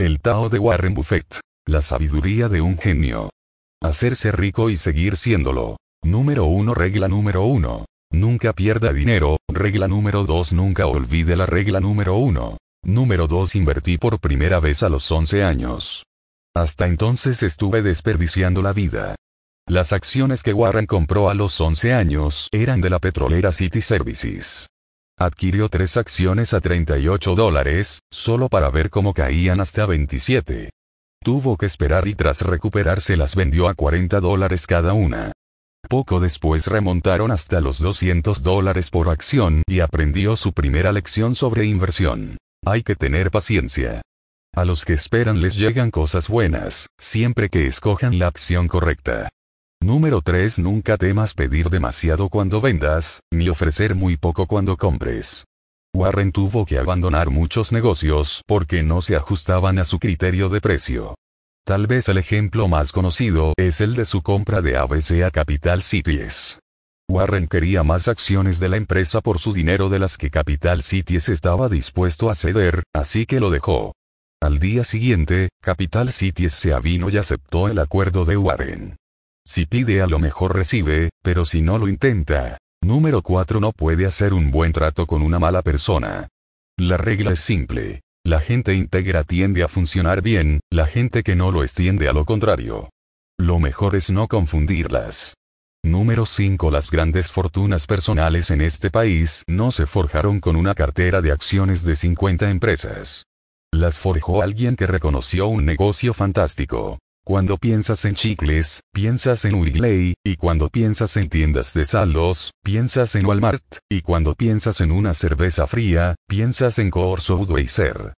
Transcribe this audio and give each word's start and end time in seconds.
El 0.00 0.20
Tao 0.20 0.48
de 0.48 0.60
Warren 0.60 0.94
Buffett. 0.94 1.40
La 1.66 1.82
sabiduría 1.82 2.48
de 2.48 2.60
un 2.60 2.78
genio. 2.78 3.30
Hacerse 3.82 4.30
rico 4.30 4.70
y 4.70 4.76
seguir 4.76 5.16
siéndolo. 5.16 5.76
Número 6.04 6.44
1 6.44 6.72
Regla 6.72 7.08
número 7.08 7.42
1. 7.42 7.84
Nunca 8.12 8.52
pierda 8.52 8.92
dinero. 8.92 9.38
Regla 9.48 9.88
número 9.88 10.22
2 10.22 10.52
Nunca 10.52 10.86
olvide 10.86 11.34
la 11.34 11.46
regla 11.46 11.80
número 11.80 12.14
1. 12.14 12.58
Número 12.84 13.26
2 13.26 13.56
Invertí 13.56 13.98
por 13.98 14.20
primera 14.20 14.60
vez 14.60 14.84
a 14.84 14.88
los 14.88 15.10
11 15.10 15.42
años. 15.42 16.04
Hasta 16.54 16.86
entonces 16.86 17.42
estuve 17.42 17.82
desperdiciando 17.82 18.62
la 18.62 18.72
vida. 18.72 19.16
Las 19.66 19.92
acciones 19.92 20.44
que 20.44 20.54
Warren 20.54 20.86
compró 20.86 21.28
a 21.28 21.34
los 21.34 21.60
11 21.60 21.92
años 21.92 22.48
eran 22.52 22.80
de 22.80 22.90
la 22.90 23.00
petrolera 23.00 23.50
City 23.50 23.80
Services. 23.80 24.68
Adquirió 25.20 25.68
tres 25.68 25.96
acciones 25.96 26.54
a 26.54 26.60
38 26.60 27.34
dólares, 27.34 27.98
solo 28.08 28.48
para 28.48 28.70
ver 28.70 28.88
cómo 28.88 29.12
caían 29.12 29.60
hasta 29.60 29.84
27. 29.84 30.70
Tuvo 31.24 31.56
que 31.56 31.66
esperar 31.66 32.06
y 32.06 32.14
tras 32.14 32.42
recuperarse 32.42 33.16
las 33.16 33.34
vendió 33.34 33.68
a 33.68 33.74
40 33.74 34.20
dólares 34.20 34.68
cada 34.68 34.92
una. 34.92 35.32
Poco 35.88 36.20
después 36.20 36.68
remontaron 36.68 37.32
hasta 37.32 37.60
los 37.60 37.80
200 37.80 38.44
dólares 38.44 38.90
por 38.90 39.08
acción 39.08 39.64
y 39.66 39.80
aprendió 39.80 40.36
su 40.36 40.52
primera 40.52 40.92
lección 40.92 41.34
sobre 41.34 41.64
inversión. 41.64 42.36
Hay 42.64 42.84
que 42.84 42.94
tener 42.94 43.32
paciencia. 43.32 44.02
A 44.54 44.64
los 44.64 44.84
que 44.84 44.92
esperan 44.92 45.40
les 45.40 45.56
llegan 45.56 45.90
cosas 45.90 46.28
buenas, 46.28 46.86
siempre 46.96 47.48
que 47.48 47.66
escojan 47.66 48.20
la 48.20 48.28
acción 48.28 48.68
correcta. 48.68 49.28
Número 49.80 50.20
3. 50.20 50.58
Nunca 50.58 50.98
temas 50.98 51.34
pedir 51.34 51.70
demasiado 51.70 52.28
cuando 52.28 52.60
vendas, 52.60 53.20
ni 53.32 53.48
ofrecer 53.48 53.94
muy 53.94 54.16
poco 54.16 54.46
cuando 54.46 54.76
compres. 54.76 55.44
Warren 55.94 56.32
tuvo 56.32 56.66
que 56.66 56.78
abandonar 56.78 57.30
muchos 57.30 57.72
negocios 57.72 58.42
porque 58.46 58.82
no 58.82 59.00
se 59.00 59.16
ajustaban 59.16 59.78
a 59.78 59.84
su 59.84 59.98
criterio 59.98 60.48
de 60.48 60.60
precio. 60.60 61.14
Tal 61.64 61.86
vez 61.86 62.08
el 62.08 62.18
ejemplo 62.18 62.68
más 62.68 62.92
conocido 62.92 63.54
es 63.56 63.80
el 63.80 63.94
de 63.94 64.04
su 64.04 64.22
compra 64.22 64.60
de 64.60 64.76
ABC 64.76 65.22
a 65.24 65.30
Capital 65.30 65.82
Cities. 65.82 66.58
Warren 67.10 67.46
quería 67.46 67.82
más 67.82 68.08
acciones 68.08 68.60
de 68.60 68.68
la 68.68 68.76
empresa 68.76 69.22
por 69.22 69.38
su 69.38 69.54
dinero 69.54 69.88
de 69.88 69.98
las 69.98 70.18
que 70.18 70.30
Capital 70.30 70.82
Cities 70.82 71.30
estaba 71.30 71.70
dispuesto 71.70 72.28
a 72.28 72.34
ceder, 72.34 72.82
así 72.94 73.24
que 73.24 73.40
lo 73.40 73.48
dejó. 73.48 73.94
Al 74.42 74.58
día 74.58 74.84
siguiente, 74.84 75.48
Capital 75.62 76.12
Cities 76.12 76.52
se 76.52 76.74
avino 76.74 77.08
y 77.08 77.16
aceptó 77.16 77.68
el 77.68 77.78
acuerdo 77.78 78.26
de 78.26 78.36
Warren. 78.36 78.96
Si 79.48 79.64
pide 79.64 80.02
a 80.02 80.06
lo 80.06 80.18
mejor 80.18 80.54
recibe, 80.54 81.08
pero 81.22 81.46
si 81.46 81.62
no 81.62 81.78
lo 81.78 81.88
intenta. 81.88 82.58
Número 82.82 83.22
4 83.22 83.60
no 83.60 83.72
puede 83.72 84.04
hacer 84.04 84.34
un 84.34 84.50
buen 84.50 84.74
trato 84.74 85.06
con 85.06 85.22
una 85.22 85.38
mala 85.38 85.62
persona. 85.62 86.28
La 86.78 86.98
regla 86.98 87.32
es 87.32 87.40
simple. 87.40 88.02
La 88.26 88.40
gente 88.40 88.74
íntegra 88.74 89.24
tiende 89.24 89.62
a 89.62 89.68
funcionar 89.68 90.20
bien, 90.20 90.60
la 90.70 90.86
gente 90.86 91.22
que 91.22 91.34
no 91.34 91.50
lo 91.50 91.64
es 91.64 91.72
tiende 91.72 92.10
a 92.10 92.12
lo 92.12 92.26
contrario. 92.26 92.90
Lo 93.38 93.58
mejor 93.58 93.96
es 93.96 94.10
no 94.10 94.28
confundirlas. 94.28 95.32
Número 95.82 96.26
5 96.26 96.70
Las 96.70 96.90
grandes 96.90 97.32
fortunas 97.32 97.86
personales 97.86 98.50
en 98.50 98.60
este 98.60 98.90
país 98.90 99.44
no 99.48 99.70
se 99.70 99.86
forjaron 99.86 100.40
con 100.40 100.56
una 100.56 100.74
cartera 100.74 101.22
de 101.22 101.32
acciones 101.32 101.84
de 101.84 101.96
50 101.96 102.50
empresas. 102.50 103.24
Las 103.72 103.96
forjó 103.96 104.42
alguien 104.42 104.76
que 104.76 104.86
reconoció 104.86 105.46
un 105.46 105.64
negocio 105.64 106.12
fantástico. 106.12 106.98
Cuando 107.28 107.58
piensas 107.58 108.06
en 108.06 108.14
chicles, 108.14 108.80
piensas 108.90 109.44
en 109.44 109.60
Wrigley, 109.60 110.14
y 110.24 110.36
cuando 110.36 110.70
piensas 110.70 111.14
en 111.18 111.28
tiendas 111.28 111.74
de 111.74 111.84
saldos, 111.84 112.52
piensas 112.64 113.14
en 113.16 113.26
Walmart, 113.26 113.80
y 113.86 114.00
cuando 114.00 114.34
piensas 114.34 114.80
en 114.80 114.90
una 114.90 115.12
cerveza 115.12 115.66
fría, 115.66 116.14
piensas 116.26 116.78
en 116.78 116.88
Corso 116.88 117.36
Budweiser. 117.36 118.14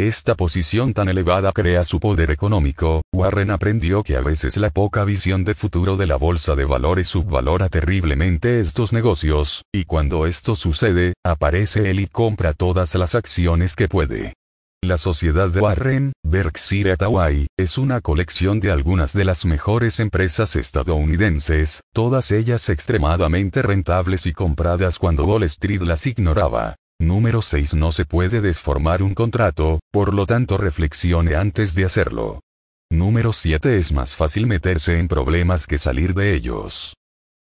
Esta 0.00 0.34
posición 0.34 0.94
tan 0.94 1.10
elevada 1.10 1.52
crea 1.52 1.84
su 1.84 2.00
poder 2.00 2.30
económico, 2.30 3.02
Warren 3.12 3.50
aprendió 3.50 4.02
que 4.02 4.16
a 4.16 4.22
veces 4.22 4.56
la 4.56 4.70
poca 4.70 5.04
visión 5.04 5.44
de 5.44 5.54
futuro 5.54 5.98
de 5.98 6.06
la 6.06 6.16
bolsa 6.16 6.54
de 6.54 6.64
valores 6.64 7.08
subvalora 7.08 7.68
terriblemente 7.68 8.60
estos 8.60 8.94
negocios, 8.94 9.62
y 9.74 9.84
cuando 9.84 10.24
esto 10.24 10.56
sucede, 10.56 11.12
aparece 11.22 11.90
él 11.90 12.00
y 12.00 12.06
compra 12.06 12.54
todas 12.54 12.94
las 12.94 13.14
acciones 13.14 13.76
que 13.76 13.88
puede. 13.88 14.32
La 14.86 14.98
sociedad 14.98 15.48
de 15.48 15.62
Warren, 15.62 16.12
Berkshire 16.22 16.92
Hathaway, 16.92 17.46
es 17.56 17.78
una 17.78 18.02
colección 18.02 18.60
de 18.60 18.70
algunas 18.70 19.14
de 19.14 19.24
las 19.24 19.46
mejores 19.46 19.98
empresas 19.98 20.56
estadounidenses, 20.56 21.80
todas 21.94 22.30
ellas 22.30 22.68
extremadamente 22.68 23.62
rentables 23.62 24.26
y 24.26 24.34
compradas 24.34 24.98
cuando 24.98 25.24
Wall 25.24 25.44
Street 25.44 25.80
las 25.80 26.06
ignoraba. 26.06 26.76
Número 27.00 27.40
6 27.40 27.72
No 27.72 27.92
se 27.92 28.04
puede 28.04 28.42
desformar 28.42 29.02
un 29.02 29.14
contrato, 29.14 29.80
por 29.90 30.12
lo 30.12 30.26
tanto 30.26 30.58
reflexione 30.58 31.34
antes 31.34 31.74
de 31.74 31.86
hacerlo. 31.86 32.40
Número 32.90 33.32
7 33.32 33.78
Es 33.78 33.90
más 33.90 34.14
fácil 34.14 34.46
meterse 34.46 34.98
en 34.98 35.08
problemas 35.08 35.66
que 35.66 35.78
salir 35.78 36.12
de 36.12 36.34
ellos. 36.34 36.92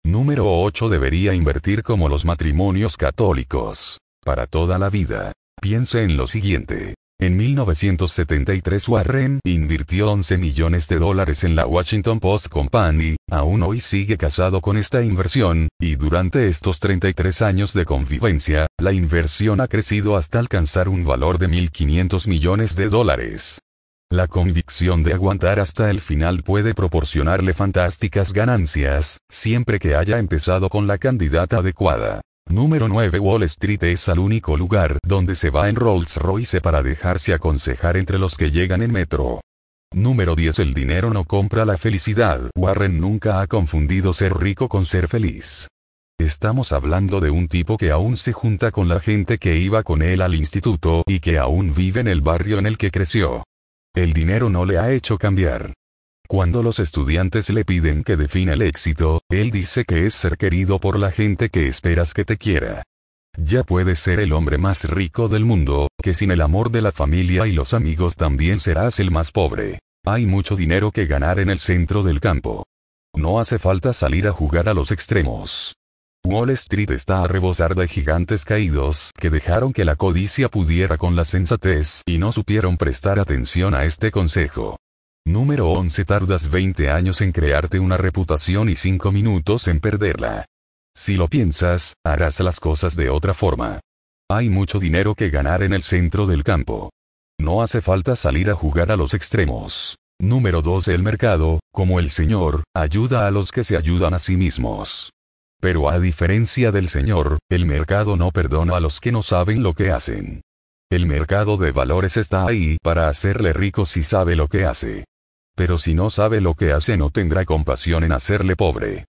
Número 0.05 0.49
8 0.61 0.87
Debería 0.87 1.33
invertir 1.33 1.83
como 1.83 2.07
los 2.07 2.23
matrimonios 2.23 2.95
católicos. 2.95 3.99
Para 4.23 4.47
toda 4.47 4.79
la 4.79 4.89
vida. 4.89 5.33
Piense 5.61 6.03
en 6.03 6.15
lo 6.15 6.27
siguiente. 6.27 6.95
En 7.23 7.37
1973 7.37 8.89
Warren 8.89 9.39
invirtió 9.45 10.11
11 10.11 10.37
millones 10.37 10.89
de 10.89 10.99
dólares 10.99 11.45
en 11.45 11.55
la 11.55 11.65
Washington 11.65 12.19
Post 12.19 12.49
Company, 12.49 13.15
aún 13.31 13.63
hoy 13.63 13.79
sigue 13.79 14.17
casado 14.17 14.59
con 14.59 14.75
esta 14.75 15.01
inversión, 15.01 15.69
y 15.79 15.95
durante 15.95 16.49
estos 16.49 16.81
33 16.81 17.41
años 17.41 17.73
de 17.73 17.85
convivencia, 17.85 18.67
la 18.77 18.91
inversión 18.91 19.61
ha 19.61 19.69
crecido 19.69 20.17
hasta 20.17 20.37
alcanzar 20.37 20.89
un 20.89 21.05
valor 21.05 21.37
de 21.37 21.47
1.500 21.47 22.27
millones 22.27 22.75
de 22.75 22.89
dólares. 22.89 23.61
La 24.11 24.27
convicción 24.27 25.01
de 25.01 25.13
aguantar 25.13 25.61
hasta 25.61 25.89
el 25.89 26.01
final 26.01 26.43
puede 26.43 26.73
proporcionarle 26.73 27.53
fantásticas 27.53 28.33
ganancias, 28.33 29.19
siempre 29.29 29.79
que 29.79 29.95
haya 29.95 30.17
empezado 30.17 30.67
con 30.67 30.87
la 30.87 30.97
candidata 30.97 31.59
adecuada. 31.59 32.19
Número 32.53 32.87
9 32.87 33.17
Wall 33.19 33.43
Street 33.43 33.83
es 33.83 34.07
el 34.07 34.19
único 34.19 34.55
lugar 34.55 34.99
donde 35.03 35.33
se 35.33 35.49
va 35.49 35.69
en 35.69 35.75
Rolls 35.75 36.17
Royce 36.17 36.61
para 36.61 36.83
dejarse 36.83 37.33
aconsejar 37.33 37.97
entre 37.97 38.19
los 38.19 38.37
que 38.37 38.51
llegan 38.51 38.83
en 38.83 38.91
metro. 38.91 39.41
Número 39.91 40.35
10 40.35 40.59
El 40.59 40.73
dinero 40.73 41.11
no 41.11 41.25
compra 41.25 41.65
la 41.65 41.77
felicidad. 41.77 42.51
Warren 42.55 42.99
nunca 42.99 43.41
ha 43.41 43.47
confundido 43.47 44.13
ser 44.13 44.37
rico 44.37 44.67
con 44.69 44.85
ser 44.85 45.07
feliz. 45.07 45.67
Estamos 46.19 46.73
hablando 46.73 47.19
de 47.19 47.31
un 47.31 47.47
tipo 47.47 47.75
que 47.75 47.89
aún 47.89 48.17
se 48.17 48.33
junta 48.33 48.69
con 48.69 48.87
la 48.87 48.99
gente 48.99 49.39
que 49.39 49.57
iba 49.57 49.81
con 49.81 50.03
él 50.03 50.21
al 50.21 50.35
instituto 50.35 51.03
y 51.07 51.21
que 51.21 51.39
aún 51.39 51.73
vive 51.73 52.01
en 52.01 52.07
el 52.07 52.21
barrio 52.21 52.59
en 52.59 52.67
el 52.67 52.77
que 52.77 52.91
creció. 52.91 53.43
El 53.95 54.13
dinero 54.13 54.49
no 54.49 54.65
le 54.65 54.77
ha 54.77 54.91
hecho 54.91 55.17
cambiar. 55.17 55.73
Cuando 56.27 56.63
los 56.63 56.79
estudiantes 56.79 57.49
le 57.49 57.65
piden 57.65 58.03
que 58.03 58.17
defina 58.17 58.53
el 58.53 58.61
éxito, 58.61 59.21
él 59.29 59.51
dice 59.51 59.83
que 59.85 60.05
es 60.05 60.13
ser 60.13 60.37
querido 60.37 60.79
por 60.79 60.97
la 60.97 61.11
gente 61.11 61.49
que 61.49 61.67
esperas 61.67 62.13
que 62.13 62.25
te 62.25 62.37
quiera. 62.37 62.83
Ya 63.37 63.63
puedes 63.63 63.99
ser 63.99 64.19
el 64.19 64.31
hombre 64.31 64.57
más 64.57 64.85
rico 64.89 65.27
del 65.27 65.43
mundo, 65.43 65.89
que 66.01 66.13
sin 66.13 66.31
el 66.31 66.41
amor 66.41 66.71
de 66.71 66.81
la 66.81 66.91
familia 66.91 67.47
y 67.47 67.51
los 67.51 67.73
amigos 67.73 68.15
también 68.15 68.59
serás 68.59 68.99
el 68.99 69.11
más 69.11 69.31
pobre. 69.31 69.79
Hay 70.05 70.25
mucho 70.25 70.55
dinero 70.55 70.91
que 70.91 71.07
ganar 71.07 71.39
en 71.39 71.49
el 71.49 71.59
centro 71.59 72.03
del 72.03 72.19
campo. 72.19 72.65
No 73.15 73.39
hace 73.39 73.59
falta 73.59 73.93
salir 73.93 74.27
a 74.27 74.31
jugar 74.31 74.69
a 74.69 74.73
los 74.73 74.91
extremos. 74.91 75.75
Wall 76.25 76.51
Street 76.51 76.91
está 76.91 77.23
a 77.23 77.27
rebosar 77.27 77.75
de 77.75 77.87
gigantes 77.87 78.45
caídos 78.45 79.11
que 79.19 79.29
dejaron 79.29 79.73
que 79.73 79.83
la 79.83 79.97
codicia 79.97 80.49
pudiera 80.49 80.97
con 80.97 81.15
la 81.15 81.25
sensatez 81.25 82.01
y 82.05 82.17
no 82.17 82.31
supieron 82.31 82.77
prestar 82.77 83.19
atención 83.19 83.75
a 83.75 83.83
este 83.83 84.09
consejo. 84.09 84.77
Número 85.25 85.69
11 85.69 86.03
Tardas 86.03 86.51
20 86.51 86.89
años 86.89 87.21
en 87.21 87.31
crearte 87.31 87.79
una 87.79 87.95
reputación 87.95 88.69
y 88.69 88.75
5 88.75 89.11
minutos 89.11 89.69
en 89.69 89.79
perderla. 89.79 90.45
Si 90.95 91.15
lo 91.15 91.29
piensas, 91.29 91.93
harás 92.05 92.39
las 92.41 92.59
cosas 92.59 92.97
de 92.97 93.09
otra 93.09 93.33
forma. 93.33 93.79
Hay 94.29 94.49
mucho 94.49 94.79
dinero 94.79 95.15
que 95.15 95.29
ganar 95.29 95.63
en 95.63 95.73
el 95.73 95.81
centro 95.81 96.27
del 96.27 96.43
campo. 96.43 96.91
No 97.39 97.61
hace 97.61 97.81
falta 97.81 98.17
salir 98.17 98.49
a 98.49 98.55
jugar 98.55 98.91
a 98.91 98.97
los 98.97 99.13
extremos. 99.13 99.95
Número 100.19 100.61
12 100.61 100.93
El 100.93 101.03
mercado, 101.03 101.61
como 101.71 101.99
el 101.99 102.09
Señor, 102.09 102.63
ayuda 102.75 103.25
a 103.25 103.31
los 103.31 103.51
que 103.51 103.63
se 103.63 103.77
ayudan 103.77 104.13
a 104.13 104.19
sí 104.19 104.35
mismos. 104.35 105.11
Pero 105.61 105.89
a 105.89 105.99
diferencia 105.99 106.71
del 106.73 106.89
Señor, 106.89 107.39
el 107.49 107.65
mercado 107.65 108.17
no 108.17 108.31
perdona 108.31 108.75
a 108.75 108.81
los 108.81 108.99
que 108.99 109.13
no 109.13 109.23
saben 109.23 109.63
lo 109.63 109.73
que 109.73 109.89
hacen. 109.89 110.41
El 110.91 111.05
mercado 111.05 111.55
de 111.55 111.71
valores 111.71 112.17
está 112.17 112.45
ahí 112.45 112.77
para 112.83 113.07
hacerle 113.07 113.53
rico 113.53 113.85
si 113.85 114.03
sabe 114.03 114.35
lo 114.35 114.47
que 114.47 114.65
hace. 114.65 115.05
Pero 115.55 115.77
si 115.77 115.93
no 115.93 116.09
sabe 116.09 116.41
lo 116.41 116.55
que 116.55 116.71
hace 116.71 116.97
no 116.97 117.09
tendrá 117.09 117.45
compasión 117.45 118.03
en 118.03 118.11
hacerle 118.11 118.55
pobre. 118.55 119.05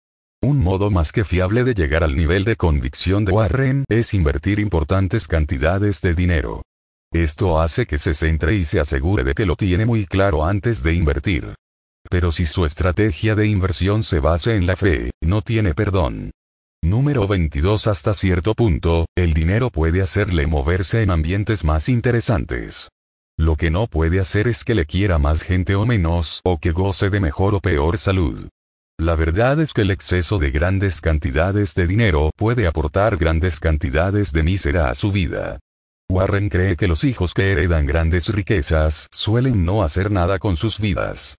Un 0.44 0.60
modo 0.60 0.92
más 0.92 1.12
que 1.12 1.24
fiable 1.24 1.64
de 1.64 1.74
llegar 1.74 2.04
al 2.04 2.16
nivel 2.16 2.44
de 2.44 2.58
convicción 2.58 3.26
de 3.26 3.32
Warren 3.32 3.86
es 3.90 4.14
invertir 4.14 4.60
importantes 4.60 5.28
cantidades 5.28 6.02
de 6.02 6.14
dinero. 6.14 6.62
Esto 7.14 7.60
hace 7.60 7.86
que 7.86 7.98
se 7.98 8.14
centre 8.14 8.56
y 8.56 8.66
se 8.66 8.82
asegure 8.82 9.24
de 9.24 9.34
que 9.34 9.46
lo 9.46 9.56
tiene 9.56 9.86
muy 9.86 10.06
claro 10.06 10.46
antes 10.46 10.84
de 10.84 10.94
invertir. 10.94 11.56
Pero 12.10 12.32
si 12.32 12.46
su 12.46 12.66
estrategia 12.66 13.36
de 13.36 13.48
inversión 13.48 14.04
se 14.04 14.20
basa 14.20 14.54
en 14.54 14.68
la 14.68 14.76
fe, 14.76 15.12
no 15.22 15.42
tiene 15.42 15.74
perdón. 15.74 16.32
Número 16.84 17.28
22 17.28 17.88
Hasta 17.88 18.14
cierto 18.14 18.54
punto, 18.54 19.08
el 19.16 19.34
dinero 19.34 19.72
puede 19.72 20.02
hacerle 20.02 20.46
moverse 20.46 21.02
en 21.02 21.10
ambientes 21.10 21.64
más 21.64 21.90
interesantes. 21.90 22.90
Lo 23.38 23.56
que 23.58 23.72
no 23.72 23.88
puede 23.88 24.20
hacer 24.20 24.48
es 24.48 24.64
que 24.64 24.76
le 24.76 24.86
quiera 24.86 25.18
más 25.18 25.42
gente 25.42 25.76
o 25.76 25.86
menos, 25.86 26.42
o 26.46 26.58
que 26.60 26.72
goce 26.72 27.10
de 27.10 27.20
mejor 27.20 27.56
o 27.56 27.60
peor 27.60 27.98
salud. 27.98 28.50
La 28.98 29.16
verdad 29.16 29.60
es 29.60 29.74
que 29.74 29.82
el 29.82 29.92
exceso 29.92 30.38
de 30.38 30.52
grandes 30.52 31.02
cantidades 31.02 31.74
de 31.76 31.86
dinero 31.86 32.30
puede 32.38 32.66
aportar 32.66 33.18
grandes 33.18 33.60
cantidades 33.60 34.32
de 34.32 34.44
mísera 34.44 34.90
a 34.90 34.96
su 34.96 35.12
vida. 35.12 35.60
Warren 36.10 36.50
cree 36.50 36.78
que 36.78 36.88
los 36.88 37.04
hijos 37.04 37.34
que 37.34 37.52
heredan 37.52 37.86
grandes 37.86 38.30
riquezas 38.30 39.08
suelen 39.12 39.66
no 39.66 39.84
hacer 39.84 40.12
nada 40.12 40.40
con 40.40 40.56
sus 40.56 40.80
vidas. 40.80 41.36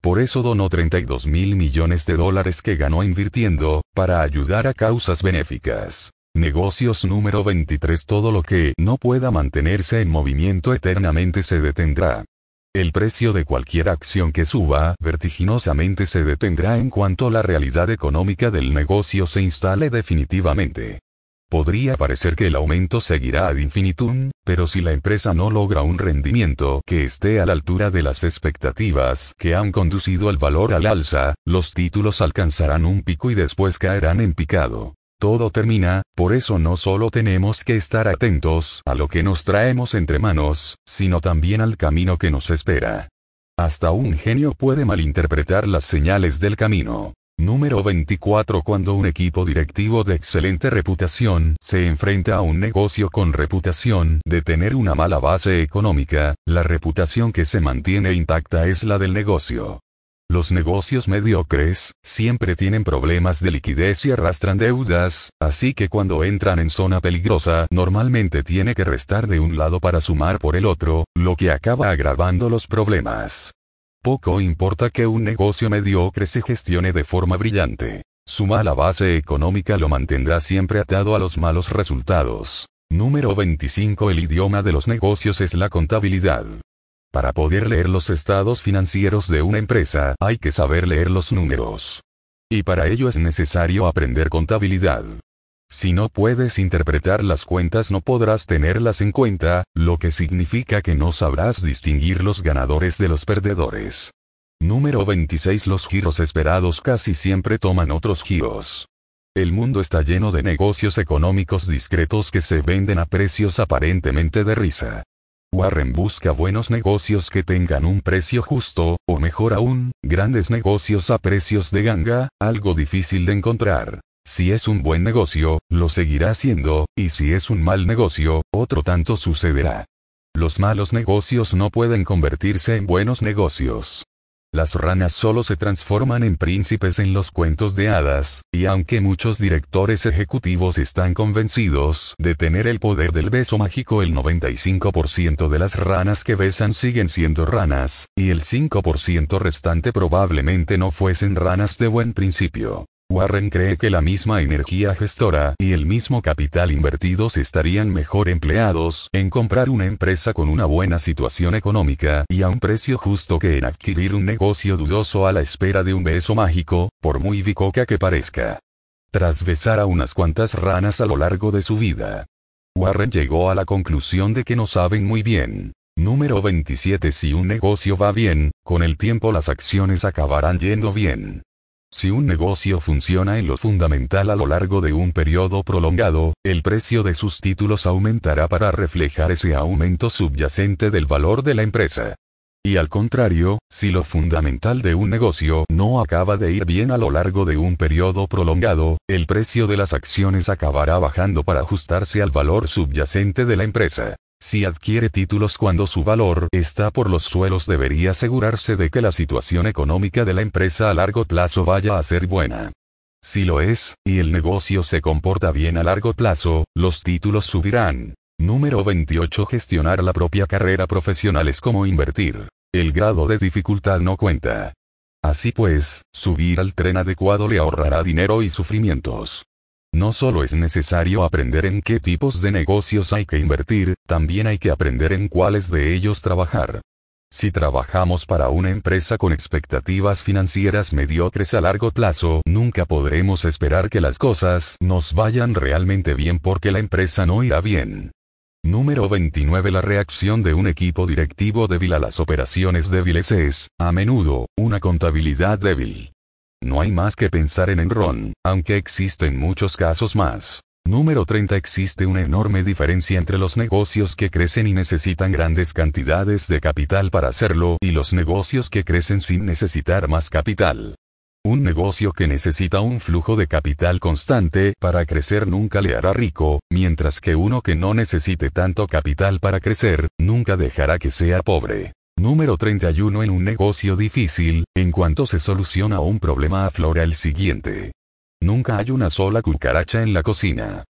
Por 0.00 0.18
eso 0.18 0.40
donó 0.40 0.68
32 0.70 1.26
mil 1.26 1.56
millones 1.56 2.06
de 2.06 2.16
dólares 2.16 2.62
que 2.62 2.76
ganó 2.76 3.02
invirtiendo, 3.02 3.82
para 3.94 4.22
ayudar 4.22 4.66
a 4.66 4.72
causas 4.72 5.22
benéficas. 5.22 6.10
Negocios 6.34 7.04
número 7.04 7.44
23 7.44 8.06
Todo 8.06 8.32
lo 8.32 8.42
que 8.42 8.72
no 8.78 8.96
pueda 8.96 9.30
mantenerse 9.30 10.00
en 10.00 10.08
movimiento 10.08 10.72
eternamente 10.72 11.42
se 11.42 11.60
detendrá. 11.60 12.24
El 12.72 12.92
precio 12.92 13.32
de 13.32 13.44
cualquier 13.44 13.88
acción 13.88 14.32
que 14.32 14.44
suba 14.44 14.94
vertiginosamente 15.00 16.06
se 16.06 16.22
detendrá 16.22 16.78
en 16.78 16.88
cuanto 16.88 17.28
la 17.28 17.42
realidad 17.42 17.90
económica 17.90 18.50
del 18.50 18.72
negocio 18.72 19.26
se 19.26 19.42
instale 19.42 19.90
definitivamente. 19.90 21.00
Podría 21.50 21.96
parecer 21.96 22.36
que 22.36 22.46
el 22.46 22.54
aumento 22.54 23.00
seguirá 23.00 23.48
ad 23.48 23.56
infinitum, 23.56 24.30
pero 24.44 24.68
si 24.68 24.80
la 24.82 24.92
empresa 24.92 25.34
no 25.34 25.50
logra 25.50 25.82
un 25.82 25.98
rendimiento 25.98 26.80
que 26.86 27.02
esté 27.02 27.40
a 27.40 27.46
la 27.46 27.54
altura 27.54 27.90
de 27.90 28.04
las 28.04 28.22
expectativas 28.22 29.34
que 29.36 29.56
han 29.56 29.72
conducido 29.72 30.28
al 30.28 30.38
valor 30.38 30.72
al 30.72 30.86
alza, 30.86 31.34
los 31.44 31.72
títulos 31.72 32.20
alcanzarán 32.20 32.84
un 32.84 33.02
pico 33.02 33.32
y 33.32 33.34
después 33.34 33.78
caerán 33.78 34.20
en 34.20 34.34
picado. 34.34 34.94
Todo 35.18 35.50
termina, 35.50 36.02
por 36.14 36.34
eso 36.34 36.60
no 36.60 36.76
solo 36.76 37.10
tenemos 37.10 37.64
que 37.64 37.74
estar 37.74 38.06
atentos 38.06 38.80
a 38.86 38.94
lo 38.94 39.08
que 39.08 39.24
nos 39.24 39.42
traemos 39.42 39.96
entre 39.96 40.20
manos, 40.20 40.76
sino 40.86 41.20
también 41.20 41.60
al 41.60 41.76
camino 41.76 42.16
que 42.16 42.30
nos 42.30 42.50
espera. 42.50 43.08
Hasta 43.58 43.90
un 43.90 44.16
genio 44.16 44.54
puede 44.54 44.84
malinterpretar 44.84 45.66
las 45.66 45.84
señales 45.84 46.38
del 46.38 46.54
camino. 46.54 47.12
Número 47.40 47.82
24 47.82 48.62
Cuando 48.62 48.92
un 48.92 49.06
equipo 49.06 49.46
directivo 49.46 50.04
de 50.04 50.14
excelente 50.14 50.68
reputación 50.68 51.56
se 51.58 51.86
enfrenta 51.86 52.36
a 52.36 52.42
un 52.42 52.60
negocio 52.60 53.08
con 53.08 53.32
reputación 53.32 54.20
de 54.26 54.42
tener 54.42 54.74
una 54.74 54.94
mala 54.94 55.18
base 55.20 55.62
económica, 55.62 56.34
la 56.46 56.62
reputación 56.62 57.32
que 57.32 57.46
se 57.46 57.60
mantiene 57.60 58.12
intacta 58.12 58.66
es 58.66 58.84
la 58.84 58.98
del 58.98 59.14
negocio. 59.14 59.80
Los 60.28 60.52
negocios 60.52 61.08
mediocres, 61.08 61.92
siempre 62.04 62.56
tienen 62.56 62.84
problemas 62.84 63.40
de 63.40 63.52
liquidez 63.52 64.04
y 64.04 64.10
arrastran 64.10 64.58
deudas, 64.58 65.30
así 65.40 65.72
que 65.72 65.88
cuando 65.88 66.24
entran 66.24 66.58
en 66.58 66.68
zona 66.68 67.00
peligrosa 67.00 67.66
normalmente 67.70 68.42
tiene 68.42 68.74
que 68.74 68.84
restar 68.84 69.26
de 69.26 69.40
un 69.40 69.56
lado 69.56 69.80
para 69.80 70.02
sumar 70.02 70.38
por 70.38 70.56
el 70.56 70.66
otro, 70.66 71.06
lo 71.16 71.36
que 71.36 71.50
acaba 71.50 71.90
agravando 71.90 72.50
los 72.50 72.66
problemas. 72.66 73.54
Poco 74.02 74.40
importa 74.40 74.88
que 74.88 75.06
un 75.06 75.24
negocio 75.24 75.68
mediocre 75.68 76.26
se 76.26 76.40
gestione 76.40 76.90
de 76.90 77.04
forma 77.04 77.36
brillante. 77.36 78.00
Su 78.26 78.46
mala 78.46 78.72
base 78.72 79.18
económica 79.18 79.76
lo 79.76 79.90
mantendrá 79.90 80.40
siempre 80.40 80.80
atado 80.80 81.14
a 81.14 81.18
los 81.18 81.36
malos 81.36 81.68
resultados. 81.68 82.66
Número 82.90 83.34
25 83.34 84.10
El 84.10 84.20
idioma 84.20 84.62
de 84.62 84.72
los 84.72 84.88
negocios 84.88 85.42
es 85.42 85.52
la 85.52 85.68
contabilidad. 85.68 86.46
Para 87.12 87.34
poder 87.34 87.68
leer 87.68 87.90
los 87.90 88.08
estados 88.08 88.62
financieros 88.62 89.28
de 89.28 89.42
una 89.42 89.58
empresa 89.58 90.14
hay 90.18 90.38
que 90.38 90.50
saber 90.50 90.88
leer 90.88 91.10
los 91.10 91.30
números. 91.30 92.00
Y 92.50 92.62
para 92.62 92.86
ello 92.86 93.06
es 93.06 93.18
necesario 93.18 93.86
aprender 93.86 94.30
contabilidad. 94.30 95.04
Si 95.72 95.92
no 95.92 96.08
puedes 96.08 96.58
interpretar 96.58 97.22
las 97.22 97.44
cuentas 97.44 97.92
no 97.92 98.00
podrás 98.00 98.46
tenerlas 98.46 99.00
en 99.02 99.12
cuenta, 99.12 99.62
lo 99.72 99.98
que 99.98 100.10
significa 100.10 100.82
que 100.82 100.96
no 100.96 101.12
sabrás 101.12 101.62
distinguir 101.62 102.24
los 102.24 102.42
ganadores 102.42 102.98
de 102.98 103.08
los 103.08 103.24
perdedores. 103.24 104.10
Número 104.60 105.06
26 105.06 105.68
Los 105.68 105.86
giros 105.86 106.18
esperados 106.18 106.80
casi 106.80 107.14
siempre 107.14 107.60
toman 107.60 107.92
otros 107.92 108.24
giros. 108.24 108.88
El 109.36 109.52
mundo 109.52 109.80
está 109.80 110.02
lleno 110.02 110.32
de 110.32 110.42
negocios 110.42 110.98
económicos 110.98 111.68
discretos 111.68 112.32
que 112.32 112.40
se 112.40 112.62
venden 112.62 112.98
a 112.98 113.06
precios 113.06 113.60
aparentemente 113.60 114.42
de 114.42 114.56
risa. 114.56 115.04
Warren 115.54 115.92
busca 115.92 116.32
buenos 116.32 116.72
negocios 116.72 117.30
que 117.30 117.44
tengan 117.44 117.84
un 117.84 118.00
precio 118.00 118.42
justo, 118.42 118.96
o 119.08 119.20
mejor 119.20 119.54
aún, 119.54 119.92
grandes 120.02 120.50
negocios 120.50 121.10
a 121.10 121.18
precios 121.18 121.70
de 121.70 121.84
ganga, 121.84 122.28
algo 122.40 122.74
difícil 122.74 123.24
de 123.24 123.34
encontrar. 123.34 124.00
Si 124.32 124.52
es 124.52 124.68
un 124.68 124.84
buen 124.84 125.02
negocio, 125.02 125.58
lo 125.68 125.88
seguirá 125.88 126.34
siendo, 126.34 126.86
y 126.96 127.08
si 127.08 127.32
es 127.32 127.50
un 127.50 127.60
mal 127.60 127.88
negocio, 127.88 128.42
otro 128.52 128.84
tanto 128.84 129.16
sucederá. 129.16 129.86
Los 130.36 130.60
malos 130.60 130.92
negocios 130.92 131.52
no 131.52 131.68
pueden 131.70 132.04
convertirse 132.04 132.76
en 132.76 132.86
buenos 132.86 133.22
negocios. 133.22 134.04
Las 134.52 134.76
ranas 134.76 135.14
solo 135.14 135.42
se 135.42 135.56
transforman 135.56 136.22
en 136.22 136.36
príncipes 136.36 137.00
en 137.00 137.12
los 137.12 137.32
cuentos 137.32 137.74
de 137.74 137.88
hadas, 137.88 138.42
y 138.52 138.66
aunque 138.66 139.00
muchos 139.00 139.38
directores 139.38 140.06
ejecutivos 140.06 140.78
están 140.78 141.12
convencidos 141.12 142.14
de 142.16 142.36
tener 142.36 142.68
el 142.68 142.78
poder 142.78 143.10
del 143.10 143.30
beso 143.30 143.58
mágico, 143.58 144.00
el 144.00 144.14
95% 144.14 145.48
de 145.48 145.58
las 145.58 145.74
ranas 145.74 146.22
que 146.22 146.36
besan 146.36 146.72
siguen 146.72 147.08
siendo 147.08 147.46
ranas, 147.46 148.06
y 148.16 148.30
el 148.30 148.42
5% 148.42 149.40
restante 149.40 149.92
probablemente 149.92 150.78
no 150.78 150.92
fuesen 150.92 151.34
ranas 151.34 151.78
de 151.78 151.88
buen 151.88 152.12
principio. 152.12 152.86
Warren 153.10 153.50
cree 153.50 153.76
que 153.76 153.90
la 153.90 154.02
misma 154.02 154.40
energía 154.40 154.94
gestora 154.94 155.56
y 155.58 155.72
el 155.72 155.84
mismo 155.84 156.22
capital 156.22 156.70
invertidos 156.70 157.38
estarían 157.38 157.90
mejor 157.90 158.28
empleados 158.28 159.08
en 159.12 159.30
comprar 159.30 159.68
una 159.68 159.86
empresa 159.86 160.32
con 160.32 160.48
una 160.48 160.64
buena 160.64 161.00
situación 161.00 161.56
económica 161.56 162.24
y 162.28 162.42
a 162.42 162.48
un 162.48 162.60
precio 162.60 162.98
justo 162.98 163.40
que 163.40 163.58
en 163.58 163.64
adquirir 163.64 164.14
un 164.14 164.24
negocio 164.24 164.76
dudoso 164.76 165.26
a 165.26 165.32
la 165.32 165.40
espera 165.40 165.82
de 165.82 165.92
un 165.92 166.04
beso 166.04 166.36
mágico, 166.36 166.90
por 167.00 167.18
muy 167.18 167.42
bicoca 167.42 167.84
que 167.84 167.98
parezca. 167.98 168.60
Tras 169.10 169.44
besar 169.44 169.80
a 169.80 169.86
unas 169.86 170.14
cuantas 170.14 170.54
ranas 170.54 171.00
a 171.00 171.06
lo 171.06 171.16
largo 171.16 171.50
de 171.50 171.62
su 171.62 171.76
vida, 171.76 172.26
Warren 172.76 173.10
llegó 173.10 173.50
a 173.50 173.56
la 173.56 173.64
conclusión 173.64 174.34
de 174.34 174.44
que 174.44 174.54
no 174.54 174.68
saben 174.68 175.04
muy 175.04 175.24
bien. 175.24 175.72
Número 175.96 176.40
27 176.40 177.10
Si 177.10 177.32
un 177.32 177.48
negocio 177.48 177.96
va 177.96 178.12
bien, 178.12 178.52
con 178.64 178.84
el 178.84 178.96
tiempo 178.96 179.32
las 179.32 179.48
acciones 179.48 180.04
acabarán 180.04 180.60
yendo 180.60 180.92
bien. 180.92 181.42
Si 181.92 182.08
un 182.08 182.24
negocio 182.24 182.78
funciona 182.80 183.38
en 183.38 183.48
lo 183.48 183.56
fundamental 183.56 184.30
a 184.30 184.36
lo 184.36 184.46
largo 184.46 184.80
de 184.80 184.92
un 184.92 185.12
periodo 185.12 185.64
prolongado, 185.64 186.34
el 186.44 186.62
precio 186.62 187.02
de 187.02 187.14
sus 187.14 187.40
títulos 187.40 187.84
aumentará 187.84 188.46
para 188.46 188.70
reflejar 188.70 189.32
ese 189.32 189.56
aumento 189.56 190.08
subyacente 190.08 190.90
del 190.90 191.06
valor 191.06 191.42
de 191.42 191.54
la 191.54 191.62
empresa. 191.62 192.14
Y 192.64 192.76
al 192.76 192.88
contrario, 192.88 193.58
si 193.68 193.90
lo 193.90 194.04
fundamental 194.04 194.82
de 194.82 194.94
un 194.94 195.10
negocio 195.10 195.64
no 195.68 196.00
acaba 196.00 196.36
de 196.36 196.52
ir 196.52 196.64
bien 196.64 196.92
a 196.92 196.98
lo 196.98 197.10
largo 197.10 197.44
de 197.44 197.56
un 197.56 197.76
periodo 197.76 198.28
prolongado, 198.28 198.98
el 199.08 199.26
precio 199.26 199.66
de 199.66 199.76
las 199.76 199.92
acciones 199.92 200.48
acabará 200.48 200.98
bajando 200.98 201.42
para 201.42 201.60
ajustarse 201.60 202.22
al 202.22 202.30
valor 202.30 202.68
subyacente 202.68 203.46
de 203.46 203.56
la 203.56 203.64
empresa. 203.64 204.16
Si 204.42 204.64
adquiere 204.64 205.10
títulos 205.10 205.58
cuando 205.58 205.86
su 205.86 206.02
valor 206.02 206.48
está 206.50 206.90
por 206.90 207.10
los 207.10 207.24
suelos 207.24 207.66
debería 207.66 208.12
asegurarse 208.12 208.74
de 208.76 208.88
que 208.88 209.02
la 209.02 209.12
situación 209.12 209.66
económica 209.66 210.24
de 210.24 210.32
la 210.32 210.40
empresa 210.40 210.90
a 210.90 210.94
largo 210.94 211.26
plazo 211.26 211.66
vaya 211.66 211.98
a 211.98 212.02
ser 212.02 212.26
buena. 212.26 212.72
Si 213.22 213.44
lo 213.44 213.60
es, 213.60 213.96
y 214.02 214.18
el 214.18 214.32
negocio 214.32 214.82
se 214.82 215.02
comporta 215.02 215.52
bien 215.52 215.76
a 215.76 215.82
largo 215.82 216.14
plazo, 216.14 216.64
los 216.74 217.02
títulos 217.02 217.44
subirán. 217.44 218.14
Número 218.38 218.82
28 218.82 219.44
Gestionar 219.44 220.02
la 220.02 220.14
propia 220.14 220.46
carrera 220.46 220.86
profesional 220.86 221.46
es 221.46 221.60
como 221.60 221.84
invertir. 221.84 222.48
El 222.72 222.92
grado 222.92 223.26
de 223.26 223.36
dificultad 223.36 224.00
no 224.00 224.16
cuenta. 224.16 224.72
Así 225.22 225.52
pues, 225.52 226.06
subir 226.14 226.60
al 226.60 226.72
tren 226.72 226.96
adecuado 226.96 227.46
le 227.46 227.58
ahorrará 227.58 228.02
dinero 228.02 228.40
y 228.40 228.48
sufrimientos. 228.48 229.44
No 229.92 230.12
solo 230.12 230.44
es 230.44 230.54
necesario 230.54 231.24
aprender 231.24 231.66
en 231.66 231.82
qué 231.82 231.98
tipos 231.98 232.40
de 232.42 232.52
negocios 232.52 233.12
hay 233.12 233.26
que 233.26 233.38
invertir, 233.38 233.94
también 234.06 234.46
hay 234.46 234.58
que 234.58 234.70
aprender 234.70 235.12
en 235.12 235.28
cuáles 235.28 235.70
de 235.70 235.94
ellos 235.94 236.22
trabajar. 236.22 236.80
Si 237.32 237.52
trabajamos 237.52 238.26
para 238.26 238.48
una 238.48 238.70
empresa 238.70 239.16
con 239.16 239.32
expectativas 239.32 240.22
financieras 240.22 240.92
mediocres 240.92 241.54
a 241.54 241.60
largo 241.60 241.90
plazo, 241.90 242.40
nunca 242.44 242.86
podremos 242.86 243.44
esperar 243.44 243.88
que 243.88 244.00
las 244.00 244.18
cosas 244.18 244.76
nos 244.80 245.14
vayan 245.14 245.54
realmente 245.54 246.14
bien 246.14 246.38
porque 246.38 246.72
la 246.72 246.80
empresa 246.80 247.26
no 247.26 247.42
irá 247.44 247.60
bien. 247.60 248.10
Número 248.64 249.08
29 249.08 249.70
La 249.70 249.80
reacción 249.80 250.42
de 250.42 250.54
un 250.54 250.66
equipo 250.66 251.06
directivo 251.06 251.66
débil 251.66 251.94
a 251.94 251.98
las 251.98 252.20
operaciones 252.20 252.90
débiles 252.90 253.32
es, 253.32 253.68
a 253.78 253.90
menudo, 253.90 254.46
una 254.56 254.80
contabilidad 254.80 255.58
débil. 255.58 256.10
No 256.62 256.82
hay 256.82 256.92
más 256.92 257.16
que 257.16 257.30
pensar 257.30 257.70
en 257.70 257.80
Enron, 257.80 258.34
aunque 258.44 258.76
existen 258.76 259.38
muchos 259.38 259.78
casos 259.78 260.14
más. 260.14 260.60
Número 260.84 261.24
30 261.24 261.56
Existe 261.56 262.04
una 262.04 262.20
enorme 262.20 262.62
diferencia 262.62 263.18
entre 263.18 263.38
los 263.38 263.56
negocios 263.56 264.14
que 264.14 264.28
crecen 264.28 264.66
y 264.66 264.74
necesitan 264.74 265.32
grandes 265.32 265.72
cantidades 265.72 266.48
de 266.48 266.60
capital 266.60 267.10
para 267.10 267.28
hacerlo 267.28 267.78
y 267.80 267.92
los 267.92 268.12
negocios 268.12 268.68
que 268.68 268.84
crecen 268.84 269.20
sin 269.20 269.46
necesitar 269.46 270.08
más 270.08 270.28
capital. 270.28 270.96
Un 271.44 271.62
negocio 271.62 272.12
que 272.12 272.26
necesita 272.26 272.80
un 272.80 273.00
flujo 273.00 273.36
de 273.36 273.46
capital 273.46 273.98
constante 273.98 274.74
para 274.78 275.06
crecer 275.06 275.46
nunca 275.46 275.80
le 275.80 275.96
hará 275.96 276.12
rico, 276.12 276.60
mientras 276.70 277.20
que 277.20 277.34
uno 277.36 277.62
que 277.62 277.74
no 277.74 277.94
necesite 277.94 278.50
tanto 278.50 278.86
capital 278.86 279.40
para 279.40 279.60
crecer, 279.60 280.08
nunca 280.18 280.58
dejará 280.58 280.98
que 280.98 281.10
sea 281.10 281.42
pobre. 281.42 281.92
Número 282.20 282.58
31 282.58 283.22
En 283.22 283.30
un 283.30 283.44
negocio 283.44 283.96
difícil, 283.96 284.66
en 284.76 284.92
cuanto 284.92 285.24
se 285.24 285.38
soluciona 285.38 286.00
un 286.00 286.18
problema 286.18 286.66
aflora 286.66 287.02
el 287.02 287.14
siguiente. 287.14 287.92
Nunca 288.42 288.76
hay 288.76 288.90
una 288.90 289.08
sola 289.08 289.40
cucaracha 289.40 290.02
en 290.02 290.12
la 290.12 290.22
cocina. 290.22 290.84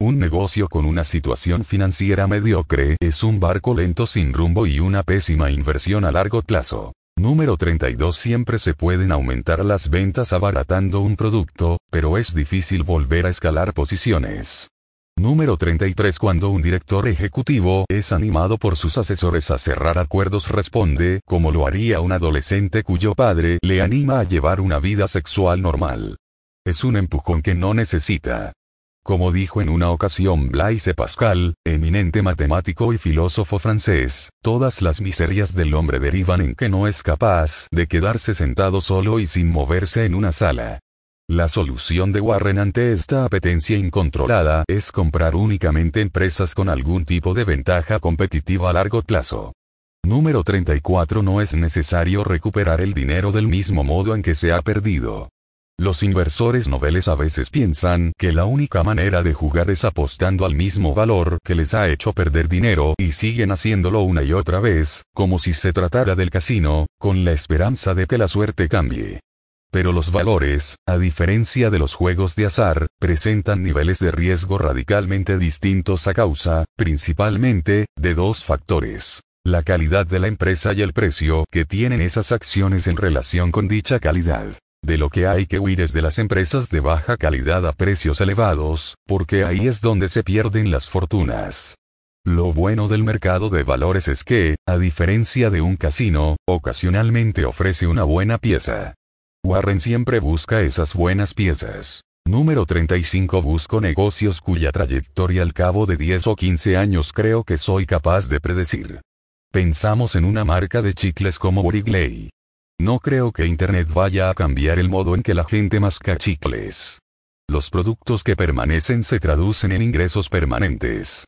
Un 0.00 0.20
negocio 0.20 0.68
con 0.68 0.84
una 0.84 1.02
situación 1.02 1.64
financiera 1.64 2.28
mediocre 2.28 2.96
es 3.00 3.24
un 3.24 3.40
barco 3.40 3.74
lento 3.74 4.06
sin 4.06 4.32
rumbo 4.32 4.64
y 4.64 4.78
una 4.78 5.02
pésima 5.02 5.50
inversión 5.50 6.04
a 6.04 6.12
largo 6.12 6.40
plazo. 6.42 6.92
Número 7.18 7.56
32 7.56 8.16
Siempre 8.16 8.56
se 8.56 8.74
pueden 8.74 9.10
aumentar 9.10 9.64
las 9.64 9.90
ventas 9.90 10.32
abaratando 10.32 11.00
un 11.00 11.16
producto, 11.16 11.78
pero 11.90 12.16
es 12.16 12.32
difícil 12.32 12.84
volver 12.84 13.26
a 13.26 13.30
escalar 13.30 13.74
posiciones. 13.74 14.68
Número 15.18 15.56
33 15.56 16.18
Cuando 16.18 16.50
un 16.50 16.60
director 16.60 17.08
ejecutivo 17.08 17.86
es 17.88 18.12
animado 18.12 18.58
por 18.58 18.76
sus 18.76 18.98
asesores 18.98 19.50
a 19.50 19.56
cerrar 19.56 19.98
acuerdos 19.98 20.50
responde, 20.50 21.20
como 21.24 21.52
lo 21.52 21.66
haría 21.66 22.00
un 22.00 22.12
adolescente 22.12 22.82
cuyo 22.82 23.14
padre 23.14 23.58
le 23.62 23.80
anima 23.80 24.20
a 24.20 24.24
llevar 24.24 24.60
una 24.60 24.78
vida 24.78 25.08
sexual 25.08 25.62
normal. 25.62 26.18
Es 26.66 26.84
un 26.84 26.98
empujón 26.98 27.40
que 27.40 27.54
no 27.54 27.72
necesita. 27.72 28.52
Como 29.02 29.32
dijo 29.32 29.62
en 29.62 29.70
una 29.70 29.90
ocasión 29.90 30.50
Blaise 30.50 30.92
Pascal, 30.94 31.54
eminente 31.64 32.20
matemático 32.20 32.92
y 32.92 32.98
filósofo 32.98 33.58
francés, 33.58 34.28
todas 34.42 34.82
las 34.82 35.00
miserias 35.00 35.54
del 35.54 35.72
hombre 35.72 35.98
derivan 35.98 36.42
en 36.42 36.54
que 36.54 36.68
no 36.68 36.86
es 36.86 37.02
capaz 37.02 37.68
de 37.70 37.86
quedarse 37.86 38.34
sentado 38.34 38.82
solo 38.82 39.18
y 39.18 39.24
sin 39.24 39.48
moverse 39.48 40.04
en 40.04 40.14
una 40.14 40.32
sala. 40.32 40.80
La 41.28 41.48
solución 41.48 42.12
de 42.12 42.20
Warren 42.20 42.60
ante 42.60 42.92
esta 42.92 43.24
apetencia 43.24 43.76
incontrolada 43.76 44.62
es 44.68 44.92
comprar 44.92 45.34
únicamente 45.34 46.00
empresas 46.00 46.54
con 46.54 46.68
algún 46.68 47.04
tipo 47.04 47.34
de 47.34 47.42
ventaja 47.42 47.98
competitiva 47.98 48.70
a 48.70 48.72
largo 48.72 49.02
plazo. 49.02 49.52
Número 50.04 50.44
34 50.44 51.24
No 51.24 51.40
es 51.40 51.52
necesario 51.54 52.22
recuperar 52.22 52.80
el 52.80 52.94
dinero 52.94 53.32
del 53.32 53.48
mismo 53.48 53.82
modo 53.82 54.14
en 54.14 54.22
que 54.22 54.36
se 54.36 54.52
ha 54.52 54.62
perdido. 54.62 55.28
Los 55.80 56.04
inversores 56.04 56.68
noveles 56.68 57.08
a 57.08 57.16
veces 57.16 57.50
piensan 57.50 58.12
que 58.16 58.32
la 58.32 58.44
única 58.44 58.84
manera 58.84 59.24
de 59.24 59.34
jugar 59.34 59.68
es 59.68 59.84
apostando 59.84 60.46
al 60.46 60.54
mismo 60.54 60.94
valor 60.94 61.38
que 61.44 61.56
les 61.56 61.74
ha 61.74 61.88
hecho 61.88 62.12
perder 62.12 62.48
dinero 62.48 62.94
y 62.98 63.10
siguen 63.10 63.50
haciéndolo 63.50 64.02
una 64.02 64.22
y 64.22 64.32
otra 64.32 64.60
vez, 64.60 65.02
como 65.12 65.40
si 65.40 65.52
se 65.52 65.72
tratara 65.72 66.14
del 66.14 66.30
casino, 66.30 66.86
con 67.00 67.24
la 67.24 67.32
esperanza 67.32 67.94
de 67.94 68.06
que 68.06 68.16
la 68.16 68.28
suerte 68.28 68.68
cambie. 68.68 69.18
Pero 69.76 69.92
los 69.92 70.10
valores, 70.10 70.76
a 70.88 70.96
diferencia 70.96 71.68
de 71.68 71.78
los 71.78 71.94
juegos 71.94 72.34
de 72.34 72.46
azar, 72.46 72.86
presentan 72.98 73.62
niveles 73.62 73.98
de 73.98 74.10
riesgo 74.10 74.56
radicalmente 74.56 75.36
distintos 75.36 76.06
a 76.06 76.14
causa, 76.14 76.64
principalmente, 76.78 77.84
de 77.94 78.14
dos 78.14 78.42
factores. 78.42 79.20
La 79.44 79.62
calidad 79.62 80.06
de 80.06 80.18
la 80.18 80.28
empresa 80.28 80.72
y 80.72 80.80
el 80.80 80.94
precio 80.94 81.44
que 81.52 81.66
tienen 81.66 82.00
esas 82.00 82.32
acciones 82.32 82.86
en 82.86 82.96
relación 82.96 83.52
con 83.52 83.68
dicha 83.68 83.98
calidad. 84.00 84.46
De 84.82 84.96
lo 84.96 85.10
que 85.10 85.26
hay 85.26 85.44
que 85.44 85.58
huir 85.58 85.82
es 85.82 85.92
de 85.92 86.00
las 86.00 86.18
empresas 86.18 86.70
de 86.70 86.80
baja 86.80 87.18
calidad 87.18 87.66
a 87.66 87.74
precios 87.74 88.22
elevados, 88.22 88.94
porque 89.06 89.44
ahí 89.44 89.68
es 89.68 89.82
donde 89.82 90.08
se 90.08 90.24
pierden 90.24 90.70
las 90.70 90.88
fortunas. 90.88 91.74
Lo 92.24 92.50
bueno 92.50 92.88
del 92.88 93.04
mercado 93.04 93.50
de 93.50 93.62
valores 93.62 94.08
es 94.08 94.24
que, 94.24 94.56
a 94.66 94.78
diferencia 94.78 95.50
de 95.50 95.60
un 95.60 95.76
casino, 95.76 96.38
ocasionalmente 96.48 97.44
ofrece 97.44 97.86
una 97.86 98.04
buena 98.04 98.38
pieza. 98.38 98.94
Warren 99.46 99.78
siempre 99.78 100.18
busca 100.18 100.62
esas 100.62 100.92
buenas 100.92 101.32
piezas. 101.32 102.02
Número 102.26 102.66
35 102.66 103.42
Busco 103.42 103.80
negocios 103.80 104.40
cuya 104.40 104.72
trayectoria 104.72 105.42
al 105.42 105.52
cabo 105.52 105.86
de 105.86 105.96
10 105.96 106.26
o 106.26 106.34
15 106.34 106.76
años 106.76 107.12
creo 107.12 107.44
que 107.44 107.56
soy 107.56 107.86
capaz 107.86 108.28
de 108.28 108.40
predecir. 108.40 109.02
Pensamos 109.52 110.16
en 110.16 110.24
una 110.24 110.44
marca 110.44 110.82
de 110.82 110.94
chicles 110.94 111.38
como 111.38 111.62
Wrigley. 111.62 112.30
No 112.80 112.98
creo 112.98 113.30
que 113.30 113.46
Internet 113.46 113.86
vaya 113.94 114.30
a 114.30 114.34
cambiar 114.34 114.80
el 114.80 114.88
modo 114.88 115.14
en 115.14 115.22
que 115.22 115.32
la 115.32 115.44
gente 115.44 115.78
masca 115.78 116.16
chicles. 116.16 116.98
Los 117.48 117.70
productos 117.70 118.24
que 118.24 118.34
permanecen 118.34 119.04
se 119.04 119.20
traducen 119.20 119.70
en 119.70 119.80
ingresos 119.80 120.28
permanentes. 120.28 121.24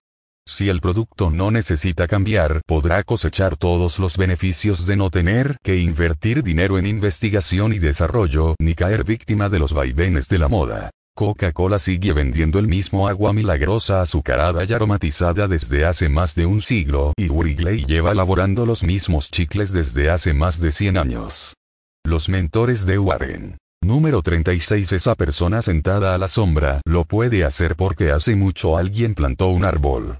Si 0.50 0.70
el 0.70 0.80
producto 0.80 1.30
no 1.30 1.50
necesita 1.50 2.06
cambiar, 2.06 2.62
podrá 2.64 3.04
cosechar 3.04 3.58
todos 3.58 3.98
los 3.98 4.16
beneficios 4.16 4.86
de 4.86 4.96
no 4.96 5.10
tener 5.10 5.58
que 5.62 5.76
invertir 5.76 6.42
dinero 6.42 6.78
en 6.78 6.86
investigación 6.86 7.74
y 7.74 7.78
desarrollo, 7.78 8.56
ni 8.58 8.74
caer 8.74 9.04
víctima 9.04 9.50
de 9.50 9.58
los 9.58 9.74
vaivenes 9.74 10.26
de 10.28 10.38
la 10.38 10.48
moda. 10.48 10.90
Coca-Cola 11.14 11.78
sigue 11.78 12.14
vendiendo 12.14 12.58
el 12.58 12.66
mismo 12.66 13.08
agua 13.08 13.34
milagrosa 13.34 14.00
azucarada 14.00 14.64
y 14.64 14.72
aromatizada 14.72 15.48
desde 15.48 15.84
hace 15.84 16.08
más 16.08 16.34
de 16.34 16.46
un 16.46 16.62
siglo, 16.62 17.12
y 17.18 17.28
Wrigley 17.28 17.84
lleva 17.84 18.12
elaborando 18.12 18.64
los 18.64 18.82
mismos 18.82 19.30
chicles 19.30 19.74
desde 19.74 20.08
hace 20.08 20.32
más 20.32 20.62
de 20.62 20.72
100 20.72 20.96
años. 20.96 21.54
Los 22.06 22.30
mentores 22.30 22.86
de 22.86 22.98
Warren. 22.98 23.58
Número 23.82 24.22
36 24.22 24.92
Esa 24.92 25.14
persona 25.14 25.60
sentada 25.60 26.14
a 26.14 26.18
la 26.18 26.26
sombra 26.26 26.80
lo 26.86 27.04
puede 27.04 27.44
hacer 27.44 27.76
porque 27.76 28.12
hace 28.12 28.34
mucho 28.34 28.78
alguien 28.78 29.14
plantó 29.14 29.48
un 29.48 29.66
árbol. 29.66 30.18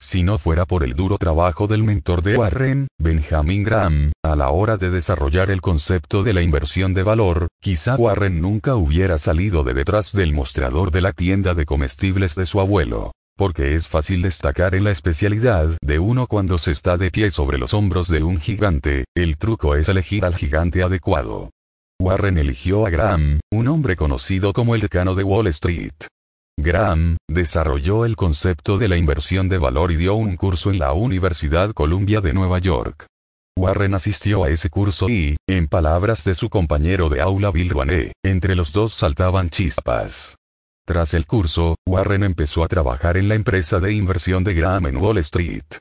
Si 0.00 0.22
no 0.22 0.38
fuera 0.38 0.64
por 0.64 0.84
el 0.84 0.94
duro 0.94 1.18
trabajo 1.18 1.66
del 1.66 1.82
mentor 1.82 2.22
de 2.22 2.36
Warren, 2.36 2.86
Benjamin 3.00 3.64
Graham, 3.64 4.12
a 4.24 4.36
la 4.36 4.50
hora 4.50 4.76
de 4.76 4.90
desarrollar 4.90 5.50
el 5.50 5.60
concepto 5.60 6.22
de 6.22 6.32
la 6.32 6.40
inversión 6.40 6.94
de 6.94 7.02
valor, 7.02 7.48
quizá 7.60 7.96
Warren 7.96 8.40
nunca 8.40 8.76
hubiera 8.76 9.18
salido 9.18 9.64
de 9.64 9.74
detrás 9.74 10.12
del 10.12 10.32
mostrador 10.32 10.92
de 10.92 11.02
la 11.02 11.12
tienda 11.12 11.54
de 11.54 11.66
comestibles 11.66 12.36
de 12.36 12.46
su 12.46 12.60
abuelo. 12.60 13.10
Porque 13.36 13.74
es 13.74 13.88
fácil 13.88 14.22
destacar 14.22 14.76
en 14.76 14.84
la 14.84 14.92
especialidad 14.92 15.76
de 15.82 15.98
uno 15.98 16.28
cuando 16.28 16.58
se 16.58 16.70
está 16.70 16.96
de 16.96 17.10
pie 17.10 17.30
sobre 17.30 17.58
los 17.58 17.74
hombros 17.74 18.08
de 18.08 18.22
un 18.22 18.38
gigante, 18.40 19.04
el 19.16 19.36
truco 19.36 19.74
es 19.74 19.88
elegir 19.88 20.24
al 20.24 20.36
gigante 20.36 20.82
adecuado. 20.82 21.50
Warren 22.00 22.38
eligió 22.38 22.86
a 22.86 22.90
Graham, 22.90 23.40
un 23.52 23.66
hombre 23.66 23.96
conocido 23.96 24.52
como 24.52 24.76
el 24.76 24.80
decano 24.80 25.16
de 25.16 25.24
Wall 25.24 25.48
Street. 25.48 25.92
Graham, 26.60 27.18
desarrolló 27.30 28.04
el 28.04 28.16
concepto 28.16 28.78
de 28.78 28.88
la 28.88 28.96
inversión 28.96 29.48
de 29.48 29.58
valor 29.58 29.92
y 29.92 29.96
dio 29.96 30.16
un 30.16 30.34
curso 30.34 30.70
en 30.70 30.80
la 30.80 30.92
Universidad 30.92 31.70
Columbia 31.72 32.20
de 32.20 32.32
Nueva 32.32 32.58
York. 32.58 33.06
Warren 33.56 33.94
asistió 33.94 34.42
a 34.42 34.50
ese 34.50 34.68
curso 34.68 35.08
y, 35.08 35.36
en 35.48 35.68
palabras 35.68 36.24
de 36.24 36.34
su 36.34 36.48
compañero 36.48 37.08
de 37.08 37.20
aula 37.20 37.52
Bill 37.52 37.70
Rouanet, 37.70 38.10
entre 38.24 38.56
los 38.56 38.72
dos 38.72 38.92
saltaban 38.92 39.50
chispas. 39.50 40.34
Tras 40.84 41.14
el 41.14 41.26
curso, 41.26 41.76
Warren 41.86 42.24
empezó 42.24 42.64
a 42.64 42.68
trabajar 42.68 43.16
en 43.16 43.28
la 43.28 43.36
empresa 43.36 43.78
de 43.78 43.92
inversión 43.92 44.42
de 44.42 44.54
Graham 44.54 44.86
en 44.86 44.96
Wall 44.96 45.18
Street. 45.18 45.78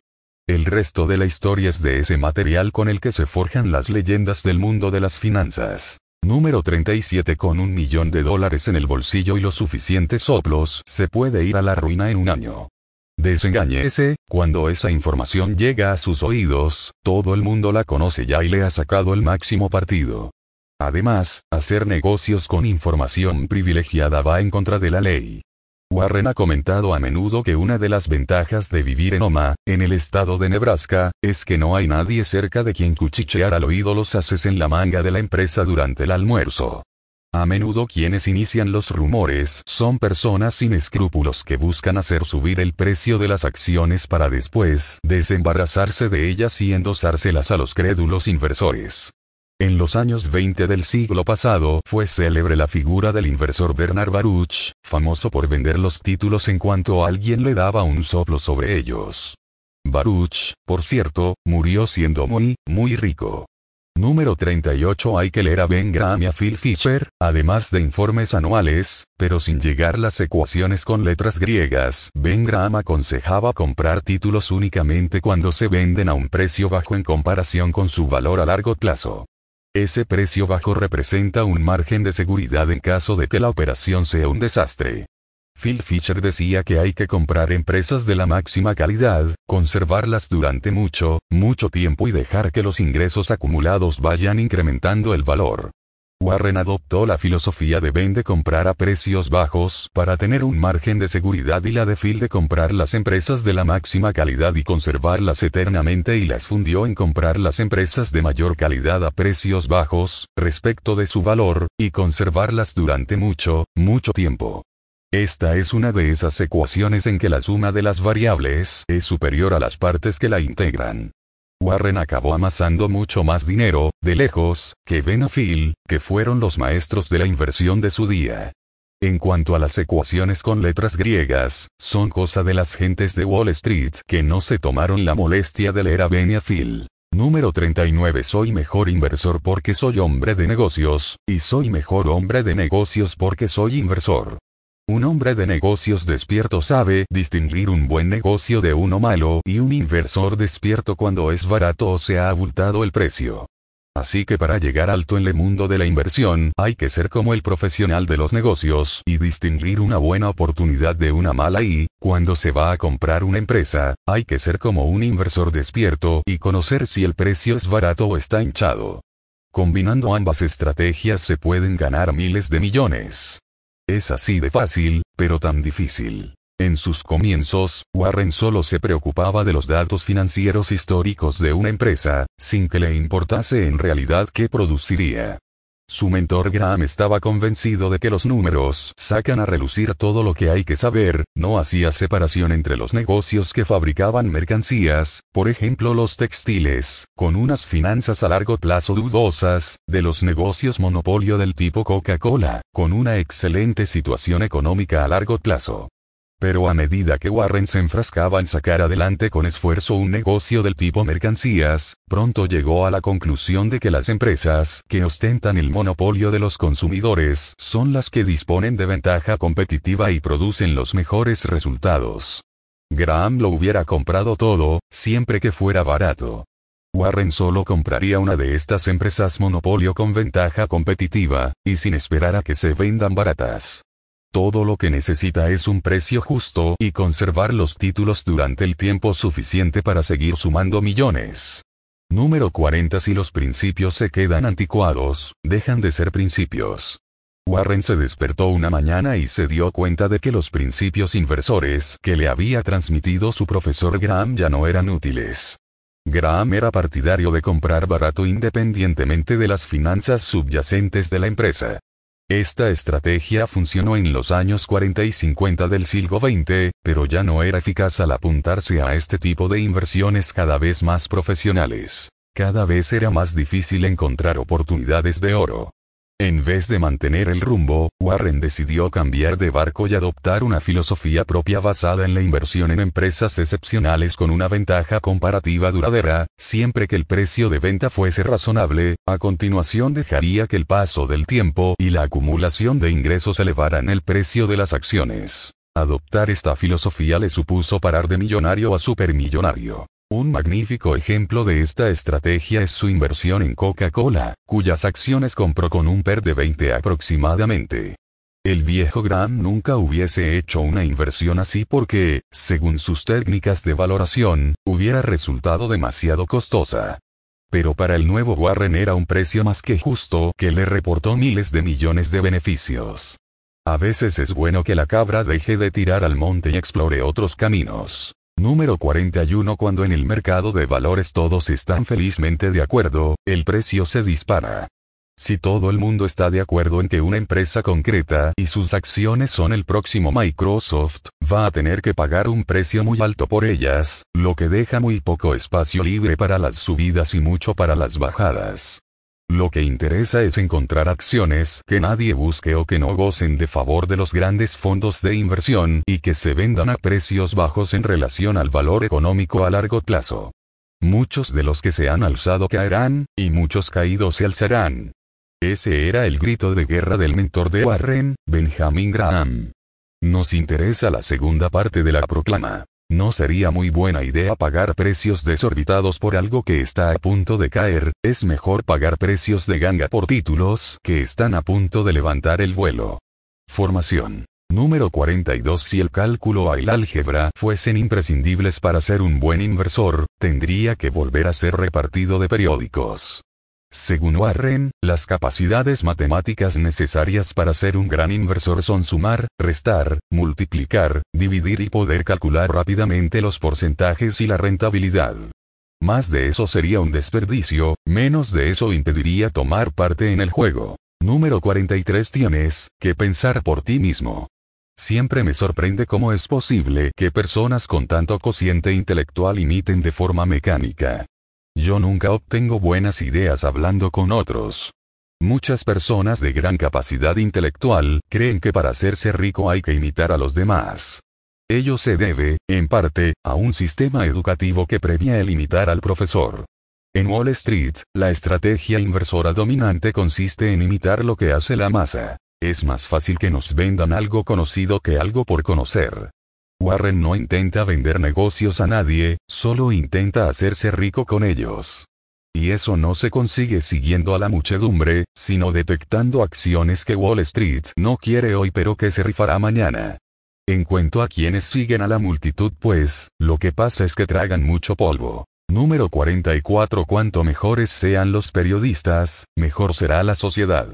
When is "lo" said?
190.22-190.34, 223.40-223.50, 234.66-234.78, 344.14-344.36, 349.30-349.50, 441.04-441.16, 463.20-463.38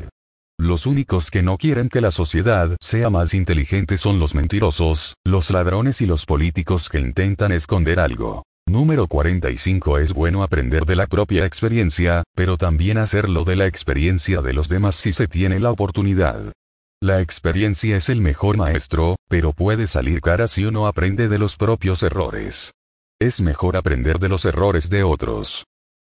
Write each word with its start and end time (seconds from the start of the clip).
Los 0.60 0.86
únicos 0.86 1.32
que 1.32 1.42
no 1.42 1.58
quieren 1.58 1.90
que 1.90 2.00
la 2.00 2.12
sociedad 2.12 2.78
sea 2.80 3.10
más 3.10 3.34
inteligente 3.34 3.98
son 3.98 4.20
los 4.20 4.36
mentirosos, 4.36 5.16
los 5.26 5.50
ladrones 5.50 6.00
y 6.02 6.06
los 6.06 6.26
políticos 6.26 6.90
que 6.90 7.00
intentan 7.00 7.52
esconder 7.52 8.00
algo. 8.00 8.44
Número 8.68 9.08
45 9.08 9.98
Es 9.98 10.14
bueno 10.14 10.44
aprender 10.44 10.86
de 10.86 10.96
la 10.96 11.08
propia 11.08 11.46
experiencia, 11.46 12.24
pero 12.36 12.58
también 12.58 12.98
hacerlo 12.98 13.44
de 13.44 13.56
la 13.56 13.66
experiencia 13.66 14.42
de 14.42 14.54
los 14.54 14.70
demás 14.70 14.96
si 14.96 15.12
se 15.12 15.28
tiene 15.28 15.60
la 15.60 15.72
oportunidad. 15.72 16.54
La 17.02 17.20
experiencia 17.20 17.98
es 17.98 18.08
el 18.10 18.22
mejor 18.22 18.56
maestro, 18.56 19.18
pero 19.28 19.54
puede 19.54 19.88
salir 19.88 20.22
cara 20.22 20.48
si 20.48 20.66
uno 20.66 20.88
aprende 20.88 21.28
de 21.28 21.40
los 21.40 21.58
propios 21.58 22.04
errores. 22.04 22.72
Es 23.20 23.42
mejor 23.42 23.76
aprender 23.76 24.20
de 24.20 24.30
los 24.30 24.46
errores 24.46 24.90
de 24.90 25.04
otros. 25.04 25.66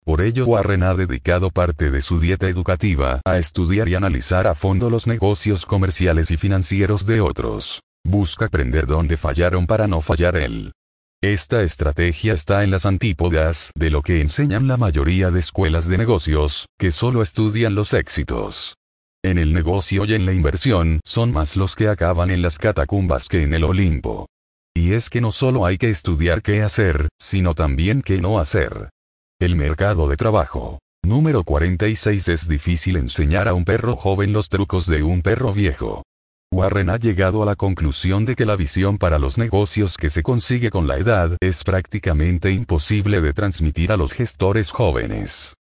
Por 0.04 0.20
ello 0.20 0.46
Warren 0.46 0.82
ha 0.82 0.94
dedicado 0.94 1.50
parte 1.50 1.90
de 1.92 2.02
su 2.02 2.18
dieta 2.18 2.48
educativa 2.48 3.20
a 3.24 3.38
estudiar 3.38 3.88
y 3.88 3.94
analizar 3.94 4.48
a 4.48 4.56
fondo 4.56 4.90
los 4.90 5.06
negocios 5.06 5.64
comerciales 5.64 6.32
y 6.32 6.36
financieros 6.36 7.06
de 7.06 7.20
otros. 7.20 7.82
Busca 8.04 8.46
aprender 8.46 8.86
dónde 8.86 9.16
fallaron 9.16 9.68
para 9.68 9.86
no 9.86 10.00
fallar 10.00 10.36
él. 10.36 10.72
Esta 11.22 11.62
estrategia 11.62 12.34
está 12.34 12.64
en 12.64 12.72
las 12.72 12.84
antípodas 12.84 13.70
de 13.76 13.90
lo 13.90 14.02
que 14.02 14.20
enseñan 14.20 14.66
la 14.66 14.76
mayoría 14.76 15.30
de 15.30 15.38
escuelas 15.38 15.88
de 15.88 15.98
negocios, 15.98 16.66
que 16.80 16.90
solo 16.90 17.22
estudian 17.22 17.76
los 17.76 17.94
éxitos. 17.94 18.74
En 19.22 19.38
el 19.38 19.52
negocio 19.52 20.04
y 20.04 20.14
en 20.14 20.26
la 20.26 20.32
inversión 20.32 20.98
son 21.04 21.32
más 21.32 21.56
los 21.56 21.76
que 21.76 21.86
acaban 21.86 22.32
en 22.32 22.42
las 22.42 22.58
catacumbas 22.58 23.28
que 23.28 23.42
en 23.42 23.54
el 23.54 23.62
Olimpo. 23.62 24.26
Y 24.74 24.94
es 24.94 25.08
que 25.10 25.20
no 25.20 25.30
solo 25.30 25.64
hay 25.64 25.78
que 25.78 25.90
estudiar 25.90 26.42
qué 26.42 26.62
hacer, 26.62 27.08
sino 27.20 27.54
también 27.54 28.02
qué 28.02 28.20
no 28.20 28.40
hacer. 28.40 28.90
El 29.42 29.56
mercado 29.56 30.06
de 30.06 30.16
trabajo. 30.16 30.78
Número 31.02 31.42
46 31.42 32.28
Es 32.28 32.48
difícil 32.48 32.94
enseñar 32.94 33.48
a 33.48 33.54
un 33.54 33.64
perro 33.64 33.96
joven 33.96 34.32
los 34.32 34.48
trucos 34.48 34.86
de 34.86 35.02
un 35.02 35.20
perro 35.20 35.52
viejo. 35.52 36.04
Warren 36.52 36.90
ha 36.90 36.96
llegado 36.96 37.42
a 37.42 37.46
la 37.46 37.56
conclusión 37.56 38.24
de 38.24 38.36
que 38.36 38.46
la 38.46 38.54
visión 38.54 38.98
para 38.98 39.18
los 39.18 39.38
negocios 39.38 39.96
que 39.96 40.10
se 40.10 40.22
consigue 40.22 40.70
con 40.70 40.86
la 40.86 40.96
edad 40.96 41.36
es 41.40 41.64
prácticamente 41.64 42.52
imposible 42.52 43.20
de 43.20 43.32
transmitir 43.32 43.90
a 43.90 43.96
los 43.96 44.12
gestores 44.12 44.70
jóvenes. 44.70 45.54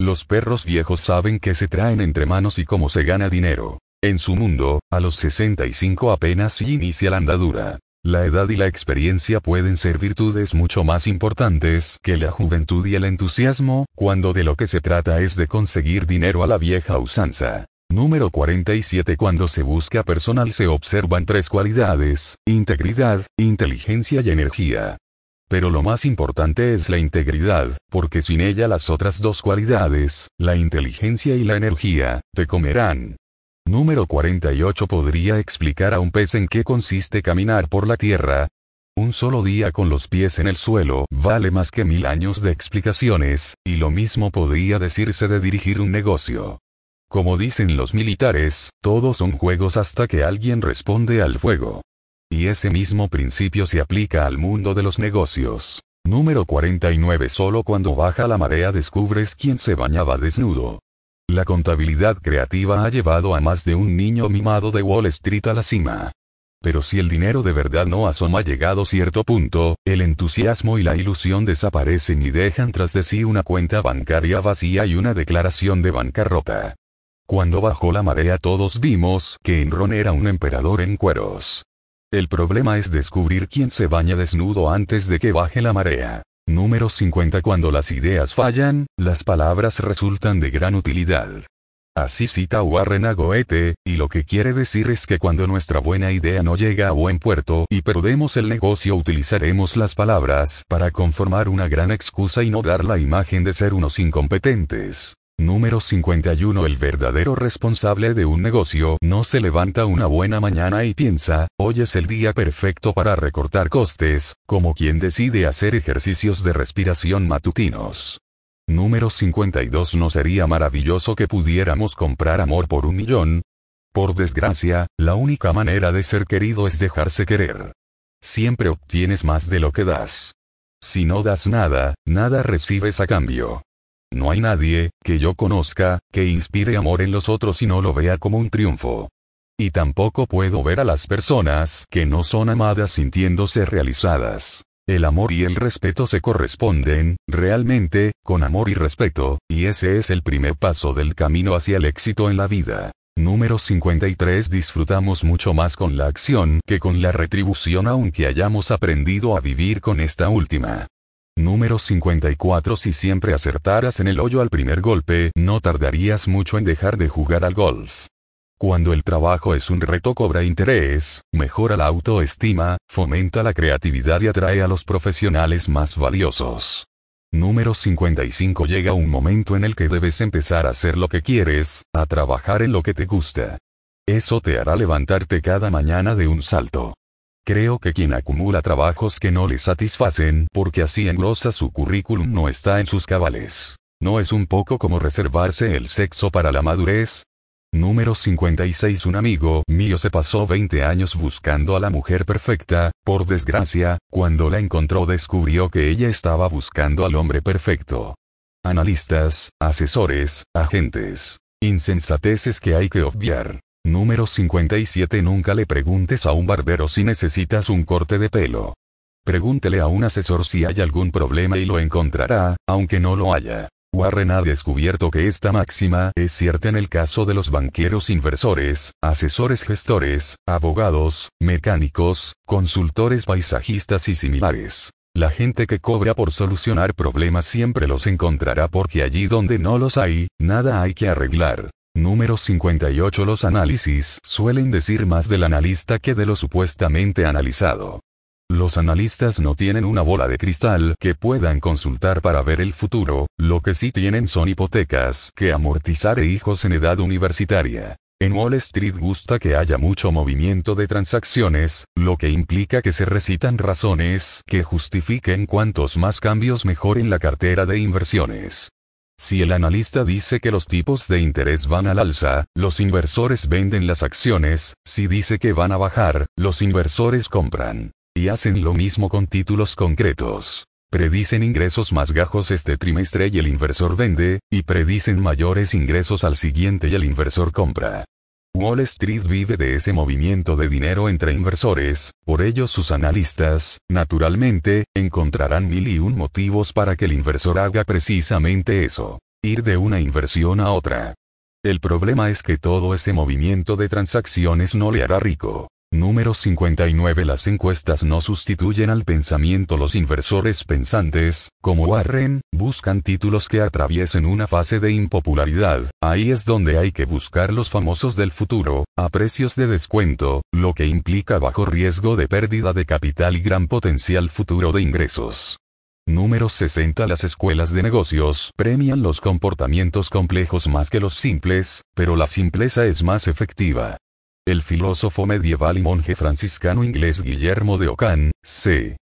Los 0.00 0.24
perros 0.24 0.64
viejos 0.64 0.98
saben 0.98 1.38
qué 1.38 1.54
se 1.54 1.68
traen 1.68 2.00
entre 2.00 2.26
manos 2.26 2.58
y 2.58 2.64
cómo 2.64 2.88
se 2.88 3.04
gana 3.04 3.28
dinero. 3.28 3.78
En 4.02 4.18
su 4.18 4.34
mundo, 4.34 4.80
a 4.90 4.98
los 4.98 5.14
65 5.14 6.10
apenas 6.10 6.60
inicia 6.60 7.10
la 7.10 7.18
andadura. 7.18 7.78
La 8.04 8.24
edad 8.24 8.48
y 8.48 8.56
la 8.56 8.68
experiencia 8.68 9.40
pueden 9.40 9.76
ser 9.76 9.98
virtudes 9.98 10.54
mucho 10.54 10.84
más 10.84 11.08
importantes 11.08 11.98
que 12.00 12.16
la 12.16 12.30
juventud 12.30 12.86
y 12.86 12.94
el 12.94 13.04
entusiasmo, 13.04 13.86
cuando 13.96 14.32
de 14.32 14.44
lo 14.44 14.54
que 14.54 14.68
se 14.68 14.80
trata 14.80 15.20
es 15.20 15.34
de 15.34 15.48
conseguir 15.48 16.06
dinero 16.06 16.44
a 16.44 16.46
la 16.46 16.58
vieja 16.58 16.98
usanza. 16.98 17.66
Número 17.90 18.30
47 18.30 19.16
Cuando 19.16 19.48
se 19.48 19.62
busca 19.62 20.04
personal 20.04 20.52
se 20.52 20.68
observan 20.68 21.26
tres 21.26 21.48
cualidades, 21.48 22.36
integridad, 22.46 23.26
inteligencia 23.36 24.20
y 24.20 24.30
energía. 24.30 24.98
Pero 25.48 25.68
lo 25.68 25.82
más 25.82 26.04
importante 26.04 26.74
es 26.74 26.90
la 26.90 26.98
integridad, 26.98 27.76
porque 27.90 28.22
sin 28.22 28.40
ella 28.40 28.68
las 28.68 28.90
otras 28.90 29.20
dos 29.20 29.42
cualidades, 29.42 30.28
la 30.38 30.54
inteligencia 30.54 31.34
y 31.34 31.42
la 31.42 31.56
energía, 31.56 32.20
te 32.32 32.46
comerán. 32.46 33.16
Número 33.68 34.06
48 34.06 34.86
Podría 34.86 35.38
explicar 35.38 35.92
a 35.92 36.00
un 36.00 36.10
pez 36.10 36.34
en 36.34 36.48
qué 36.48 36.64
consiste 36.64 37.20
caminar 37.20 37.68
por 37.68 37.86
la 37.86 37.98
tierra. 37.98 38.48
Un 38.96 39.12
solo 39.12 39.42
día 39.42 39.72
con 39.72 39.90
los 39.90 40.08
pies 40.08 40.38
en 40.38 40.48
el 40.48 40.56
suelo 40.56 41.04
vale 41.10 41.50
más 41.50 41.70
que 41.70 41.84
mil 41.84 42.06
años 42.06 42.40
de 42.40 42.50
explicaciones, 42.50 43.56
y 43.66 43.76
lo 43.76 43.90
mismo 43.90 44.30
podría 44.30 44.78
decirse 44.78 45.28
de 45.28 45.38
dirigir 45.38 45.82
un 45.82 45.90
negocio. 45.90 46.60
Como 47.10 47.36
dicen 47.36 47.76
los 47.76 47.92
militares, 47.92 48.70
todos 48.80 49.18
son 49.18 49.32
juegos 49.32 49.76
hasta 49.76 50.06
que 50.06 50.24
alguien 50.24 50.62
responde 50.62 51.20
al 51.20 51.38
fuego. 51.38 51.82
Y 52.30 52.46
ese 52.46 52.70
mismo 52.70 53.08
principio 53.08 53.66
se 53.66 53.82
aplica 53.82 54.24
al 54.24 54.38
mundo 54.38 54.72
de 54.72 54.82
los 54.82 54.98
negocios. 54.98 55.82
Número 56.06 56.46
49 56.46 57.28
Solo 57.28 57.64
cuando 57.64 57.94
baja 57.94 58.26
la 58.28 58.38
marea 58.38 58.72
descubres 58.72 59.34
quién 59.34 59.58
se 59.58 59.74
bañaba 59.74 60.16
desnudo. 60.16 60.78
La 61.30 61.44
contabilidad 61.44 62.16
creativa 62.16 62.84
ha 62.84 62.88
llevado 62.88 63.34
a 63.34 63.40
más 63.40 63.64
de 63.66 63.74
un 63.74 63.96
niño 63.96 64.30
mimado 64.30 64.70
de 64.70 64.80
Wall 64.80 65.04
Street 65.06 65.46
a 65.46 65.52
la 65.52 65.62
cima. 65.62 66.10
Pero 66.62 66.80
si 66.80 66.98
el 66.98 67.10
dinero 67.10 67.42
de 67.42 67.52
verdad 67.52 67.86
no 67.86 68.08
asoma 68.08 68.40
llegado 68.40 68.86
cierto 68.86 69.24
punto, 69.24 69.76
el 69.84 70.00
entusiasmo 70.00 70.78
y 70.78 70.82
la 70.82 70.96
ilusión 70.96 71.44
desaparecen 71.44 72.22
y 72.22 72.30
dejan 72.30 72.72
tras 72.72 72.94
de 72.94 73.02
sí 73.02 73.24
una 73.24 73.42
cuenta 73.42 73.82
bancaria 73.82 74.40
vacía 74.40 74.86
y 74.86 74.96
una 74.96 75.12
declaración 75.12 75.82
de 75.82 75.90
bancarrota. 75.90 76.74
Cuando 77.26 77.60
bajó 77.60 77.92
la 77.92 78.02
marea 78.02 78.38
todos 78.38 78.80
vimos 78.80 79.36
que 79.42 79.60
Enron 79.60 79.92
era 79.92 80.12
un 80.12 80.26
emperador 80.28 80.80
en 80.80 80.96
cueros. 80.96 81.62
El 82.10 82.28
problema 82.28 82.78
es 82.78 82.90
descubrir 82.90 83.48
quién 83.48 83.70
se 83.70 83.86
baña 83.86 84.16
desnudo 84.16 84.70
antes 84.70 85.08
de 85.08 85.18
que 85.18 85.32
baje 85.32 85.60
la 85.60 85.74
marea. 85.74 86.22
Número 86.48 86.88
50 86.88 87.42
Cuando 87.42 87.70
las 87.70 87.90
ideas 87.92 88.32
fallan, 88.32 88.86
las 88.96 89.22
palabras 89.22 89.80
resultan 89.80 90.40
de 90.40 90.48
gran 90.48 90.74
utilidad. 90.74 91.28
Así 91.94 92.26
cita 92.26 92.62
Warren 92.62 93.04
a 93.04 93.12
Goethe, 93.12 93.74
y 93.84 93.96
lo 93.96 94.08
que 94.08 94.24
quiere 94.24 94.54
decir 94.54 94.88
es 94.88 95.06
que 95.06 95.18
cuando 95.18 95.46
nuestra 95.46 95.78
buena 95.78 96.10
idea 96.10 96.42
no 96.42 96.56
llega 96.56 96.88
a 96.88 96.92
buen 96.92 97.18
puerto 97.18 97.66
y 97.68 97.82
perdemos 97.82 98.38
el 98.38 98.48
negocio 98.48 98.96
utilizaremos 98.96 99.76
las 99.76 99.94
palabras 99.94 100.64
para 100.68 100.90
conformar 100.90 101.50
una 101.50 101.68
gran 101.68 101.90
excusa 101.90 102.42
y 102.42 102.48
no 102.48 102.62
dar 102.62 102.82
la 102.82 102.96
imagen 102.96 103.44
de 103.44 103.52
ser 103.52 103.74
unos 103.74 103.98
incompetentes. 103.98 105.17
Número 105.40 105.80
51 105.80 106.66
El 106.66 106.76
verdadero 106.76 107.36
responsable 107.36 108.12
de 108.12 108.24
un 108.24 108.42
negocio 108.42 108.98
no 109.00 109.22
se 109.22 109.40
levanta 109.40 109.86
una 109.86 110.06
buena 110.06 110.40
mañana 110.40 110.84
y 110.84 110.94
piensa, 110.94 111.46
hoy 111.56 111.82
es 111.82 111.94
el 111.94 112.06
día 112.06 112.32
perfecto 112.32 112.92
para 112.92 113.14
recortar 113.14 113.68
costes, 113.68 114.34
como 114.48 114.74
quien 114.74 114.98
decide 114.98 115.46
hacer 115.46 115.76
ejercicios 115.76 116.42
de 116.42 116.52
respiración 116.52 117.28
matutinos. 117.28 118.18
Número 118.66 119.10
52 119.10 119.94
¿No 119.94 120.10
sería 120.10 120.48
maravilloso 120.48 121.14
que 121.14 121.28
pudiéramos 121.28 121.94
comprar 121.94 122.40
amor 122.40 122.66
por 122.66 122.84
un 122.84 122.96
millón? 122.96 123.42
Por 123.92 124.16
desgracia, 124.16 124.88
la 124.98 125.14
única 125.14 125.52
manera 125.52 125.92
de 125.92 126.02
ser 126.02 126.24
querido 126.24 126.66
es 126.66 126.80
dejarse 126.80 127.26
querer. 127.26 127.72
Siempre 128.20 128.70
obtienes 128.70 129.24
más 129.24 129.48
de 129.48 129.60
lo 129.60 129.70
que 129.70 129.84
das. 129.84 130.32
Si 130.82 131.04
no 131.04 131.22
das 131.22 131.46
nada, 131.46 131.94
nada 132.04 132.42
recibes 132.42 133.00
a 133.00 133.06
cambio. 133.06 133.62
No 134.12 134.30
hay 134.30 134.40
nadie, 134.40 134.90
que 135.04 135.18
yo 135.18 135.34
conozca, 135.34 136.00
que 136.12 136.26
inspire 136.26 136.76
amor 136.76 137.02
en 137.02 137.10
los 137.10 137.28
otros 137.28 137.62
y 137.62 137.66
no 137.66 137.82
lo 137.82 137.92
vea 137.92 138.18
como 138.18 138.38
un 138.38 138.50
triunfo. 138.50 139.08
Y 139.58 139.70
tampoco 139.70 140.26
puedo 140.26 140.62
ver 140.62 140.80
a 140.80 140.84
las 140.84 141.06
personas 141.06 141.84
que 141.90 142.06
no 142.06 142.22
son 142.22 142.48
amadas 142.48 142.92
sintiéndose 142.92 143.64
realizadas. 143.64 144.62
El 144.88 145.04
amor 145.04 145.32
y 145.32 145.44
el 145.44 145.54
respeto 145.54 146.06
se 146.06 146.22
corresponden, 146.22 147.16
realmente, 147.28 148.12
con 148.24 148.42
amor 148.42 148.70
y 148.70 148.74
respeto, 148.74 149.38
y 149.46 149.66
ese 149.66 149.98
es 149.98 150.08
el 150.08 150.22
primer 150.22 150.56
paso 150.56 150.94
del 150.94 151.14
camino 151.14 151.54
hacia 151.54 151.76
el 151.76 151.84
éxito 151.84 152.30
en 152.30 152.38
la 152.38 152.46
vida. 152.46 152.92
Número 153.18 153.58
53 153.58 154.48
Disfrutamos 154.48 155.24
mucho 155.24 155.52
más 155.52 155.76
con 155.76 155.96
la 155.96 156.06
acción 156.06 156.60
que 156.64 156.78
con 156.78 157.02
la 157.02 157.10
retribución 157.10 157.88
aunque 157.88 158.26
hayamos 158.26 158.70
aprendido 158.70 159.36
a 159.36 159.40
vivir 159.40 159.80
con 159.80 160.00
esta 160.00 160.28
última. 160.28 160.86
Número 161.38 161.78
54 161.78 162.76
Si 162.76 162.92
siempre 162.92 163.32
acertaras 163.32 164.00
en 164.00 164.08
el 164.08 164.18
hoyo 164.18 164.40
al 164.40 164.50
primer 164.50 164.80
golpe, 164.80 165.30
no 165.36 165.60
tardarías 165.60 166.26
mucho 166.26 166.58
en 166.58 166.64
dejar 166.64 166.96
de 166.96 167.08
jugar 167.08 167.44
al 167.44 167.54
golf. 167.54 168.08
Cuando 168.58 168.92
el 168.92 169.04
trabajo 169.04 169.54
es 169.54 169.70
un 169.70 169.80
reto 169.80 170.14
cobra 170.14 170.42
interés, 170.42 171.22
mejora 171.32 171.76
la 171.76 171.86
autoestima, 171.86 172.76
fomenta 172.88 173.44
la 173.44 173.52
creatividad 173.52 174.20
y 174.20 174.26
atrae 174.26 174.62
a 174.62 174.66
los 174.66 174.82
profesionales 174.82 175.68
más 175.68 175.96
valiosos. 175.96 176.88
Número 177.32 177.72
55 177.72 178.66
Llega 178.66 178.92
un 178.92 179.08
momento 179.08 179.54
en 179.54 179.62
el 179.62 179.76
que 179.76 179.86
debes 179.86 180.20
empezar 180.20 180.66
a 180.66 180.70
hacer 180.70 180.96
lo 180.96 181.06
que 181.06 181.22
quieres, 181.22 181.84
a 181.94 182.06
trabajar 182.06 182.62
en 182.62 182.72
lo 182.72 182.82
que 182.82 182.94
te 182.94 183.06
gusta. 183.06 183.58
Eso 184.08 184.40
te 184.40 184.58
hará 184.58 184.74
levantarte 184.74 185.40
cada 185.40 185.70
mañana 185.70 186.16
de 186.16 186.26
un 186.26 186.42
salto. 186.42 186.97
Creo 187.48 187.78
que 187.78 187.94
quien 187.94 188.12
acumula 188.12 188.60
trabajos 188.60 189.18
que 189.18 189.32
no 189.32 189.46
le 189.46 189.56
satisfacen 189.56 190.48
porque 190.52 190.82
así 190.82 191.08
engrosa 191.08 191.50
su 191.50 191.70
currículum 191.70 192.30
no 192.30 192.46
está 192.46 192.78
en 192.78 192.84
sus 192.84 193.06
cabales. 193.06 193.78
¿No 194.02 194.20
es 194.20 194.32
un 194.32 194.44
poco 194.44 194.76
como 194.76 194.98
reservarse 194.98 195.74
el 195.74 195.88
sexo 195.88 196.30
para 196.30 196.52
la 196.52 196.60
madurez? 196.60 197.22
Número 197.72 198.14
56 198.14 199.06
Un 199.06 199.16
amigo 199.16 199.62
mío 199.66 199.96
se 199.96 200.10
pasó 200.10 200.46
20 200.46 200.84
años 200.84 201.16
buscando 201.16 201.74
a 201.74 201.80
la 201.80 201.88
mujer 201.88 202.26
perfecta, 202.26 202.92
por 203.02 203.24
desgracia, 203.24 203.96
cuando 204.10 204.50
la 204.50 204.58
encontró 204.58 205.06
descubrió 205.06 205.70
que 205.70 205.88
ella 205.88 206.10
estaba 206.10 206.48
buscando 206.48 207.06
al 207.06 207.14
hombre 207.14 207.40
perfecto. 207.40 208.14
Analistas, 208.62 209.52
asesores, 209.58 210.44
agentes. 210.54 211.38
Insensateces 211.62 212.60
que 212.60 212.74
hay 212.74 212.90
que 212.90 213.00
obviar. 213.00 213.60
Número 213.88 214.26
57 214.26 215.22
Nunca 215.22 215.54
le 215.54 215.66
preguntes 215.66 216.26
a 216.26 216.32
un 216.32 216.46
barbero 216.46 216.88
si 216.88 217.04
necesitas 217.04 217.70
un 217.70 217.84
corte 217.84 218.18
de 218.18 218.28
pelo. 218.28 218.74
Pregúntele 219.24 219.80
a 219.80 219.86
un 219.86 220.04
asesor 220.04 220.44
si 220.44 220.64
hay 220.64 220.80
algún 220.80 221.10
problema 221.10 221.56
y 221.56 221.64
lo 221.64 221.78
encontrará, 221.78 222.56
aunque 222.68 223.00
no 223.00 223.16
lo 223.16 223.32
haya. 223.32 223.68
Warren 223.94 224.30
ha 224.30 224.42
descubierto 224.42 225.10
que 225.10 225.26
esta 225.26 225.50
máxima 225.50 226.12
es 226.14 226.32
cierta 226.32 226.68
en 226.68 226.76
el 226.76 226.90
caso 226.90 227.24
de 227.24 227.32
los 227.32 227.50
banqueros 227.50 228.10
inversores, 228.10 228.92
asesores 229.02 229.64
gestores, 229.64 230.36
abogados, 230.46 231.30
mecánicos, 231.40 232.34
consultores 232.46 233.24
paisajistas 233.24 234.08
y 234.08 234.14
similares. 234.14 234.90
La 235.16 235.30
gente 235.30 235.66
que 235.66 235.78
cobra 235.78 236.14
por 236.14 236.32
solucionar 236.32 236.94
problemas 236.94 237.46
siempre 237.46 237.88
los 237.88 238.06
encontrará 238.06 238.68
porque 238.68 239.02
allí 239.02 239.26
donde 239.26 239.58
no 239.58 239.78
los 239.78 239.96
hay, 239.96 240.28
nada 240.38 240.82
hay 240.82 240.92
que 240.92 241.08
arreglar. 241.08 241.70
Número 241.98 242.36
58 242.36 243.24
Los 243.24 243.44
análisis 243.44 244.20
suelen 244.22 244.70
decir 244.70 245.04
más 245.04 245.28
del 245.28 245.42
analista 245.42 245.98
que 245.98 246.14
de 246.14 246.26
lo 246.26 246.36
supuestamente 246.36 247.26
analizado. 247.26 248.00
Los 248.48 248.78
analistas 248.78 249.40
no 249.40 249.56
tienen 249.56 249.84
una 249.84 250.02
bola 250.02 250.28
de 250.28 250.38
cristal 250.38 250.94
que 251.00 251.16
puedan 251.16 251.58
consultar 251.58 252.22
para 252.22 252.40
ver 252.42 252.60
el 252.60 252.72
futuro, 252.72 253.26
lo 253.36 253.60
que 253.60 253.74
sí 253.74 253.90
tienen 253.90 254.28
son 254.28 254.48
hipotecas 254.48 255.32
que 255.34 255.52
amortizar 255.52 256.20
e 256.20 256.26
hijos 256.26 256.64
en 256.64 256.72
edad 256.72 257.00
universitaria. 257.00 257.96
En 258.20 258.32
Wall 258.32 258.54
Street 258.54 258.96
gusta 258.96 259.40
que 259.40 259.56
haya 259.56 259.76
mucho 259.76 260.12
movimiento 260.12 260.76
de 260.76 260.86
transacciones, 260.86 261.84
lo 261.96 262.16
que 262.16 262.30
implica 262.30 262.80
que 262.80 262.92
se 262.92 263.06
recitan 263.06 263.58
razones 263.58 264.42
que 264.46 264.62
justifiquen 264.62 265.46
cuantos 265.46 265.96
más 265.96 266.20
cambios 266.20 266.64
mejor 266.64 266.98
en 266.98 267.10
la 267.10 267.18
cartera 267.18 267.66
de 267.66 267.78
inversiones. 267.78 268.70
Si 269.20 269.42
el 269.42 269.50
analista 269.50 270.04
dice 270.04 270.38
que 270.38 270.52
los 270.52 270.66
tipos 270.66 271.08
de 271.08 271.20
interés 271.20 271.66
van 271.66 271.88
al 271.88 271.98
alza, 271.98 272.46
los 272.54 272.78
inversores 272.78 273.48
venden 273.48 273.88
las 273.88 274.04
acciones, 274.04 274.74
si 274.84 275.08
dice 275.08 275.40
que 275.40 275.52
van 275.52 275.72
a 275.72 275.76
bajar, 275.76 276.28
los 276.36 276.62
inversores 276.62 277.28
compran. 277.28 277.90
Y 278.14 278.28
hacen 278.28 278.62
lo 278.62 278.74
mismo 278.74 279.08
con 279.08 279.26
títulos 279.26 279.74
concretos. 279.74 280.66
Predicen 280.90 281.42
ingresos 281.42 281.92
más 281.92 282.12
gajos 282.12 282.50
este 282.52 282.78
trimestre 282.78 283.26
y 283.26 283.38
el 283.38 283.48
inversor 283.48 283.96
vende, 283.96 284.38
y 284.50 284.62
predicen 284.62 285.20
mayores 285.20 285.74
ingresos 285.74 286.22
al 286.22 286.36
siguiente 286.36 286.88
y 286.88 286.94
el 286.94 287.04
inversor 287.04 287.52
compra. 287.52 288.04
Wall 288.54 288.80
Street 288.80 289.22
vive 289.22 289.56
de 289.56 289.74
ese 289.74 289.92
movimiento 289.92 290.56
de 290.56 290.68
dinero 290.68 291.08
entre 291.08 291.32
inversores, 291.32 292.12
por 292.24 292.42
ello 292.42 292.66
sus 292.66 292.90
analistas, 292.90 293.78
naturalmente, 293.88 294.84
encontrarán 294.96 295.68
mil 295.68 295.86
y 295.86 295.98
un 295.98 296.16
motivos 296.16 296.72
para 296.72 296.96
que 296.96 297.04
el 297.04 297.12
inversor 297.12 297.58
haga 297.58 297.84
precisamente 297.84 298.84
eso. 298.84 299.20
Ir 299.42 299.62
de 299.62 299.76
una 299.76 300.00
inversión 300.00 300.58
a 300.58 300.72
otra. 300.72 301.14
El 301.64 301.80
problema 301.80 302.30
es 302.30 302.42
que 302.42 302.56
todo 302.56 302.94
ese 302.94 303.12
movimiento 303.12 303.76
de 303.76 303.88
transacciones 303.88 304.74
no 304.74 304.90
le 304.90 305.02
hará 305.02 305.18
rico. 305.18 305.68
Número 305.90 306.34
59 306.34 307.24
Las 307.24 307.46
encuestas 307.46 308.04
no 308.04 308.20
sustituyen 308.20 308.90
al 308.90 309.04
pensamiento. 309.04 309.78
Los 309.78 309.94
inversores 309.94 310.64
pensantes, 310.64 311.48
como 311.62 311.86
Warren, 311.86 312.42
buscan 312.52 313.00
títulos 313.00 313.48
que 313.48 313.62
atraviesen 313.62 314.26
una 314.26 314.46
fase 314.46 314.80
de 314.80 314.92
impopularidad. 314.92 315.90
Ahí 316.02 316.30
es 316.30 316.44
donde 316.44 316.78
hay 316.78 316.92
que 316.92 317.06
buscar 317.06 317.54
los 317.54 317.70
famosos 317.70 318.16
del 318.16 318.32
futuro, 318.32 318.84
a 318.98 319.08
precios 319.08 319.56
de 319.56 319.66
descuento, 319.66 320.42
lo 320.52 320.74
que 320.74 320.86
implica 320.86 321.38
bajo 321.38 321.64
riesgo 321.64 322.16
de 322.16 322.28
pérdida 322.28 322.74
de 322.74 322.84
capital 322.84 323.36
y 323.36 323.40
gran 323.40 323.66
potencial 323.66 324.28
futuro 324.28 324.72
de 324.72 324.82
ingresos. 324.82 325.56
Número 326.06 326.50
60 326.50 327.06
Las 327.06 327.24
escuelas 327.24 327.72
de 327.72 327.82
negocios 327.82 328.52
premian 328.56 329.02
los 329.02 329.22
comportamientos 329.22 330.10
complejos 330.10 330.68
más 330.68 330.90
que 330.90 331.00
los 331.00 331.14
simples, 331.14 331.82
pero 331.94 332.14
la 332.14 332.26
simpleza 332.26 332.84
es 332.84 333.02
más 333.02 333.26
efectiva. 333.26 333.96
El 334.48 334.62
filósofo 334.62 335.26
medieval 335.26 335.76
y 335.76 335.82
monje 335.82 336.16
franciscano 336.16 336.82
inglés 336.82 337.22
Guillermo 337.22 337.76
de 337.76 337.88
Ockham, 337.88 338.30
c. 338.42 338.96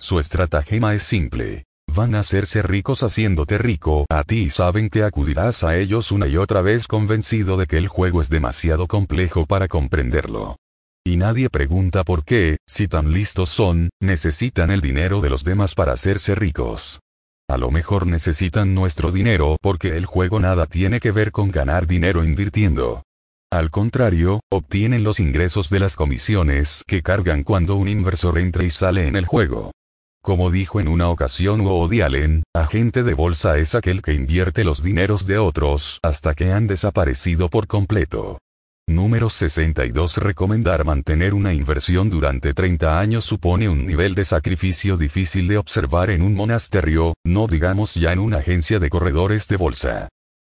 Su 0.00 0.18
estratagema 0.18 0.94
es 0.94 1.02
simple. 1.02 1.64
Van 1.86 2.14
a 2.14 2.20
hacerse 2.20 2.62
ricos 2.62 3.02
haciéndote 3.02 3.58
rico 3.58 4.06
a 4.08 4.24
ti 4.24 4.44
y 4.44 4.50
saben 4.50 4.88
que 4.88 5.04
acudirás 5.04 5.64
a 5.64 5.76
ellos 5.76 6.10
una 6.10 6.26
y 6.26 6.38
otra 6.38 6.62
vez 6.62 6.86
convencido 6.86 7.58
de 7.58 7.66
que 7.66 7.76
el 7.76 7.88
juego 7.88 8.22
es 8.22 8.30
demasiado 8.30 8.86
complejo 8.86 9.44
para 9.44 9.68
comprenderlo. 9.68 10.56
Y 11.04 11.16
nadie 11.16 11.50
pregunta 11.50 12.04
por 12.04 12.24
qué, 12.24 12.58
si 12.68 12.86
tan 12.86 13.12
listos 13.12 13.48
son, 13.48 13.90
necesitan 14.00 14.70
el 14.70 14.80
dinero 14.80 15.20
de 15.20 15.30
los 15.30 15.42
demás 15.42 15.74
para 15.74 15.92
hacerse 15.92 16.36
ricos. 16.36 17.00
A 17.48 17.58
lo 17.58 17.72
mejor 17.72 18.06
necesitan 18.06 18.74
nuestro 18.74 19.10
dinero 19.10 19.56
porque 19.60 19.96
el 19.96 20.06
juego 20.06 20.38
nada 20.38 20.66
tiene 20.66 21.00
que 21.00 21.10
ver 21.10 21.32
con 21.32 21.50
ganar 21.50 21.88
dinero 21.88 22.24
invirtiendo. 22.24 23.02
Al 23.52 23.70
contrario, 23.70 24.40
obtienen 24.50 25.02
los 25.02 25.18
ingresos 25.18 25.68
de 25.70 25.80
las 25.80 25.96
comisiones 25.96 26.84
que 26.86 27.02
cargan 27.02 27.42
cuando 27.42 27.76
un 27.76 27.88
inversor 27.88 28.38
entra 28.38 28.64
y 28.64 28.70
sale 28.70 29.06
en 29.08 29.16
el 29.16 29.26
juego. 29.26 29.72
Como 30.22 30.52
dijo 30.52 30.78
en 30.78 30.86
una 30.86 31.10
ocasión 31.10 31.62
Woody 31.62 32.00
Allen, 32.00 32.44
agente 32.54 33.02
de 33.02 33.14
bolsa 33.14 33.58
es 33.58 33.74
aquel 33.74 34.02
que 34.02 34.14
invierte 34.14 34.62
los 34.62 34.84
dineros 34.84 35.26
de 35.26 35.38
otros 35.38 35.98
hasta 36.04 36.32
que 36.34 36.52
han 36.52 36.68
desaparecido 36.68 37.50
por 37.50 37.66
completo. 37.66 38.38
Número 38.88 39.30
62. 39.30 40.18
Recomendar 40.18 40.84
mantener 40.84 41.34
una 41.34 41.52
inversión 41.52 42.10
durante 42.10 42.52
30 42.52 42.98
años 42.98 43.24
supone 43.24 43.68
un 43.68 43.86
nivel 43.86 44.14
de 44.14 44.24
sacrificio 44.24 44.96
difícil 44.96 45.46
de 45.48 45.56
observar 45.58 46.10
en 46.10 46.22
un 46.22 46.34
monasterio, 46.34 47.14
no 47.24 47.46
digamos 47.46 47.94
ya 47.94 48.12
en 48.12 48.18
una 48.18 48.38
agencia 48.38 48.78
de 48.80 48.90
corredores 48.90 49.46
de 49.48 49.56
bolsa. 49.56 50.08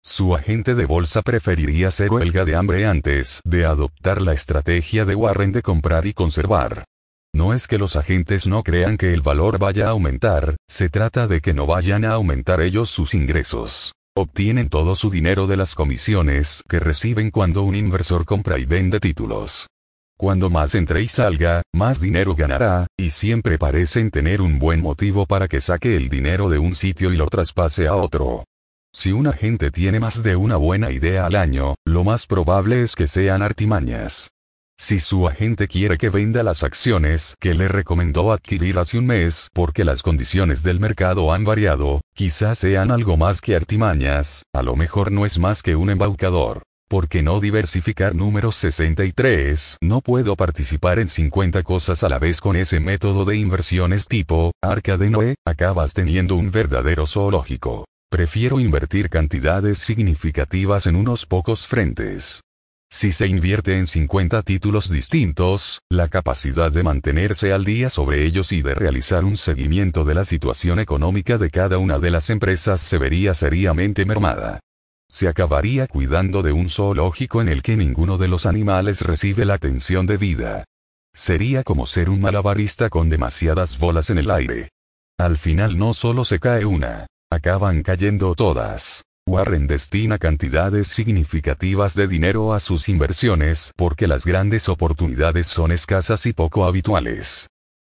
Su 0.04 0.36
agente 0.36 0.76
de 0.76 0.86
bolsa 0.86 1.22
preferiría 1.22 1.90
ser 1.90 2.12
huelga 2.12 2.46
de 2.46 2.56
hambre 2.56 2.86
antes 2.86 3.42
de 3.44 3.66
adoptar 3.66 4.22
la 4.22 4.34
estrategia 4.34 5.04
de 5.06 5.16
Warren 5.16 5.52
de 5.52 5.62
comprar 5.62 6.06
y 6.06 6.14
conservar. 6.14 6.86
No 7.34 7.54
es 7.54 7.68
que 7.68 7.78
los 7.78 7.96
agentes 7.96 8.48
no 8.48 8.64
crean 8.64 8.98
que 8.98 9.14
el 9.14 9.22
valor 9.22 9.60
vaya 9.60 9.88
a 9.88 9.92
aumentar, 9.92 10.58
se 10.70 10.90
trata 10.90 11.28
de 11.28 11.42
que 11.42 11.54
no 11.54 11.66
vayan 11.66 12.06
a 12.06 12.12
aumentar 12.12 12.62
ellos 12.62 12.90
sus 12.90 13.14
ingresos. 13.14 13.94
Obtienen 14.20 14.68
todo 14.70 14.96
su 14.96 15.12
dinero 15.12 15.46
de 15.46 15.58
las 15.58 15.76
comisiones 15.76 16.64
que 16.68 16.80
reciben 16.80 17.30
cuando 17.30 17.62
un 17.62 17.76
inversor 17.76 18.26
compra 18.26 18.58
y 18.58 18.66
vende 18.66 19.00
títulos. 19.00 19.68
Cuando 20.18 20.50
más 20.50 20.74
entre 20.74 21.04
y 21.04 21.08
salga, 21.08 21.62
más 21.72 22.02
dinero 22.02 22.34
ganará, 22.34 22.88
y 22.98 23.12
siempre 23.12 23.60
parecen 23.60 24.10
tener 24.10 24.42
un 24.42 24.58
buen 24.58 24.82
motivo 24.82 25.28
para 25.28 25.48
que 25.48 25.62
saque 25.62 25.96
el 25.96 26.10
dinero 26.10 26.50
de 26.50 26.58
un 26.58 26.74
sitio 26.74 27.14
y 27.14 27.16
lo 27.16 27.28
traspase 27.28 27.86
a 27.86 27.96
otro. 27.96 28.44
Si 28.92 29.12
un 29.12 29.28
agente 29.28 29.70
tiene 29.70 30.00
más 30.00 30.24
de 30.24 30.36
una 30.36 30.56
buena 30.56 30.90
idea 30.90 31.28
al 31.28 31.36
año, 31.36 31.76
lo 31.86 32.04
más 32.04 32.26
probable 32.26 32.82
es 32.82 32.96
que 32.96 33.06
sean 33.06 33.44
artimañas. 33.44 34.32
Si 34.80 35.00
su 35.00 35.28
agente 35.28 35.68
quiere 35.68 35.98
que 35.98 36.12
venda 36.12 36.44
las 36.44 36.64
acciones 36.64 37.36
que 37.40 37.56
le 37.56 37.68
recomendó 37.68 38.32
adquirir 38.32 38.78
hace 38.78 39.00
un 39.00 39.08
mes 39.08 39.50
porque 39.52 39.84
las 39.84 40.04
condiciones 40.04 40.62
del 40.62 40.80
mercado 40.80 41.34
han 41.34 41.44
variado, 41.44 42.02
quizás 42.14 42.60
sean 42.60 42.92
algo 42.92 43.18
más 43.18 43.42
que 43.42 43.56
artimañas, 43.56 44.44
a 44.54 44.62
lo 44.62 44.76
mejor 44.76 45.12
no 45.12 45.26
es 45.26 45.40
más 45.40 45.64
que 45.64 45.76
un 45.76 45.90
embaucador. 45.90 46.62
¿Por 46.88 47.10
qué 47.10 47.24
no 47.24 47.40
diversificar 47.40 48.14
número 48.14 48.52
63? 48.52 49.78
No 49.82 50.00
puedo 50.02 50.36
participar 50.36 51.00
en 51.00 51.08
50 51.08 51.64
cosas 51.64 52.04
a 52.04 52.10
la 52.10 52.20
vez 52.20 52.40
con 52.40 52.56
ese 52.56 52.80
método 52.80 53.26
de 53.26 53.36
inversiones 53.36 54.08
tipo, 54.08 54.52
arca 54.64 54.96
de 54.96 55.10
Noé, 55.10 55.36
acabas 55.46 55.94
teniendo 55.94 56.36
un 56.36 56.52
verdadero 56.52 57.08
zoológico. 57.08 57.86
Prefiero 58.10 58.60
invertir 58.60 59.10
cantidades 59.10 59.80
significativas 59.80 60.86
en 60.88 60.96
unos 60.96 61.26
pocos 61.26 61.68
frentes. 61.68 62.42
Si 62.90 63.12
se 63.12 63.28
invierte 63.28 63.78
en 63.78 63.86
50 63.86 64.42
títulos 64.44 64.90
distintos, 64.90 65.82
la 65.90 66.08
capacidad 66.08 66.72
de 66.72 66.84
mantenerse 66.84 67.52
al 67.52 67.66
día 67.66 67.90
sobre 67.90 68.26
ellos 68.26 68.52
y 68.52 68.62
de 68.62 68.76
realizar 68.76 69.26
un 69.26 69.38
seguimiento 69.38 70.06
de 70.06 70.16
la 70.16 70.24
situación 70.24 70.80
económica 70.80 71.38
de 71.38 71.50
cada 71.50 71.78
una 71.78 72.00
de 72.00 72.12
las 72.12 72.30
empresas 72.30 72.80
se 72.80 72.98
vería 72.98 73.34
seriamente 73.34 74.06
mermada. 74.06 74.62
Se 75.10 75.28
acabaría 75.28 75.88
cuidando 75.88 76.42
de 76.42 76.52
un 76.52 76.70
zoológico 76.70 77.42
en 77.42 77.50
el 77.50 77.62
que 77.62 77.78
ninguno 77.78 78.18
de 78.18 78.28
los 78.28 78.46
animales 78.46 79.02
recibe 79.02 79.46
la 79.46 79.56
atención 79.56 80.06
debida. 80.06 80.64
Sería 81.14 81.64
como 81.64 81.86
ser 81.86 82.10
un 82.10 82.22
malabarista 82.22 82.90
con 82.90 83.10
demasiadas 83.10 83.80
bolas 83.80 84.10
en 84.10 84.18
el 84.18 84.32
aire. 84.32 84.70
Al 85.18 85.38
final 85.38 85.78
no 85.78 85.94
solo 85.94 86.26
se 86.26 86.40
cae 86.40 86.66
una, 86.66 87.08
acaban 87.32 87.84
cayendo 87.84 88.36
todas. 88.36 89.04
Warren 89.28 89.68
destina 89.68 90.18
cantidades 90.18 90.88
significativas 90.88 91.96
de 91.96 92.08
dinero 92.08 92.54
a 92.54 92.62
sus 92.62 92.88
inversiones 92.88 93.74
porque 93.76 94.08
las 94.08 94.26
grandes 94.26 94.70
oportunidades 94.70 95.48
son 95.48 95.74
escasas 95.74 96.26
y 96.26 96.32
poco 96.32 96.66
habituales. 96.66 97.48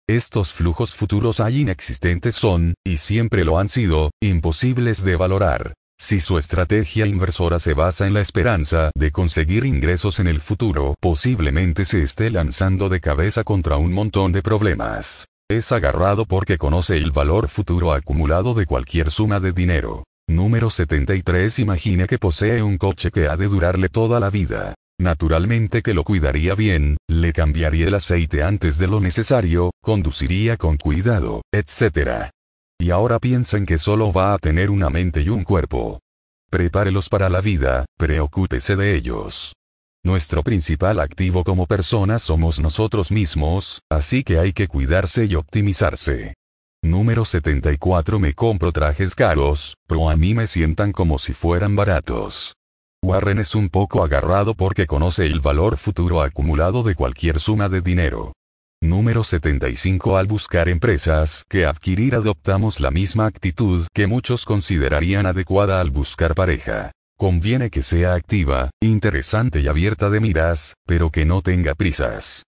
Estos 0.10 0.52
flujos 0.52 0.96
futuros 0.96 1.40
hay 1.40 1.62
inexistentes 1.62 2.34
son, 2.34 2.74
y 2.84 2.98
siempre 2.98 3.46
lo 3.46 3.60
han 3.60 3.70
sido, 3.70 4.10
imposibles 4.20 5.04
de 5.04 5.16
valorar. 5.16 5.76
Si 6.00 6.20
su 6.20 6.40
estrategia 6.40 7.06
inversora 7.06 7.60
se 7.60 7.76
basa 7.76 8.08
en 8.08 8.16
la 8.16 8.22
esperanza 8.22 8.90
de 8.96 9.12
conseguir 9.12 9.64
ingresos 9.64 10.20
en 10.20 10.26
el 10.26 10.42
futuro, 10.42 10.96
posiblemente 11.00 11.86
se 11.86 12.02
esté 12.02 12.32
lanzando 12.32 12.90
de 12.90 13.00
cabeza 13.00 13.44
contra 13.44 13.78
un 13.78 13.94
montón 13.94 14.32
de 14.32 14.42
problemas. 14.42 15.28
Es 15.50 15.72
agarrado 15.72 16.26
porque 16.26 16.58
conoce 16.58 16.98
el 16.98 17.12
valor 17.12 17.50
futuro 17.50 17.92
acumulado 17.92 18.54
de 18.54 18.66
cualquier 18.66 19.12
suma 19.12 19.40
de 19.40 19.52
dinero. 19.52 20.04
Número 20.28 20.70
73 20.70 21.60
Imagine 21.60 22.08
que 22.08 22.18
posee 22.18 22.64
un 22.64 22.78
coche 22.78 23.12
que 23.12 23.28
ha 23.28 23.36
de 23.36 23.48
durarle 23.48 23.90
toda 23.90 24.20
la 24.20 24.30
vida. 24.30 24.74
Naturalmente 25.00 25.82
que 25.82 25.94
lo 25.94 26.04
cuidaría 26.04 26.56
bien, 26.56 26.98
le 27.10 27.34
cambiaría 27.34 27.88
el 27.88 27.96
aceite 27.96 28.42
antes 28.42 28.78
de 28.78 28.88
lo 28.88 29.02
necesario, 29.02 29.72
conduciría 29.82 30.56
con 30.56 30.78
cuidado, 30.78 31.42
etc. 31.52 32.30
Y 32.80 32.92
ahora 32.92 33.20
piensen 33.20 33.66
que 33.66 33.78
solo 33.78 34.14
va 34.14 34.34
a 34.34 34.38
tener 34.38 34.70
una 34.70 34.90
mente 34.90 35.22
y 35.22 35.30
un 35.30 35.44
cuerpo. 35.44 36.00
Prepárelos 36.50 37.10
para 37.10 37.30
la 37.30 37.42
vida, 37.42 37.86
preocúpese 37.98 38.76
de 38.76 38.96
ellos. 38.96 39.54
Nuestro 40.06 40.44
principal 40.44 41.00
activo 41.00 41.46
como 41.46 41.66
personas 41.66 42.24
somos 42.24 42.60
nosotros 42.60 43.10
mismos, 43.10 43.82
así 43.90 44.26
que 44.26 44.38
hay 44.38 44.52
que 44.52 44.68
cuidarse 44.68 45.24
y 45.26 45.36
optimizarse. 45.36 46.34
Número 46.84 47.24
74 47.24 48.20
Me 48.20 48.34
compro 48.34 48.74
trajes 48.74 49.16
caros, 49.16 49.78
pero 49.88 50.10
a 50.10 50.18
mí 50.18 50.34
me 50.34 50.48
sientan 50.48 50.92
como 50.92 51.18
si 51.20 51.32
fueran 51.34 51.78
baratos. 51.78 52.54
Warren 53.02 53.40
es 53.40 53.56
un 53.56 53.70
poco 53.70 54.04
agarrado 54.04 54.56
porque 54.56 54.88
conoce 54.88 55.26
el 55.26 55.40
valor 55.40 55.78
futuro 55.78 56.22
acumulado 56.22 56.84
de 56.84 56.96
cualquier 56.96 57.40
suma 57.40 57.70
de 57.70 57.80
dinero. 57.80 58.34
Número 58.82 59.24
75 59.24 60.18
Al 60.18 60.28
buscar 60.28 60.68
empresas 60.68 61.46
que 61.48 61.66
adquirir 61.66 62.16
adoptamos 62.16 62.82
la 62.82 62.92
misma 62.92 63.26
actitud 63.26 63.88
que 63.94 64.08
muchos 64.08 64.44
considerarían 64.44 65.26
adecuada 65.28 65.80
al 65.80 65.92
buscar 65.92 66.36
pareja. 66.36 66.92
Conviene 67.24 67.70
que 67.70 67.84
sea 67.84 68.16
activa, 68.16 68.70
interesante 68.82 69.62
y 69.62 69.70
abierta 69.70 70.10
de 70.10 70.20
miras, 70.20 70.74
pero 70.86 71.10
que 71.10 71.24
no 71.24 71.42
tenga 71.42 71.74
prisas. 71.74 72.44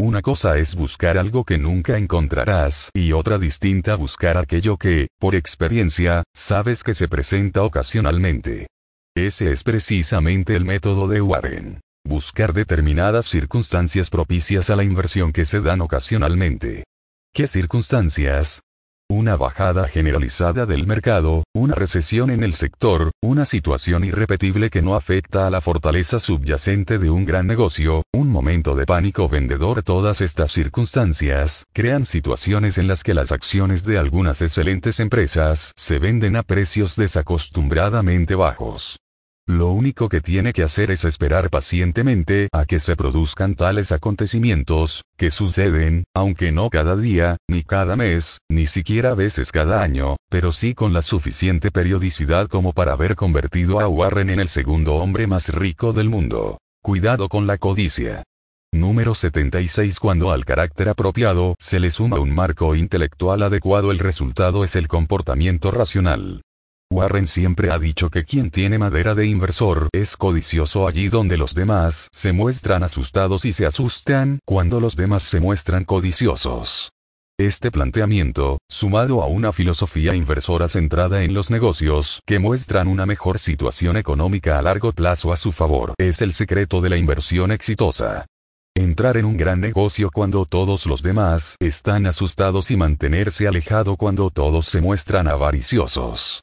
Una 0.00 0.22
cosa 0.22 0.56
es 0.56 0.76
buscar 0.76 1.18
algo 1.18 1.42
que 1.42 1.58
nunca 1.58 1.98
encontrarás 1.98 2.90
y 2.94 3.10
otra 3.10 3.38
distinta 3.38 3.96
buscar 3.96 4.38
aquello 4.38 4.76
que, 4.76 5.08
por 5.18 5.34
experiencia, 5.34 6.22
sabes 6.32 6.84
que 6.84 6.94
se 6.94 7.08
presenta 7.08 7.64
ocasionalmente. 7.64 8.68
Ese 9.16 9.50
es 9.50 9.64
precisamente 9.64 10.54
el 10.54 10.64
método 10.64 11.08
de 11.08 11.20
Warren. 11.20 11.80
Buscar 12.06 12.52
determinadas 12.52 13.26
circunstancias 13.26 14.10
propicias 14.10 14.70
a 14.70 14.76
la 14.76 14.84
inversión 14.84 15.32
que 15.32 15.44
se 15.44 15.60
dan 15.60 15.80
ocasionalmente. 15.80 16.84
¿Qué 17.34 17.48
circunstancias? 17.48 18.60
Una 19.10 19.36
bajada 19.36 19.88
generalizada 19.88 20.66
del 20.66 20.86
mercado, 20.86 21.42
una 21.52 21.74
recesión 21.74 22.30
en 22.30 22.44
el 22.44 22.54
sector, 22.54 23.10
una 23.20 23.44
situación 23.44 24.04
irrepetible 24.04 24.70
que 24.70 24.82
no 24.82 24.94
afecta 24.94 25.48
a 25.48 25.50
la 25.50 25.60
fortaleza 25.60 26.20
subyacente 26.20 26.98
de 26.98 27.10
un 27.10 27.24
gran 27.24 27.48
negocio, 27.48 28.04
un 28.12 28.30
momento 28.30 28.76
de 28.76 28.86
pánico 28.86 29.28
vendedor. 29.28 29.82
Todas 29.82 30.20
estas 30.20 30.52
circunstancias 30.52 31.64
crean 31.72 32.06
situaciones 32.06 32.78
en 32.78 32.86
las 32.86 33.02
que 33.02 33.14
las 33.14 33.32
acciones 33.32 33.84
de 33.84 33.98
algunas 33.98 34.42
excelentes 34.42 35.00
empresas 35.00 35.72
se 35.76 35.98
venden 35.98 36.36
a 36.36 36.44
precios 36.44 36.94
desacostumbradamente 36.94 38.36
bajos. 38.36 39.00
Lo 39.50 39.72
único 39.72 40.08
que 40.08 40.20
tiene 40.20 40.52
que 40.52 40.62
hacer 40.62 40.92
es 40.92 41.04
esperar 41.04 41.50
pacientemente 41.50 42.48
a 42.52 42.66
que 42.66 42.78
se 42.78 42.94
produzcan 42.94 43.56
tales 43.56 43.90
acontecimientos, 43.90 45.02
que 45.16 45.32
suceden, 45.32 46.04
aunque 46.14 46.52
no 46.52 46.70
cada 46.70 46.94
día, 46.94 47.36
ni 47.48 47.64
cada 47.64 47.96
mes, 47.96 48.38
ni 48.48 48.66
siquiera 48.66 49.10
a 49.10 49.14
veces 49.16 49.50
cada 49.50 49.82
año, 49.82 50.14
pero 50.30 50.52
sí 50.52 50.72
con 50.72 50.92
la 50.92 51.02
suficiente 51.02 51.72
periodicidad 51.72 52.46
como 52.46 52.72
para 52.72 52.92
haber 52.92 53.16
convertido 53.16 53.80
a 53.80 53.88
Warren 53.88 54.30
en 54.30 54.38
el 54.38 54.46
segundo 54.46 54.94
hombre 54.94 55.26
más 55.26 55.48
rico 55.48 55.92
del 55.92 56.08
mundo. 56.08 56.58
Cuidado 56.80 57.28
con 57.28 57.48
la 57.48 57.58
codicia. 57.58 58.22
Número 58.72 59.16
76 59.16 59.98
Cuando 59.98 60.30
al 60.30 60.44
carácter 60.44 60.90
apropiado 60.90 61.56
se 61.58 61.80
le 61.80 61.90
suma 61.90 62.20
un 62.20 62.32
marco 62.32 62.76
intelectual 62.76 63.42
adecuado 63.42 63.90
el 63.90 63.98
resultado 63.98 64.62
es 64.62 64.76
el 64.76 64.86
comportamiento 64.86 65.72
racional. 65.72 66.42
Warren 66.92 67.28
siempre 67.28 67.70
ha 67.70 67.78
dicho 67.78 68.10
que 68.10 68.24
quien 68.24 68.50
tiene 68.50 68.76
madera 68.76 69.14
de 69.14 69.24
inversor 69.24 69.88
es 69.92 70.16
codicioso 70.16 70.88
allí 70.88 71.08
donde 71.08 71.36
los 71.36 71.54
demás 71.54 72.08
se 72.12 72.32
muestran 72.32 72.82
asustados 72.82 73.44
y 73.44 73.52
se 73.52 73.64
asustan 73.64 74.40
cuando 74.44 74.80
los 74.80 74.96
demás 74.96 75.22
se 75.22 75.38
muestran 75.38 75.84
codiciosos. 75.84 76.90
Este 77.38 77.70
planteamiento, 77.70 78.58
sumado 78.68 79.22
a 79.22 79.28
una 79.28 79.52
filosofía 79.52 80.16
inversora 80.16 80.66
centrada 80.66 81.22
en 81.22 81.32
los 81.32 81.48
negocios 81.48 82.22
que 82.26 82.40
muestran 82.40 82.88
una 82.88 83.06
mejor 83.06 83.38
situación 83.38 83.96
económica 83.96 84.58
a 84.58 84.62
largo 84.62 84.90
plazo 84.90 85.32
a 85.32 85.36
su 85.36 85.52
favor, 85.52 85.94
es 85.96 86.20
el 86.22 86.32
secreto 86.32 86.80
de 86.80 86.90
la 86.90 86.96
inversión 86.96 87.52
exitosa. 87.52 88.26
Entrar 88.76 89.16
en 89.16 89.26
un 89.26 89.36
gran 89.36 89.60
negocio 89.60 90.10
cuando 90.12 90.44
todos 90.44 90.86
los 90.86 91.02
demás 91.02 91.54
están 91.60 92.06
asustados 92.06 92.72
y 92.72 92.76
mantenerse 92.76 93.46
alejado 93.46 93.96
cuando 93.96 94.28
todos 94.30 94.66
se 94.66 94.80
muestran 94.80 95.28
avariciosos. 95.28 96.42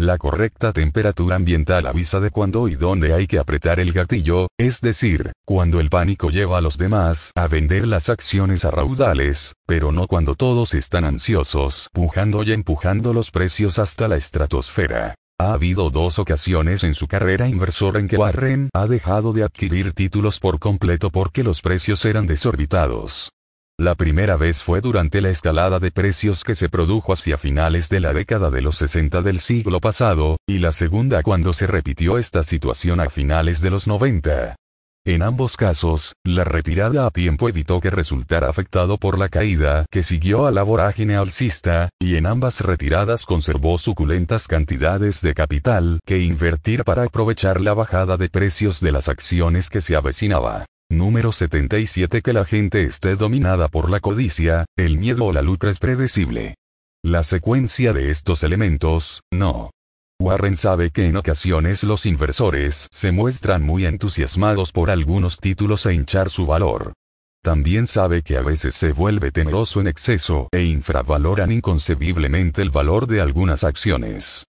La 0.00 0.16
correcta 0.16 0.72
temperatura 0.72 1.34
ambiental 1.34 1.84
avisa 1.88 2.20
de 2.20 2.30
cuándo 2.30 2.68
y 2.68 2.76
dónde 2.76 3.14
hay 3.14 3.26
que 3.26 3.40
apretar 3.40 3.80
el 3.80 3.92
gatillo, 3.92 4.46
es 4.56 4.80
decir, 4.80 5.32
cuando 5.44 5.80
el 5.80 5.90
pánico 5.90 6.30
lleva 6.30 6.58
a 6.58 6.60
los 6.60 6.78
demás 6.78 7.32
a 7.34 7.48
vender 7.48 7.84
las 7.84 8.08
acciones 8.08 8.64
a 8.64 8.70
raudales, 8.70 9.54
pero 9.66 9.90
no 9.90 10.06
cuando 10.06 10.36
todos 10.36 10.74
están 10.74 11.04
ansiosos, 11.04 11.90
pujando 11.92 12.44
y 12.44 12.52
empujando 12.52 13.12
los 13.12 13.32
precios 13.32 13.80
hasta 13.80 14.06
la 14.06 14.14
estratosfera. 14.14 15.16
Ha 15.40 15.52
habido 15.52 15.90
dos 15.90 16.20
ocasiones 16.20 16.84
en 16.84 16.94
su 16.94 17.08
carrera 17.08 17.48
inversora 17.48 17.98
en 17.98 18.06
que 18.06 18.16
Warren 18.16 18.70
ha 18.74 18.86
dejado 18.86 19.32
de 19.32 19.42
adquirir 19.42 19.94
títulos 19.94 20.38
por 20.38 20.60
completo 20.60 21.10
porque 21.10 21.42
los 21.42 21.60
precios 21.60 22.04
eran 22.04 22.28
desorbitados. 22.28 23.30
La 23.80 23.94
primera 23.94 24.36
vez 24.36 24.60
fue 24.60 24.80
durante 24.80 25.20
la 25.20 25.30
escalada 25.30 25.78
de 25.78 25.92
precios 25.92 26.42
que 26.42 26.56
se 26.56 26.68
produjo 26.68 27.12
hacia 27.12 27.38
finales 27.38 27.88
de 27.88 28.00
la 28.00 28.12
década 28.12 28.50
de 28.50 28.60
los 28.60 28.76
60 28.78 29.22
del 29.22 29.38
siglo 29.38 29.78
pasado, 29.78 30.36
y 30.48 30.58
la 30.58 30.72
segunda 30.72 31.22
cuando 31.22 31.52
se 31.52 31.68
repitió 31.68 32.18
esta 32.18 32.42
situación 32.42 32.98
a 32.98 33.08
finales 33.08 33.62
de 33.62 33.70
los 33.70 33.86
90. 33.86 34.56
En 35.06 35.22
ambos 35.22 35.56
casos, 35.56 36.14
la 36.24 36.42
retirada 36.42 37.06
a 37.06 37.10
tiempo 37.12 37.48
evitó 37.48 37.78
que 37.78 37.90
resultara 37.90 38.48
afectado 38.48 38.98
por 38.98 39.16
la 39.16 39.28
caída 39.28 39.86
que 39.92 40.02
siguió 40.02 40.46
a 40.46 40.50
la 40.50 40.64
vorágine 40.64 41.14
alcista, 41.14 41.88
y 42.00 42.16
en 42.16 42.26
ambas 42.26 42.62
retiradas 42.62 43.24
conservó 43.24 43.78
suculentas 43.78 44.48
cantidades 44.48 45.22
de 45.22 45.34
capital 45.34 46.00
que 46.04 46.18
invertir 46.18 46.82
para 46.82 47.04
aprovechar 47.04 47.60
la 47.60 47.74
bajada 47.74 48.16
de 48.16 48.28
precios 48.28 48.80
de 48.80 48.90
las 48.90 49.08
acciones 49.08 49.70
que 49.70 49.80
se 49.80 49.94
avecinaba. 49.94 50.66
Número 50.90 51.32
77 51.32 52.22
Que 52.22 52.32
la 52.32 52.46
gente 52.46 52.82
esté 52.82 53.14
dominada 53.14 53.68
por 53.68 53.90
la 53.90 54.00
codicia, 54.00 54.64
el 54.76 54.96
miedo 54.98 55.26
o 55.26 55.32
la 55.32 55.42
lucra 55.42 55.70
es 55.70 55.78
predecible. 55.78 56.54
La 57.04 57.22
secuencia 57.22 57.92
de 57.92 58.10
estos 58.10 58.42
elementos, 58.42 59.20
no. 59.30 59.70
Warren 60.18 60.56
sabe 60.56 60.90
que 60.90 61.06
en 61.06 61.16
ocasiones 61.16 61.84
los 61.84 62.06
inversores 62.06 62.88
se 62.90 63.12
muestran 63.12 63.62
muy 63.62 63.84
entusiasmados 63.84 64.72
por 64.72 64.90
algunos 64.90 65.38
títulos 65.38 65.84
e 65.84 65.92
hinchar 65.92 66.30
su 66.30 66.46
valor. 66.46 66.94
También 67.44 67.86
sabe 67.86 68.22
que 68.22 68.38
a 68.38 68.42
veces 68.42 68.74
se 68.74 68.92
vuelve 68.92 69.30
temeroso 69.30 69.80
en 69.80 69.88
exceso 69.88 70.48
e 70.52 70.64
infravaloran 70.64 71.52
inconcebiblemente 71.52 72.62
el 72.62 72.70
valor 72.70 73.06
de 73.06 73.20
algunas 73.20 73.62
acciones. 73.62 74.44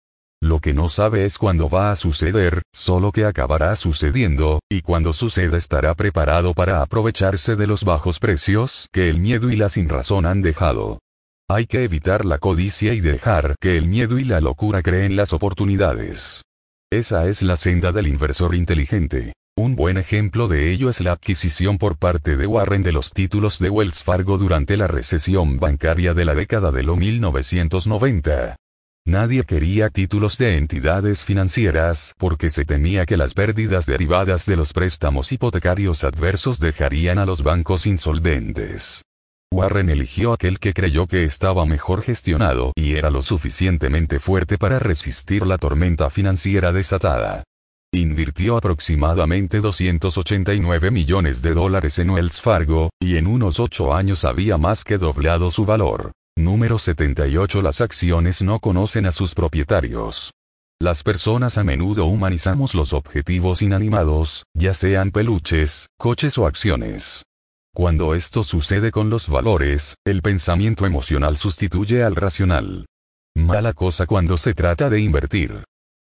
Lo 0.46 0.60
que 0.60 0.74
no 0.74 0.88
sabe 0.88 1.24
es 1.24 1.38
cuándo 1.38 1.68
va 1.68 1.90
a 1.90 1.96
suceder, 1.96 2.62
solo 2.72 3.10
que 3.10 3.24
acabará 3.24 3.74
sucediendo, 3.74 4.60
y 4.70 4.80
cuando 4.80 5.12
suceda 5.12 5.56
estará 5.56 5.92
preparado 5.96 6.54
para 6.54 6.82
aprovecharse 6.82 7.56
de 7.56 7.66
los 7.66 7.82
bajos 7.82 8.20
precios 8.20 8.86
que 8.92 9.08
el 9.10 9.18
miedo 9.18 9.50
y 9.50 9.56
la 9.56 9.68
sinrazón 9.68 10.24
han 10.24 10.42
dejado. 10.42 11.00
Hay 11.48 11.66
que 11.66 11.82
evitar 11.82 12.24
la 12.24 12.38
codicia 12.38 12.94
y 12.94 13.00
dejar 13.00 13.56
que 13.60 13.76
el 13.76 13.88
miedo 13.88 14.20
y 14.20 14.24
la 14.24 14.40
locura 14.40 14.82
creen 14.82 15.16
las 15.16 15.32
oportunidades. 15.32 16.42
Esa 16.92 17.26
es 17.26 17.42
la 17.42 17.56
senda 17.56 17.90
del 17.90 18.06
inversor 18.06 18.54
inteligente. 18.54 19.32
Un 19.56 19.74
buen 19.74 19.96
ejemplo 19.96 20.46
de 20.46 20.70
ello 20.70 20.88
es 20.90 21.00
la 21.00 21.10
adquisición 21.10 21.76
por 21.76 21.98
parte 21.98 22.36
de 22.36 22.46
Warren 22.46 22.84
de 22.84 22.92
los 22.92 23.10
títulos 23.10 23.58
de 23.58 23.68
Wells 23.68 24.04
Fargo 24.04 24.38
durante 24.38 24.76
la 24.76 24.86
recesión 24.86 25.58
bancaria 25.58 26.14
de 26.14 26.24
la 26.24 26.36
década 26.36 26.70
de 26.70 26.84
los 26.84 26.96
1990. 26.96 28.54
Nadie 29.08 29.44
quería 29.44 29.88
títulos 29.88 30.36
de 30.36 30.56
entidades 30.56 31.22
financieras 31.22 32.12
porque 32.18 32.50
se 32.50 32.64
temía 32.64 33.06
que 33.06 33.16
las 33.16 33.34
pérdidas 33.34 33.86
derivadas 33.86 34.46
de 34.46 34.56
los 34.56 34.72
préstamos 34.72 35.30
hipotecarios 35.30 36.02
adversos 36.02 36.58
dejarían 36.58 37.20
a 37.20 37.24
los 37.24 37.44
bancos 37.44 37.86
insolventes. 37.86 39.02
Warren 39.52 39.90
eligió 39.90 40.32
aquel 40.32 40.58
que 40.58 40.72
creyó 40.72 41.06
que 41.06 41.22
estaba 41.22 41.64
mejor 41.66 42.02
gestionado 42.02 42.72
y 42.74 42.96
era 42.96 43.10
lo 43.10 43.22
suficientemente 43.22 44.18
fuerte 44.18 44.58
para 44.58 44.80
resistir 44.80 45.46
la 45.46 45.56
tormenta 45.56 46.10
financiera 46.10 46.72
desatada. 46.72 47.44
Invirtió 47.94 48.56
aproximadamente 48.56 49.60
289 49.60 50.90
millones 50.90 51.42
de 51.42 51.54
dólares 51.54 52.00
en 52.00 52.10
Wells 52.10 52.40
Fargo, 52.40 52.90
y 53.00 53.18
en 53.18 53.28
unos 53.28 53.60
ocho 53.60 53.94
años 53.94 54.24
había 54.24 54.58
más 54.58 54.82
que 54.82 54.98
doblado 54.98 55.52
su 55.52 55.64
valor. 55.64 56.10
Número 56.38 56.78
78 56.78 57.62
Las 57.62 57.80
acciones 57.80 58.42
no 58.42 58.60
conocen 58.60 59.06
a 59.06 59.12
sus 59.12 59.34
propietarios. 59.34 60.32
Las 60.78 61.02
personas 61.02 61.56
a 61.56 61.64
menudo 61.64 62.04
humanizamos 62.04 62.74
los 62.74 62.92
objetivos 62.92 63.62
inanimados, 63.62 64.44
ya 64.54 64.74
sean 64.74 65.12
peluches, 65.12 65.88
coches 65.98 66.36
o 66.36 66.46
acciones. 66.46 67.22
Cuando 67.74 68.14
esto 68.14 68.44
sucede 68.44 68.90
con 68.90 69.08
los 69.08 69.30
valores, 69.30 69.96
el 70.04 70.20
pensamiento 70.20 70.84
emocional 70.84 71.38
sustituye 71.38 72.04
al 72.04 72.14
racional. 72.14 72.84
Mala 73.34 73.72
cosa 73.72 74.04
cuando 74.04 74.36
se 74.36 74.52
trata 74.52 74.90
de 74.90 75.00
invertir. 75.00 75.64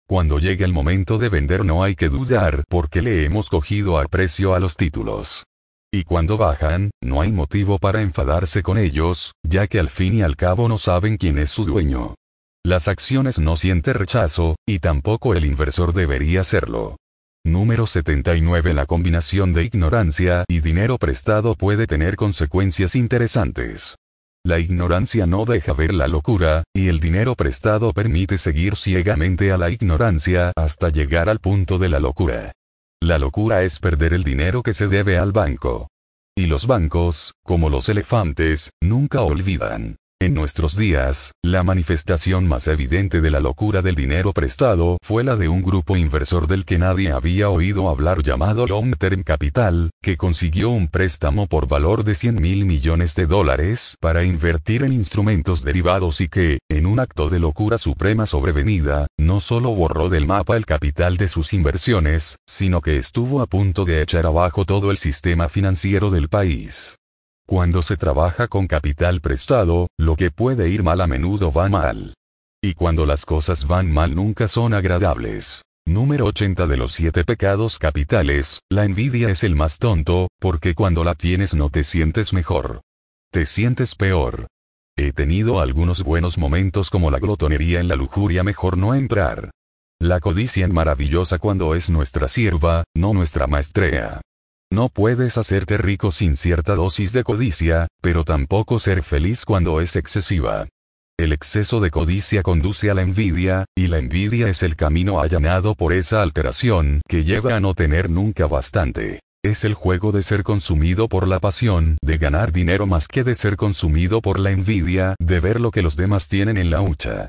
Cuando 0.07 0.39
llega 0.39 0.67
el 0.67 0.75
momento 0.75 1.17
de 1.17 1.31
vender 1.31 1.65
no 1.65 1.83
hay 1.83 1.95
que 1.95 2.11
dudar 2.11 2.65
porque 2.69 3.01
le 3.01 3.25
hemos 3.25 3.49
cogido 3.49 3.99
a 3.99 4.05
precio 4.05 4.55
a 4.55 4.61
los 4.61 4.77
títulos. 4.77 5.45
Y 5.91 6.05
cuando 6.05 6.37
bajan, 6.37 6.91
no 7.03 7.23
hay 7.23 7.33
motivo 7.33 7.79
para 7.79 8.03
enfadarse 8.03 8.63
con 8.63 8.77
ellos, 8.77 9.33
ya 9.43 9.67
que 9.67 9.79
al 9.79 9.89
fin 9.89 10.15
y 10.15 10.23
al 10.23 10.37
cabo 10.37 10.69
no 10.69 10.77
saben 10.77 11.17
quién 11.17 11.39
es 11.39 11.49
su 11.49 11.65
dueño. 11.65 12.15
Las 12.63 12.89
acciones 12.89 13.39
no 13.39 13.57
sienten 13.57 13.95
rechazo, 13.95 14.57
y 14.67 14.81
tampoco 14.81 15.35
el 15.35 15.47
inversor 15.47 15.95
debería 15.95 16.43
hacerlo. 16.43 16.99
Número 17.43 17.87
79 17.87 18.75
La 18.75 18.85
combinación 18.85 19.55
de 19.55 19.65
ignorancia 19.65 20.45
y 20.47 20.61
dinero 20.61 20.99
prestado 20.99 21.55
puede 21.55 21.87
tener 21.87 22.17
consecuencias 22.17 22.95
interesantes. 22.95 23.97
La 24.45 24.59
ignorancia 24.59 25.27
no 25.27 25.47
deja 25.47 25.73
ver 25.73 25.95
la 25.95 26.07
locura, 26.07 26.65
y 26.75 26.89
el 26.89 27.01
dinero 27.01 27.35
prestado 27.35 27.95
permite 27.95 28.37
seguir 28.37 28.77
ciegamente 28.77 29.53
a 29.53 29.57
la 29.57 29.71
ignorancia 29.71 30.53
hasta 30.55 30.91
llegar 30.91 31.31
al 31.31 31.39
punto 31.39 31.79
de 31.79 31.89
la 31.89 31.99
locura. 31.99 32.53
La 33.01 33.19
locura 33.19 33.63
es 33.63 33.79
perder 33.79 34.13
el 34.13 34.25
dinero 34.25 34.63
que 34.63 34.73
se 34.73 34.89
debe 34.89 35.19
al 35.19 35.33
banco. 35.33 35.89
Y 36.37 36.47
los 36.47 36.67
bancos, 36.67 37.35
como 37.45 37.71
los 37.71 37.89
elefantes, 37.89 38.71
nunca 38.83 39.23
olvidan. 39.23 39.97
En 40.21 40.35
nuestros 40.35 40.77
días, 40.77 41.31
la 41.45 41.63
manifestación 41.63 42.49
más 42.49 42.67
evidente 42.67 43.21
de 43.21 43.31
la 43.31 43.39
locura 43.39 43.83
del 43.83 43.95
dinero 43.95 44.33
prestado 44.33 44.99
fue 45.01 45.23
la 45.23 45.37
de 45.37 45.49
un 45.49 45.63
grupo 45.63 45.97
inversor 45.97 46.49
del 46.49 46.65
que 46.65 46.77
nadie 46.77 47.13
había 47.13 47.51
oído 47.51 47.89
hablar 47.89 48.25
llamado 48.25 48.67
Long 48.67 48.97
Term 48.97 49.23
Capital, 49.23 49.91
que 50.03 50.17
consiguió 50.17 50.71
un 50.71 50.89
préstamo 50.89 51.47
por 51.47 51.69
valor 51.69 52.03
de 52.03 52.17
100 52.17 52.43
mil 52.43 52.67
millones 52.67 53.15
de 53.15 53.27
dólares 53.27 53.95
para 54.01 54.25
invertir 54.25 54.83
en 54.83 54.93
instrumentos 54.93 55.63
derivados 55.63 56.21
y 56.21 56.27
que, 56.27 56.59
en 56.69 56.87
un 56.87 56.99
acto 56.99 57.29
de 57.29 57.39
locura 57.39 57.79
suprema 57.79 58.27
sobrevenida, 58.27 59.07
no 59.21 59.39
solo 59.39 59.71
borró 59.71 60.09
del 60.09 60.27
mapa 60.27 60.57
el 60.57 60.67
capital 60.67 61.17
de 61.17 61.29
sus 61.29 61.53
inversiones, 61.53 62.39
sino 62.45 62.81
que 62.81 62.97
estuvo 62.97 63.41
a 63.41 63.47
punto 63.47 63.85
de 63.85 64.03
echar 64.03 64.27
abajo 64.27 64.65
todo 64.65 64.91
el 64.91 64.97
sistema 64.97 65.49
financiero 65.49 66.11
del 66.11 66.29
país. 66.29 66.99
Cuando 67.49 67.81
se 67.81 67.97
trabaja 67.97 68.47
con 68.47 68.67
capital 68.67 69.23
prestado, 69.23 69.89
lo 69.99 70.17
que 70.17 70.31
puede 70.31 70.69
ir 70.69 70.83
mal 70.83 71.01
a 71.01 71.07
menudo 71.07 71.51
va 71.51 71.71
mal. 71.71 72.13
Y 72.63 72.75
cuando 72.75 73.07
las 73.07 73.25
cosas 73.25 73.67
van 73.67 73.91
mal 73.91 74.15
nunca 74.15 74.49
son 74.49 74.75
agradables. 74.75 75.63
Número 75.87 76.27
80 76.27 76.67
de 76.67 76.77
los 76.77 76.93
7 76.93 77.25
pecados 77.25 77.79
capitales, 77.79 78.61
la 78.71 78.85
envidia 78.85 79.31
es 79.31 79.45
el 79.45 79.57
más 79.57 79.79
tonto, 79.79 80.29
porque 80.39 80.75
cuando 80.75 81.05
la 81.05 81.15
tienes 81.15 81.55
no 81.55 81.71
te 81.71 81.85
sientes 81.85 82.35
mejor. 82.35 82.83
Te 83.33 83.47
sientes 83.47 83.95
peor. 83.95 84.47
He 84.95 85.13
tenido 85.13 85.63
algunos 85.63 86.03
buenos 86.03 86.37
momentos 86.37 86.91
como 86.91 87.11
la 87.11 87.19
glotonería 87.19 87.81
en 87.81 87.89
la 87.89 87.97
lujuria 87.97 88.45
mejor 88.45 88.77
no 88.77 88.95
entrar. 88.95 89.53
La 89.99 90.21
codicia 90.21 90.67
es 90.67 90.71
maravillosa 90.71 91.39
cuando 91.39 91.75
es 91.75 91.89
nuestra 91.89 92.29
sierva, 92.29 92.85
no 92.95 93.15
nuestra 93.15 93.47
maestrea. 93.47 94.21
No 94.71 94.91
puedes 94.91 95.39
hacerte 95.39 95.79
rico 95.79 96.11
sin 96.11 96.37
cierta 96.37 96.75
dosis 96.75 97.13
de 97.13 97.25
codicia, 97.25 97.89
pero 98.03 98.25
tampoco 98.25 98.79
ser 98.79 99.03
feliz 99.03 99.45
cuando 99.47 99.81
es 99.81 99.97
excesiva. 99.97 100.69
El 101.19 101.33
exceso 101.33 101.81
de 101.81 101.91
codicia 101.91 102.43
conduce 102.43 102.91
a 102.91 102.95
la 102.95 103.03
envidia, 103.03 103.65
y 103.77 103.89
la 103.89 103.99
envidia 103.99 104.49
es 104.49 104.63
el 104.63 104.77
camino 104.77 105.21
allanado 105.21 105.75
por 105.75 105.93
esa 105.93 106.23
alteración 106.23 107.01
que 107.09 107.25
lleva 107.25 107.57
a 107.57 107.61
no 107.61 107.75
tener 107.75 108.11
nunca 108.11 108.47
bastante. 108.47 109.21
Es 109.45 109.65
el 109.65 109.75
juego 109.75 110.13
de 110.13 110.23
ser 110.23 110.43
consumido 110.43 111.09
por 111.09 111.27
la 111.27 111.41
pasión 111.41 111.97
de 112.03 112.19
ganar 112.19 112.53
dinero 112.53 112.87
más 112.87 113.09
que 113.09 113.25
de 113.25 113.35
ser 113.35 113.57
consumido 113.57 114.21
por 114.21 114.39
la 114.39 114.51
envidia 114.51 115.15
de 115.19 115.41
ver 115.41 115.61
lo 115.61 115.71
que 115.71 115.83
los 115.83 115.97
demás 115.97 116.29
tienen 116.29 116.57
en 116.57 116.71
la 116.71 116.83
hucha. 116.83 117.29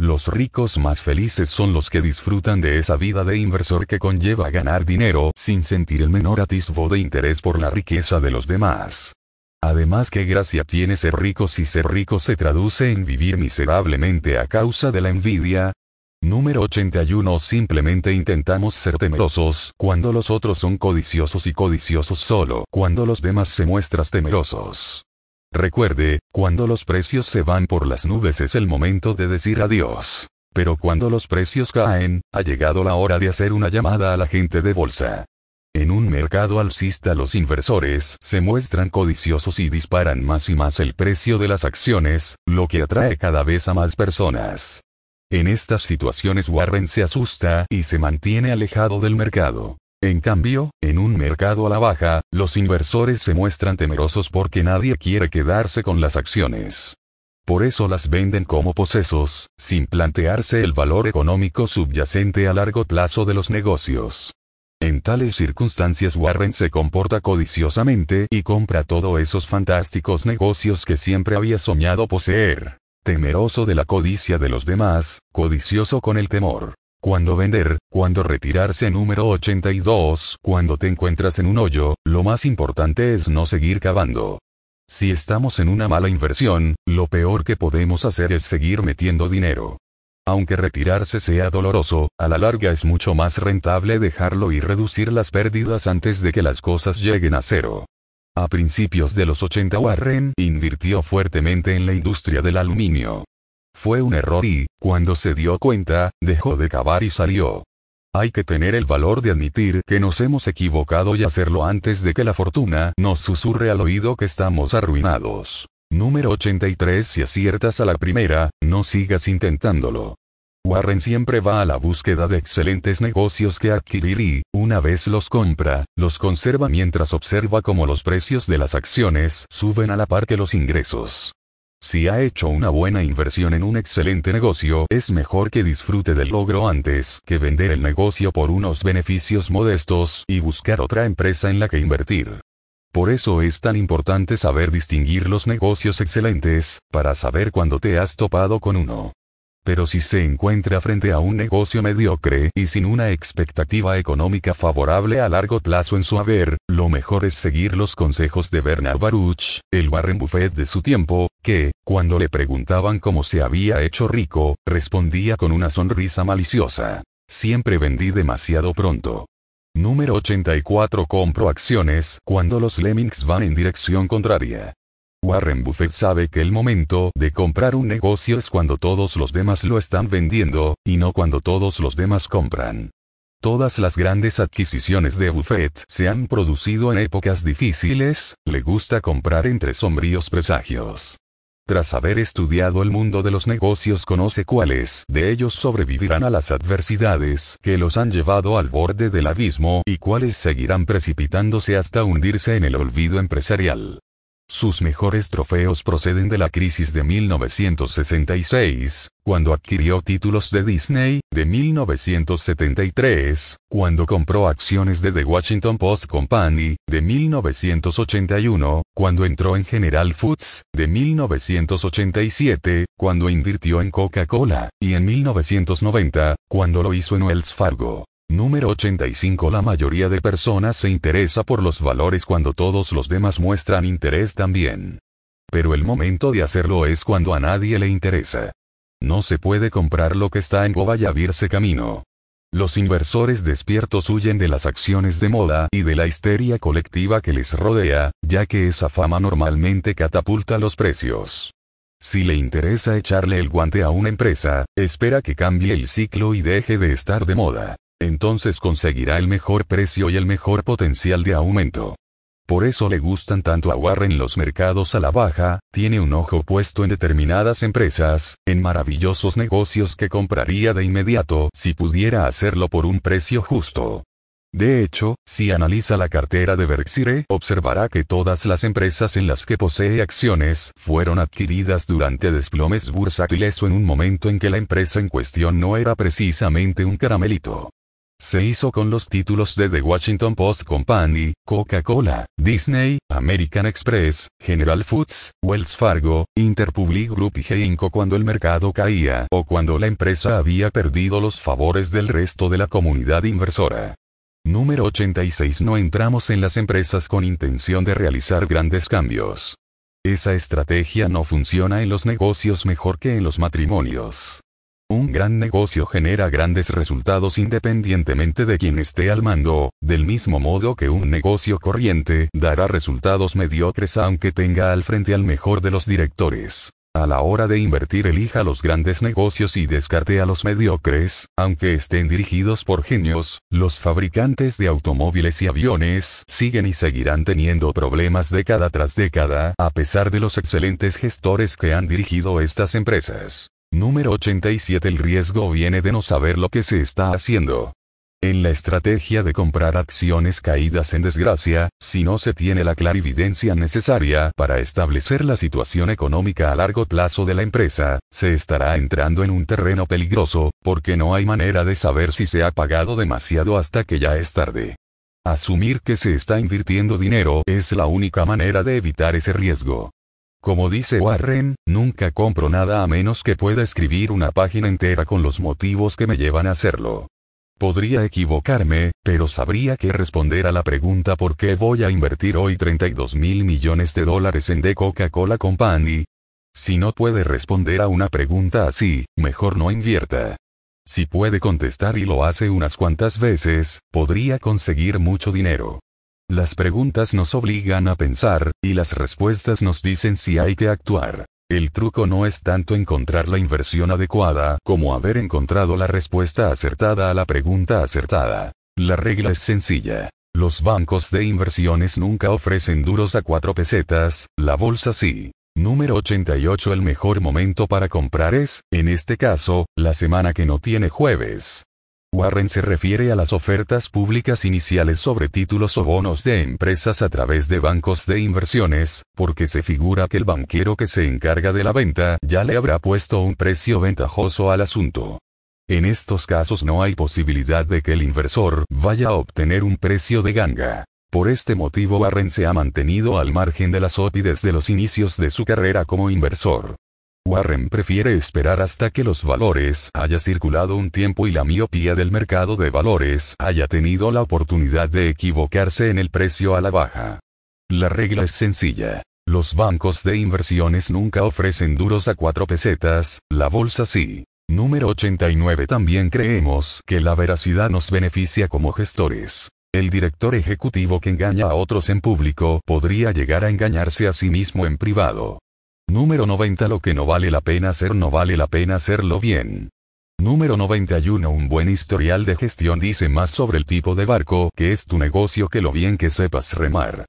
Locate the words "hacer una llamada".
33.28-34.12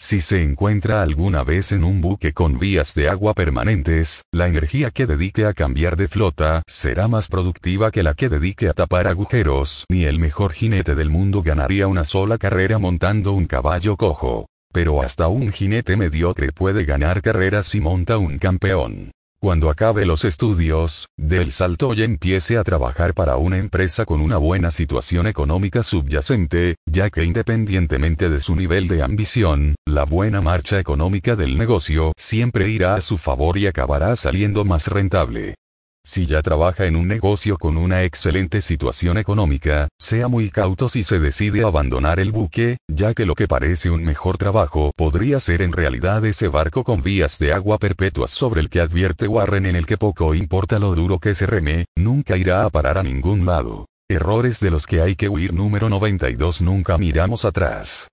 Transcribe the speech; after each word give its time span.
Si 0.00 0.22
se 0.22 0.42
encuentra 0.42 1.02
alguna 1.02 1.44
vez 1.44 1.72
en 1.72 1.84
un 1.84 2.00
buque 2.00 2.32
con 2.32 2.58
vías 2.58 2.94
de 2.94 3.10
agua 3.10 3.34
permanentes, 3.34 4.22
la 4.32 4.48
energía 4.48 4.90
que 4.90 5.06
dedique 5.06 5.44
a 5.44 5.52
cambiar 5.52 5.96
de 5.96 6.08
flota 6.08 6.62
será 6.66 7.08
más 7.08 7.28
productiva 7.28 7.90
que 7.90 8.02
la 8.02 8.14
que 8.14 8.30
dedique 8.30 8.66
a 8.66 8.72
tapar 8.72 9.08
agujeros. 9.08 9.84
Ni 9.90 10.04
el 10.04 10.18
mejor 10.18 10.54
jinete 10.54 10.94
del 10.94 11.10
mundo 11.10 11.42
ganaría 11.42 11.86
una 11.86 12.04
sola 12.04 12.38
carrera 12.38 12.78
montando 12.78 13.34
un 13.34 13.44
caballo 13.44 13.96
cojo. 13.98 14.46
Pero 14.72 15.02
hasta 15.02 15.28
un 15.28 15.52
jinete 15.52 15.96
mediocre 15.96 16.50
puede 16.52 16.84
ganar 16.84 17.22
carreras 17.22 17.66
si 17.66 17.80
monta 17.80 18.18
un 18.18 18.38
campeón. 18.38 19.12
Cuando 19.42 19.70
acabe 19.70 20.06
los 20.06 20.24
estudios, 20.24 21.08
del 21.18 21.50
salto 21.50 21.94
y 21.94 22.04
empiece 22.04 22.58
a 22.58 22.62
trabajar 22.62 23.12
para 23.12 23.36
una 23.38 23.58
empresa 23.58 24.04
con 24.04 24.20
una 24.20 24.36
buena 24.36 24.70
situación 24.70 25.26
económica 25.26 25.82
subyacente, 25.82 26.76
ya 26.86 27.10
que 27.10 27.24
independientemente 27.24 28.30
de 28.30 28.38
su 28.38 28.54
nivel 28.54 28.86
de 28.86 29.02
ambición, 29.02 29.74
la 29.84 30.04
buena 30.04 30.40
marcha 30.40 30.78
económica 30.78 31.34
del 31.34 31.58
negocio 31.58 32.12
siempre 32.16 32.68
irá 32.68 32.94
a 32.94 33.00
su 33.00 33.18
favor 33.18 33.58
y 33.58 33.66
acabará 33.66 34.14
saliendo 34.14 34.64
más 34.64 34.86
rentable. 34.86 35.56
Si 36.04 36.26
ya 36.26 36.42
trabaja 36.42 36.86
en 36.86 36.96
un 36.96 37.06
negocio 37.06 37.56
con 37.56 37.76
una 37.76 38.02
excelente 38.02 38.60
situación 38.60 39.18
económica, 39.18 39.86
sea 40.00 40.26
muy 40.26 40.50
cauto 40.50 40.88
si 40.88 41.04
se 41.04 41.20
decide 41.20 41.62
abandonar 41.62 42.18
el 42.18 42.32
buque, 42.32 42.78
ya 42.88 43.14
que 43.14 43.24
lo 43.24 43.36
que 43.36 43.46
parece 43.46 43.88
un 43.88 44.02
mejor 44.02 44.36
trabajo 44.36 44.90
podría 44.96 45.38
ser 45.38 45.62
en 45.62 45.70
realidad 45.70 46.24
ese 46.24 46.48
barco 46.48 46.82
con 46.82 47.02
vías 47.02 47.38
de 47.38 47.52
agua 47.52 47.78
perpetuas 47.78 48.32
sobre 48.32 48.60
el 48.60 48.68
que 48.68 48.80
advierte 48.80 49.28
Warren 49.28 49.64
en 49.64 49.76
el 49.76 49.86
que 49.86 49.96
poco 49.96 50.34
importa 50.34 50.80
lo 50.80 50.92
duro 50.92 51.20
que 51.20 51.34
se 51.34 51.46
reme, 51.46 51.84
nunca 51.96 52.36
irá 52.36 52.64
a 52.64 52.70
parar 52.70 52.98
a 52.98 53.04
ningún 53.04 53.46
lado. 53.46 53.86
Errores 54.10 54.58
de 54.58 54.72
los 54.72 54.88
que 54.88 55.02
hay 55.02 55.14
que 55.14 55.28
huir 55.28 55.54
número 55.54 55.88
92 55.88 56.62
Nunca 56.62 56.98
miramos 56.98 57.44
atrás. 57.44 58.08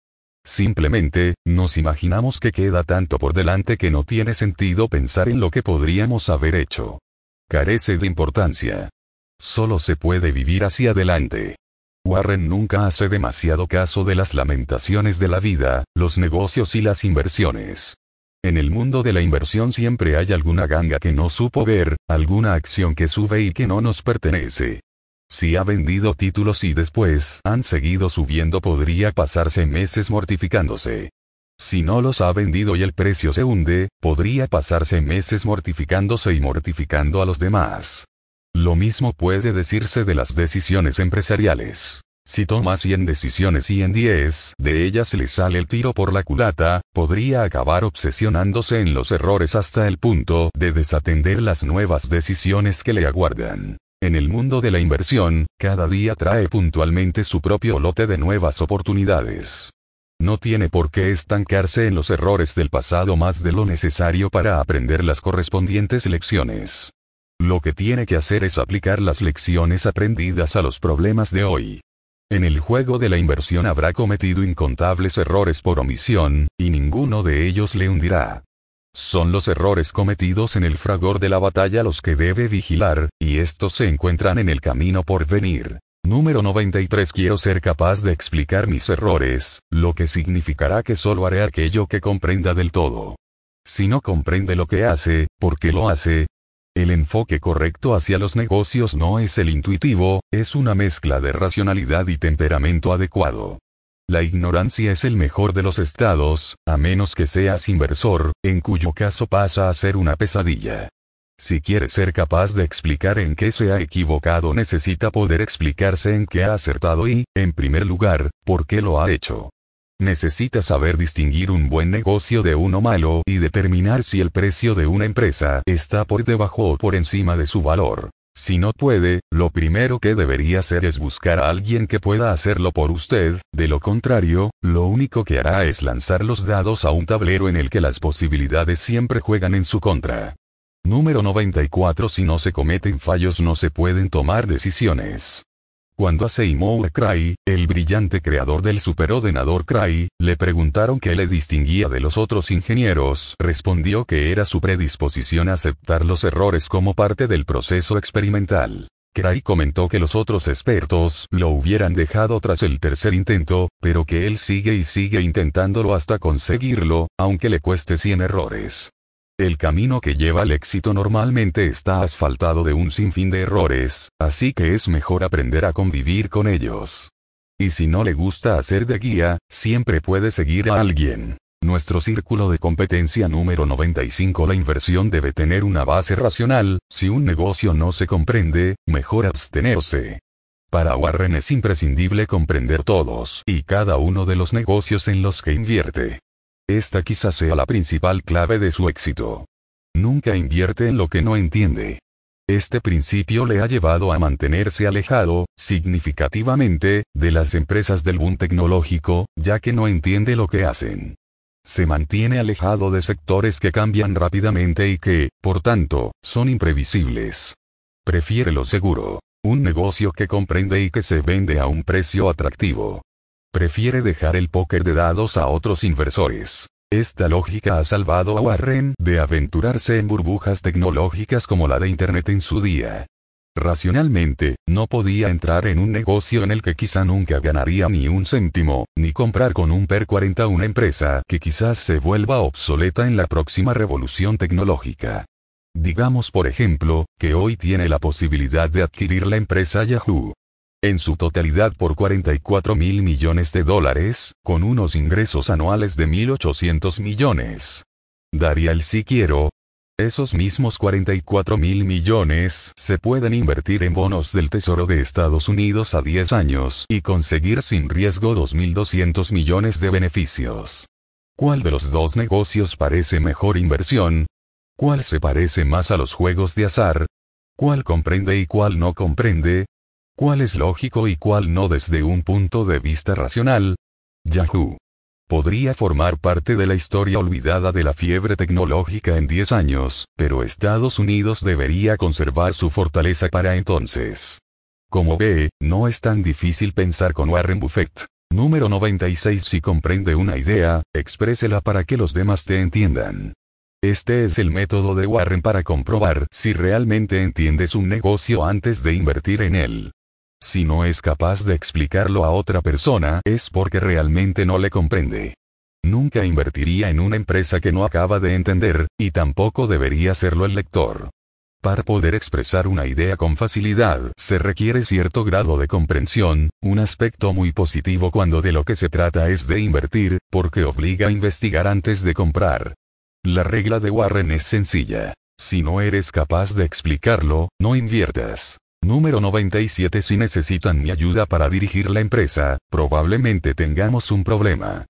Simplemente, 0.45 1.33
nos 1.43 1.75
imaginamos 1.75 2.39
que 2.39 2.51
queda 2.51 2.83
tanto 2.83 3.17
por 3.17 3.33
delante 3.33 3.77
que 3.77 3.89
no 3.89 4.03
tiene 4.03 4.35
sentido 4.35 4.89
pensar 4.89 5.27
en 5.27 5.39
lo 5.39 5.49
que 5.49 5.63
podríamos 5.63 6.29
haber 6.29 6.53
hecho 6.53 6.99
carece 7.49 7.97
de 7.97 8.05
importancia. 8.05 8.89
Solo 9.41 9.79
se 9.79 9.95
puede 9.95 10.31
vivir 10.31 10.63
hacia 10.63 10.91
adelante. 10.91 11.55
Warren 12.05 12.47
nunca 12.47 12.85
hace 12.85 13.09
demasiado 13.09 13.67
caso 13.67 14.03
de 14.03 14.13
las 14.13 14.35
lamentaciones 14.35 15.17
de 15.17 15.27
la 15.27 15.39
vida, 15.39 15.83
los 15.95 16.19
negocios 16.19 16.75
y 16.75 16.81
las 16.81 17.03
inversiones. 17.03 17.95
En 18.43 18.57
el 18.57 18.69
mundo 18.69 19.01
de 19.01 19.13
la 19.13 19.21
inversión 19.21 19.73
siempre 19.73 20.15
hay 20.15 20.31
alguna 20.31 20.67
ganga 20.67 20.99
que 20.99 21.11
no 21.11 21.27
supo 21.27 21.65
ver, 21.65 21.97
alguna 22.07 22.53
acción 22.53 22.93
que 22.93 23.07
sube 23.07 23.41
y 23.41 23.51
que 23.51 23.65
no 23.65 23.81
nos 23.81 24.03
pertenece. 24.03 24.81
Si 25.31 25.55
ha 25.55 25.63
vendido 25.63 26.13
títulos 26.13 26.63
y 26.63 26.73
después 26.73 27.41
han 27.43 27.63
seguido 27.63 28.09
subiendo 28.09 28.61
podría 28.61 29.11
pasarse 29.11 29.65
meses 29.65 30.09
mortificándose. 30.11 31.09
Si 31.61 31.83
no 31.83 32.01
los 32.01 32.21
ha 32.21 32.31
vendido 32.31 32.77
y 32.77 32.83
el 32.83 32.93
precio 32.93 33.33
se 33.33 33.43
hunde, 33.43 33.89
podría 33.99 34.47
pasarse 34.47 35.01
meses 35.01 35.45
mortificándose 35.45 36.33
y 36.33 36.39
mortificando 36.39 37.21
a 37.21 37.25
los 37.25 37.37
demás. 37.37 38.05
Lo 38.55 38.75
mismo 38.75 39.13
puede 39.13 39.51
decirse 39.51 40.05
de 40.05 40.15
las 40.15 40.35
decisiones 40.35 40.99
empresariales. 40.99 42.01
Si 42.25 42.45
toma 42.45 42.77
100 42.77 43.05
decisiones 43.05 43.69
y 43.71 43.83
en 43.83 43.91
10 43.91 44.53
de 44.57 44.85
ellas 44.85 45.13
le 45.15 45.27
sale 45.27 45.59
el 45.59 45.67
tiro 45.67 45.93
por 45.93 46.13
la 46.13 46.23
culata, 46.23 46.81
podría 46.93 47.43
acabar 47.43 47.83
obsesionándose 47.83 48.79
en 48.79 48.93
los 48.93 49.11
errores 49.11 49.55
hasta 49.55 49.87
el 49.87 49.97
punto 49.97 50.51
de 50.55 50.71
desatender 50.71 51.41
las 51.41 51.63
nuevas 51.63 52.09
decisiones 52.09 52.83
que 52.83 52.93
le 52.93 53.05
aguardan. 53.05 53.77
En 54.01 54.15
el 54.15 54.29
mundo 54.29 54.61
de 54.61 54.71
la 54.71 54.79
inversión, 54.79 55.47
cada 55.59 55.87
día 55.87 56.15
trae 56.15 56.47
puntualmente 56.47 57.25
su 57.25 57.41
propio 57.41 57.79
lote 57.79 58.07
de 58.07 58.17
nuevas 58.17 58.61
oportunidades. 58.61 59.71
No 60.21 60.37
tiene 60.37 60.67
por 60.67 60.91
qué 60.91 61.11
estancarse 61.11 61.87
en 61.87 61.95
los 61.95 62.09
errores 62.09 62.53
del 62.53 62.69
pasado 62.69 63.15
más 63.15 63.41
de 63.41 63.53
lo 63.53 63.65
necesario 63.65 64.29
para 64.29 64.59
aprender 64.59 65.03
las 65.03 65.21
correspondientes 65.21 66.05
lecciones. 66.07 66.91
Lo 67.39 67.61
que 67.61 67.71
tiene 67.71 68.05
que 68.05 68.17
hacer 68.17 68.43
es 68.43 68.57
aplicar 68.57 68.99
las 69.01 69.21
lecciones 69.21 69.85
aprendidas 69.85 70.57
a 70.57 70.61
los 70.61 70.79
problemas 70.79 71.31
de 71.31 71.45
hoy. 71.45 71.81
En 72.29 72.43
el 72.43 72.59
juego 72.59 72.99
de 72.99 73.07
la 73.07 73.17
inversión 73.17 73.65
habrá 73.65 73.93
cometido 73.93 74.43
incontables 74.43 75.17
errores 75.17 75.61
por 75.61 75.79
omisión, 75.79 76.49
y 76.59 76.69
ninguno 76.69 77.23
de 77.23 77.47
ellos 77.47 77.75
le 77.75 77.87
hundirá. 77.87 78.43
Son 78.93 79.31
los 79.31 79.47
errores 79.47 79.93
cometidos 79.93 80.57
en 80.57 80.65
el 80.65 80.77
fragor 80.77 81.19
de 81.19 81.29
la 81.29 81.39
batalla 81.39 81.81
los 81.81 82.01
que 82.01 82.15
debe 82.15 82.49
vigilar, 82.49 83.09
y 83.19 83.39
estos 83.39 83.73
se 83.73 83.87
encuentran 83.87 84.37
en 84.37 84.49
el 84.49 84.59
camino 84.59 85.03
por 85.03 85.25
venir. 85.25 85.79
Número 86.05 86.41
93 86.41 87.11
Quiero 87.11 87.37
ser 87.37 87.61
capaz 87.61 88.01
de 88.01 88.11
explicar 88.11 88.67
mis 88.67 88.89
errores, 88.89 89.59
lo 89.69 89.93
que 89.93 90.07
significará 90.07 90.81
que 90.81 90.95
solo 90.95 91.25
haré 91.27 91.43
aquello 91.43 91.87
que 91.87 92.01
comprenda 92.01 92.53
del 92.53 92.71
todo. 92.71 93.15
Si 93.65 93.87
no 93.87 94.01
comprende 94.01 94.55
lo 94.55 94.65
que 94.65 94.85
hace, 94.85 95.27
¿por 95.39 95.59
qué 95.59 95.71
lo 95.71 95.89
hace? 95.89 96.27
El 96.75 96.91
enfoque 96.91 97.39
correcto 97.39 97.93
hacia 97.93 98.17
los 98.17 98.35
negocios 98.35 98.95
no 98.95 99.19
es 99.19 99.37
el 99.37 99.49
intuitivo, 99.49 100.21
es 100.31 100.55
una 100.55 100.73
mezcla 100.73 101.19
de 101.19 101.31
racionalidad 101.31 102.07
y 102.07 102.17
temperamento 102.17 102.93
adecuado. 102.93 103.59
La 104.09 104.23
ignorancia 104.23 104.91
es 104.91 105.03
el 105.03 105.15
mejor 105.15 105.53
de 105.53 105.61
los 105.61 105.77
estados, 105.77 106.55
a 106.65 106.77
menos 106.77 107.13
que 107.13 107.27
seas 107.27 107.69
inversor, 107.69 108.31
en 108.43 108.61
cuyo 108.61 108.93
caso 108.93 109.27
pasa 109.27 109.69
a 109.69 109.73
ser 109.75 109.97
una 109.97 110.15
pesadilla. 110.15 110.89
Si 111.41 111.61
quiere 111.61 111.87
ser 111.87 112.11
capaz 112.11 112.53
de 112.53 112.65
explicar 112.65 113.17
en 113.17 113.33
qué 113.33 113.53
se 113.53 113.71
ha 113.71 113.79
equivocado 113.79 114.53
necesita 114.53 115.09
poder 115.09 115.39
explicarse 115.39 116.13
en 116.13 116.25
qué 116.25 116.43
ha 116.43 116.53
acertado 116.53 117.07
y, 117.07 117.23
en 117.33 117.53
primer 117.53 117.85
lugar, 117.85 118.29
por 118.43 118.67
qué 118.67 118.81
lo 118.81 119.01
ha 119.01 119.09
hecho. 119.09 119.49
Necesita 120.01 120.61
saber 120.61 120.97
distinguir 120.97 121.49
un 121.49 121.69
buen 121.69 121.91
negocio 121.91 122.43
de 122.43 122.55
uno 122.55 122.81
malo 122.81 123.21
y 123.25 123.37
determinar 123.37 124.03
si 124.03 124.19
el 124.19 124.31
precio 124.31 124.75
de 124.75 124.87
una 124.87 125.05
empresa 125.05 125.61
está 125.65 126.03
por 126.03 126.25
debajo 126.25 126.71
o 126.71 126.77
por 126.77 126.93
encima 126.93 127.37
de 127.37 127.45
su 127.45 127.61
valor. 127.61 128.09
Si 128.35 128.57
no 128.57 128.73
puede, 128.73 129.21
lo 129.31 129.49
primero 129.49 129.99
que 129.99 130.15
debería 130.15 130.59
hacer 130.59 130.83
es 130.83 130.99
buscar 130.99 131.39
a 131.39 131.49
alguien 131.49 131.87
que 131.87 132.01
pueda 132.01 132.33
hacerlo 132.33 132.73
por 132.73 132.91
usted, 132.91 133.41
de 133.53 133.69
lo 133.69 133.79
contrario, 133.79 134.51
lo 134.61 134.87
único 134.87 135.23
que 135.23 135.39
hará 135.39 135.63
es 135.63 135.83
lanzar 135.83 136.25
los 136.25 136.45
dados 136.45 136.83
a 136.83 136.91
un 136.91 137.05
tablero 137.05 137.47
en 137.47 137.55
el 137.55 137.69
que 137.69 137.79
las 137.79 138.01
posibilidades 138.01 138.79
siempre 138.79 139.21
juegan 139.21 139.55
en 139.55 139.63
su 139.63 139.79
contra. 139.79 140.35
Número 140.89 141.21
94 141.21 142.09
Si 142.09 142.23
no 142.23 142.39
se 142.39 142.51
cometen 142.51 142.97
fallos 142.99 143.39
no 143.39 143.53
se 143.53 143.69
pueden 143.69 144.09
tomar 144.09 144.47
decisiones. 144.47 145.45
Cuando 145.95 146.25
a 146.25 146.29
Seymour 146.29 146.91
Cray, 146.91 147.35
el 147.45 147.67
brillante 147.67 148.21
creador 148.21 148.63
del 148.63 148.79
superordenador 148.79 149.65
Cray, 149.65 150.07
le 150.19 150.35
preguntaron 150.35 150.99
qué 150.99 151.15
le 151.15 151.27
distinguía 151.27 151.89
de 151.89 151.99
los 151.99 152.17
otros 152.17 152.49
ingenieros, 152.49 153.35
respondió 153.37 154.05
que 154.05 154.31
era 154.31 154.45
su 154.45 154.61
predisposición 154.61 155.47
a 155.49 155.53
aceptar 155.53 156.03
los 156.03 156.23
errores 156.23 156.67
como 156.67 156.95
parte 156.95 157.27
del 157.27 157.45
proceso 157.45 157.99
experimental. 157.99 158.87
Cray 159.13 159.41
comentó 159.41 159.89
que 159.89 159.99
los 159.99 160.15
otros 160.15 160.47
expertos 160.47 161.27
lo 161.29 161.49
hubieran 161.49 161.93
dejado 161.93 162.39
tras 162.39 162.63
el 162.63 162.79
tercer 162.79 163.13
intento, 163.13 163.69
pero 163.79 164.05
que 164.05 164.25
él 164.25 164.39
sigue 164.39 164.73
y 164.73 164.83
sigue 164.83 165.21
intentándolo 165.21 165.93
hasta 165.93 166.17
conseguirlo, 166.17 167.09
aunque 167.19 167.49
le 167.49 167.59
cueste 167.59 167.95
100 167.95 168.21
errores. 168.21 168.89
El 169.39 169.57
camino 169.57 170.01
que 170.01 170.15
lleva 170.15 170.41
al 170.41 170.51
éxito 170.51 170.93
normalmente 170.93 171.65
está 171.67 172.01
asfaltado 172.01 172.65
de 172.65 172.73
un 172.73 172.91
sinfín 172.91 173.31
de 173.31 173.43
errores, 173.43 174.09
así 174.19 174.51
que 174.51 174.73
es 174.73 174.89
mejor 174.89 175.23
aprender 175.23 175.63
a 175.63 175.71
convivir 175.71 176.27
con 176.27 176.45
ellos. 176.45 177.11
Y 177.57 177.69
si 177.69 177.87
no 177.87 178.03
le 178.03 178.11
gusta 178.11 178.57
hacer 178.57 178.85
de 178.85 178.99
guía, 178.99 179.37
siempre 179.49 180.01
puede 180.01 180.31
seguir 180.31 180.69
a 180.69 180.81
alguien. 180.81 181.37
Nuestro 181.63 182.01
círculo 182.01 182.49
de 182.49 182.57
competencia 182.57 183.29
número 183.29 183.65
95 183.65 184.45
La 184.45 184.55
inversión 184.55 185.09
debe 185.09 185.31
tener 185.31 185.63
una 185.63 185.85
base 185.85 186.17
racional, 186.17 186.79
si 186.89 187.07
un 187.07 187.23
negocio 187.23 187.73
no 187.73 187.93
se 187.93 188.07
comprende, 188.07 188.75
mejor 188.85 189.25
abstenerse. 189.25 190.19
Para 190.69 190.97
Warren 190.97 191.35
es 191.35 191.49
imprescindible 191.51 192.27
comprender 192.27 192.83
todos 192.83 193.43
y 193.45 193.63
cada 193.63 193.95
uno 193.95 194.25
de 194.25 194.35
los 194.35 194.51
negocios 194.51 195.07
en 195.07 195.21
los 195.21 195.41
que 195.41 195.53
invierte. 195.53 196.19
Esta 196.69 197.01
quizás 197.01 197.33
sea 197.33 197.55
la 197.55 197.65
principal 197.65 198.21
clave 198.21 198.59
de 198.59 198.69
su 198.69 198.89
éxito. 198.89 199.47
Nunca 199.95 200.35
invierte 200.35 200.87
en 200.87 200.97
lo 200.97 201.07
que 201.07 201.23
no 201.23 201.35
entiende. 201.35 201.97
Este 202.47 202.79
principio 202.79 203.47
le 203.47 203.59
ha 203.59 203.65
llevado 203.65 204.13
a 204.13 204.19
mantenerse 204.19 204.85
alejado, 204.85 205.47
significativamente, 205.57 207.05
de 207.15 207.31
las 207.31 207.55
empresas 207.55 208.03
del 208.03 208.19
boom 208.19 208.37
tecnológico, 208.37 209.25
ya 209.35 209.57
que 209.57 209.73
no 209.73 209.87
entiende 209.87 210.35
lo 210.35 210.45
que 210.45 210.65
hacen. 210.65 211.15
Se 211.65 211.87
mantiene 211.87 212.37
alejado 212.37 212.91
de 212.91 213.01
sectores 213.01 213.59
que 213.59 213.71
cambian 213.71 214.13
rápidamente 214.13 214.89
y 214.89 214.99
que, 214.99 215.29
por 215.41 215.61
tanto, 215.61 216.11
son 216.23 216.49
imprevisibles. 216.49 217.55
Prefiere 218.05 218.51
lo 218.51 218.63
seguro. 218.63 219.21
Un 219.43 219.63
negocio 219.63 220.11
que 220.11 220.27
comprende 220.27 220.83
y 220.83 220.91
que 220.91 221.01
se 221.01 221.21
vende 221.21 221.59
a 221.59 221.65
un 221.65 221.81
precio 221.81 222.29
atractivo. 222.29 223.01
Prefiere 223.51 224.03
dejar 224.03 224.35
el 224.35 224.47
póker 224.49 224.83
de 224.83 224.93
dados 224.93 225.35
a 225.35 225.47
otros 225.47 225.83
inversores. 225.83 226.69
Esta 226.91 227.27
lógica 227.27 227.79
ha 227.79 227.83
salvado 227.83 228.37
a 228.37 228.41
Warren 228.41 228.93
de 228.99 229.19
aventurarse 229.19 229.97
en 229.97 230.07
burbujas 230.07 230.61
tecnológicas 230.61 231.47
como 231.47 231.67
la 231.67 231.79
de 231.79 231.89
Internet 231.89 232.29
en 232.29 232.41
su 232.41 232.61
día. 232.61 233.07
Racionalmente, 233.55 234.55
no 234.67 234.85
podía 234.85 235.29
entrar 235.29 235.65
en 235.65 235.79
un 235.79 235.91
negocio 235.91 236.43
en 236.43 236.51
el 236.51 236.61
que 236.61 236.75
quizá 236.75 237.03
nunca 237.03 237.39
ganaría 237.39 237.89
ni 237.89 238.07
un 238.07 238.27
céntimo, 238.27 238.85
ni 238.95 239.13
comprar 239.13 239.53
con 239.53 239.71
un 239.71 239.87
PER 239.87 240.05
40 240.05 240.45
una 240.45 240.65
empresa 240.65 241.23
que 241.27 241.39
quizás 241.39 241.79
se 241.79 241.97
vuelva 241.97 242.39
obsoleta 242.39 243.07
en 243.07 243.17
la 243.17 243.25
próxima 243.25 243.73
revolución 243.73 244.37
tecnológica. 244.37 245.25
Digamos 245.75 246.29
por 246.29 246.45
ejemplo, 246.45 247.07
que 247.19 247.33
hoy 247.33 247.57
tiene 247.57 247.89
la 247.89 247.97
posibilidad 247.97 248.69
de 248.69 248.83
adquirir 248.83 249.25
la 249.25 249.37
empresa 249.37 249.83
Yahoo 249.83 250.33
en 250.81 250.97
su 250.97 251.17
totalidad 251.17 251.73
por 251.75 251.95
44 251.95 252.75
mil 252.75 253.03
millones 253.03 253.51
de 253.51 253.63
dólares, 253.63 254.33
con 254.43 254.63
unos 254.63 254.95
ingresos 254.95 255.49
anuales 255.49 255.97
de 255.97 256.07
1.800 256.07 257.01
millones. 257.01 257.83
Daría 258.31 258.71
el 258.71 258.83
si 258.83 259.03
quiero. 259.03 259.49
Esos 259.99 260.33
mismos 260.33 260.77
44 260.77 261.57
mil 261.57 261.83
millones 261.83 262.71
se 262.77 262.97
pueden 262.97 263.33
invertir 263.33 263.83
en 263.83 263.93
bonos 263.93 264.31
del 264.31 264.49
Tesoro 264.49 264.85
de 264.85 265.01
Estados 265.01 265.49
Unidos 265.49 265.93
a 265.93 266.01
10 266.01 266.31
años 266.31 266.85
y 266.87 267.01
conseguir 267.01 267.61
sin 267.61 267.89
riesgo 267.89 268.33
2.200 268.33 269.33
millones 269.33 269.81
de 269.81 269.89
beneficios. 269.89 270.87
¿Cuál 271.35 271.63
de 271.63 271.71
los 271.71 271.91
dos 271.91 272.15
negocios 272.15 272.77
parece 272.77 273.19
mejor 273.19 273.57
inversión? 273.57 274.27
¿Cuál 274.77 275.03
se 275.03 275.19
parece 275.19 275.65
más 275.65 275.91
a 275.91 275.97
los 275.97 276.13
juegos 276.13 276.55
de 276.55 276.65
azar? 276.65 277.05
¿Cuál 277.57 277.83
comprende 277.83 278.37
y 278.37 278.45
cuál 278.45 278.79
no 278.79 278.93
comprende? 278.93 279.65
Cuál 280.19 280.41
es 280.41 280.57
lógico 280.57 281.07
y 281.07 281.15
cuál 281.15 281.53
no 281.53 281.69
desde 281.69 282.03
un 282.03 282.23
punto 282.23 282.65
de 282.65 282.79
vista 282.79 283.15
racional. 283.15 283.77
Yahoo! 284.25 284.77
Podría 285.29 285.73
formar 285.73 286.17
parte 286.17 286.57
de 286.57 286.67
la 286.67 286.75
historia 286.75 287.19
olvidada 287.19 287.71
de 287.71 287.85
la 287.85 287.93
fiebre 287.93 288.35
tecnológica 288.35 289.15
en 289.15 289.27
10 289.27 289.53
años, 289.53 290.09
pero 290.17 290.43
Estados 290.43 290.99
Unidos 290.99 291.41
debería 291.41 291.95
conservar 291.95 292.53
su 292.53 292.69
fortaleza 292.69 293.29
para 293.29 293.55
entonces. 293.55 294.39
Como 294.89 295.15
ve, 295.15 295.51
no 295.61 295.87
es 295.87 296.01
tan 296.01 296.21
difícil 296.21 296.73
pensar 296.73 297.13
con 297.13 297.29
Warren 297.29 297.61
Buffett. 297.61 298.05
Número 298.29 298.67
96 298.67 299.41
Si 299.41 299.61
comprende 299.61 300.15
una 300.15 300.37
idea, 300.37 300.83
exprésela 300.93 301.61
para 301.61 301.85
que 301.85 301.95
los 301.95 302.13
demás 302.13 302.43
te 302.43 302.59
entiendan. 302.59 303.35
Este 303.81 304.25
es 304.25 304.37
el 304.37 304.51
método 304.51 304.95
de 304.95 305.07
Warren 305.07 305.41
para 305.41 305.63
comprobar 305.63 306.27
si 306.29 306.51
realmente 306.51 307.23
entiendes 307.23 307.73
un 307.73 307.87
negocio 307.87 308.43
antes 308.43 308.83
de 308.83 308.95
invertir 308.95 309.43
en 309.43 309.55
él. 309.55 309.91
Si 310.41 310.63
no 310.63 310.85
es 310.85 311.01
capaz 311.01 311.45
de 311.45 311.53
explicarlo 311.53 312.23
a 312.23 312.31
otra 312.31 312.61
persona 312.61 313.21
es 313.25 313.49
porque 313.49 313.79
realmente 313.79 314.45
no 314.45 314.57
le 314.57 314.69
comprende. 314.69 315.35
Nunca 315.83 316.25
invertiría 316.25 316.89
en 316.89 316.99
una 316.99 317.15
empresa 317.15 317.59
que 317.59 317.71
no 317.71 317.85
acaba 317.85 318.19
de 318.19 318.35
entender, 318.35 318.87
y 318.97 319.11
tampoco 319.11 319.67
debería 319.67 320.11
hacerlo 320.11 320.45
el 320.45 320.55
lector. 320.55 321.09
Para 321.61 321.83
poder 321.83 322.15
expresar 322.15 322.67
una 322.67 322.85
idea 322.85 323.17
con 323.17 323.35
facilidad 323.35 324.13
se 324.17 324.39
requiere 324.39 324.83
cierto 324.83 325.25
grado 325.25 325.57
de 325.57 325.67
comprensión, 325.67 326.49
un 326.61 326.79
aspecto 326.79 327.33
muy 327.33 327.51
positivo 327.51 328.11
cuando 328.11 328.41
de 328.41 328.53
lo 328.53 328.63
que 328.63 328.75
se 328.75 328.87
trata 328.87 329.29
es 329.29 329.45
de 329.47 329.59
invertir, 329.59 330.19
porque 330.31 330.63
obliga 330.63 331.09
a 331.09 331.11
investigar 331.11 331.67
antes 331.67 332.03
de 332.03 332.13
comprar. 332.13 332.75
La 333.25 333.43
regla 333.43 333.81
de 333.81 333.91
Warren 333.91 334.31
es 334.31 334.43
sencilla. 334.43 335.13
Si 335.37 335.61
no 335.61 335.81
eres 335.81 336.13
capaz 336.13 336.55
de 336.55 336.63
explicarlo, 336.63 337.49
no 337.59 337.75
inviertas. 337.75 338.57
Número 338.81 339.21
97 339.21 340.01
Si 340.01 340.17
necesitan 340.17 340.81
mi 340.81 340.89
ayuda 340.89 341.27
para 341.27 341.47
dirigir 341.47 341.89
la 341.91 341.99
empresa, 341.99 342.57
probablemente 342.71 343.53
tengamos 343.53 344.09
un 344.09 344.23
problema. 344.23 344.87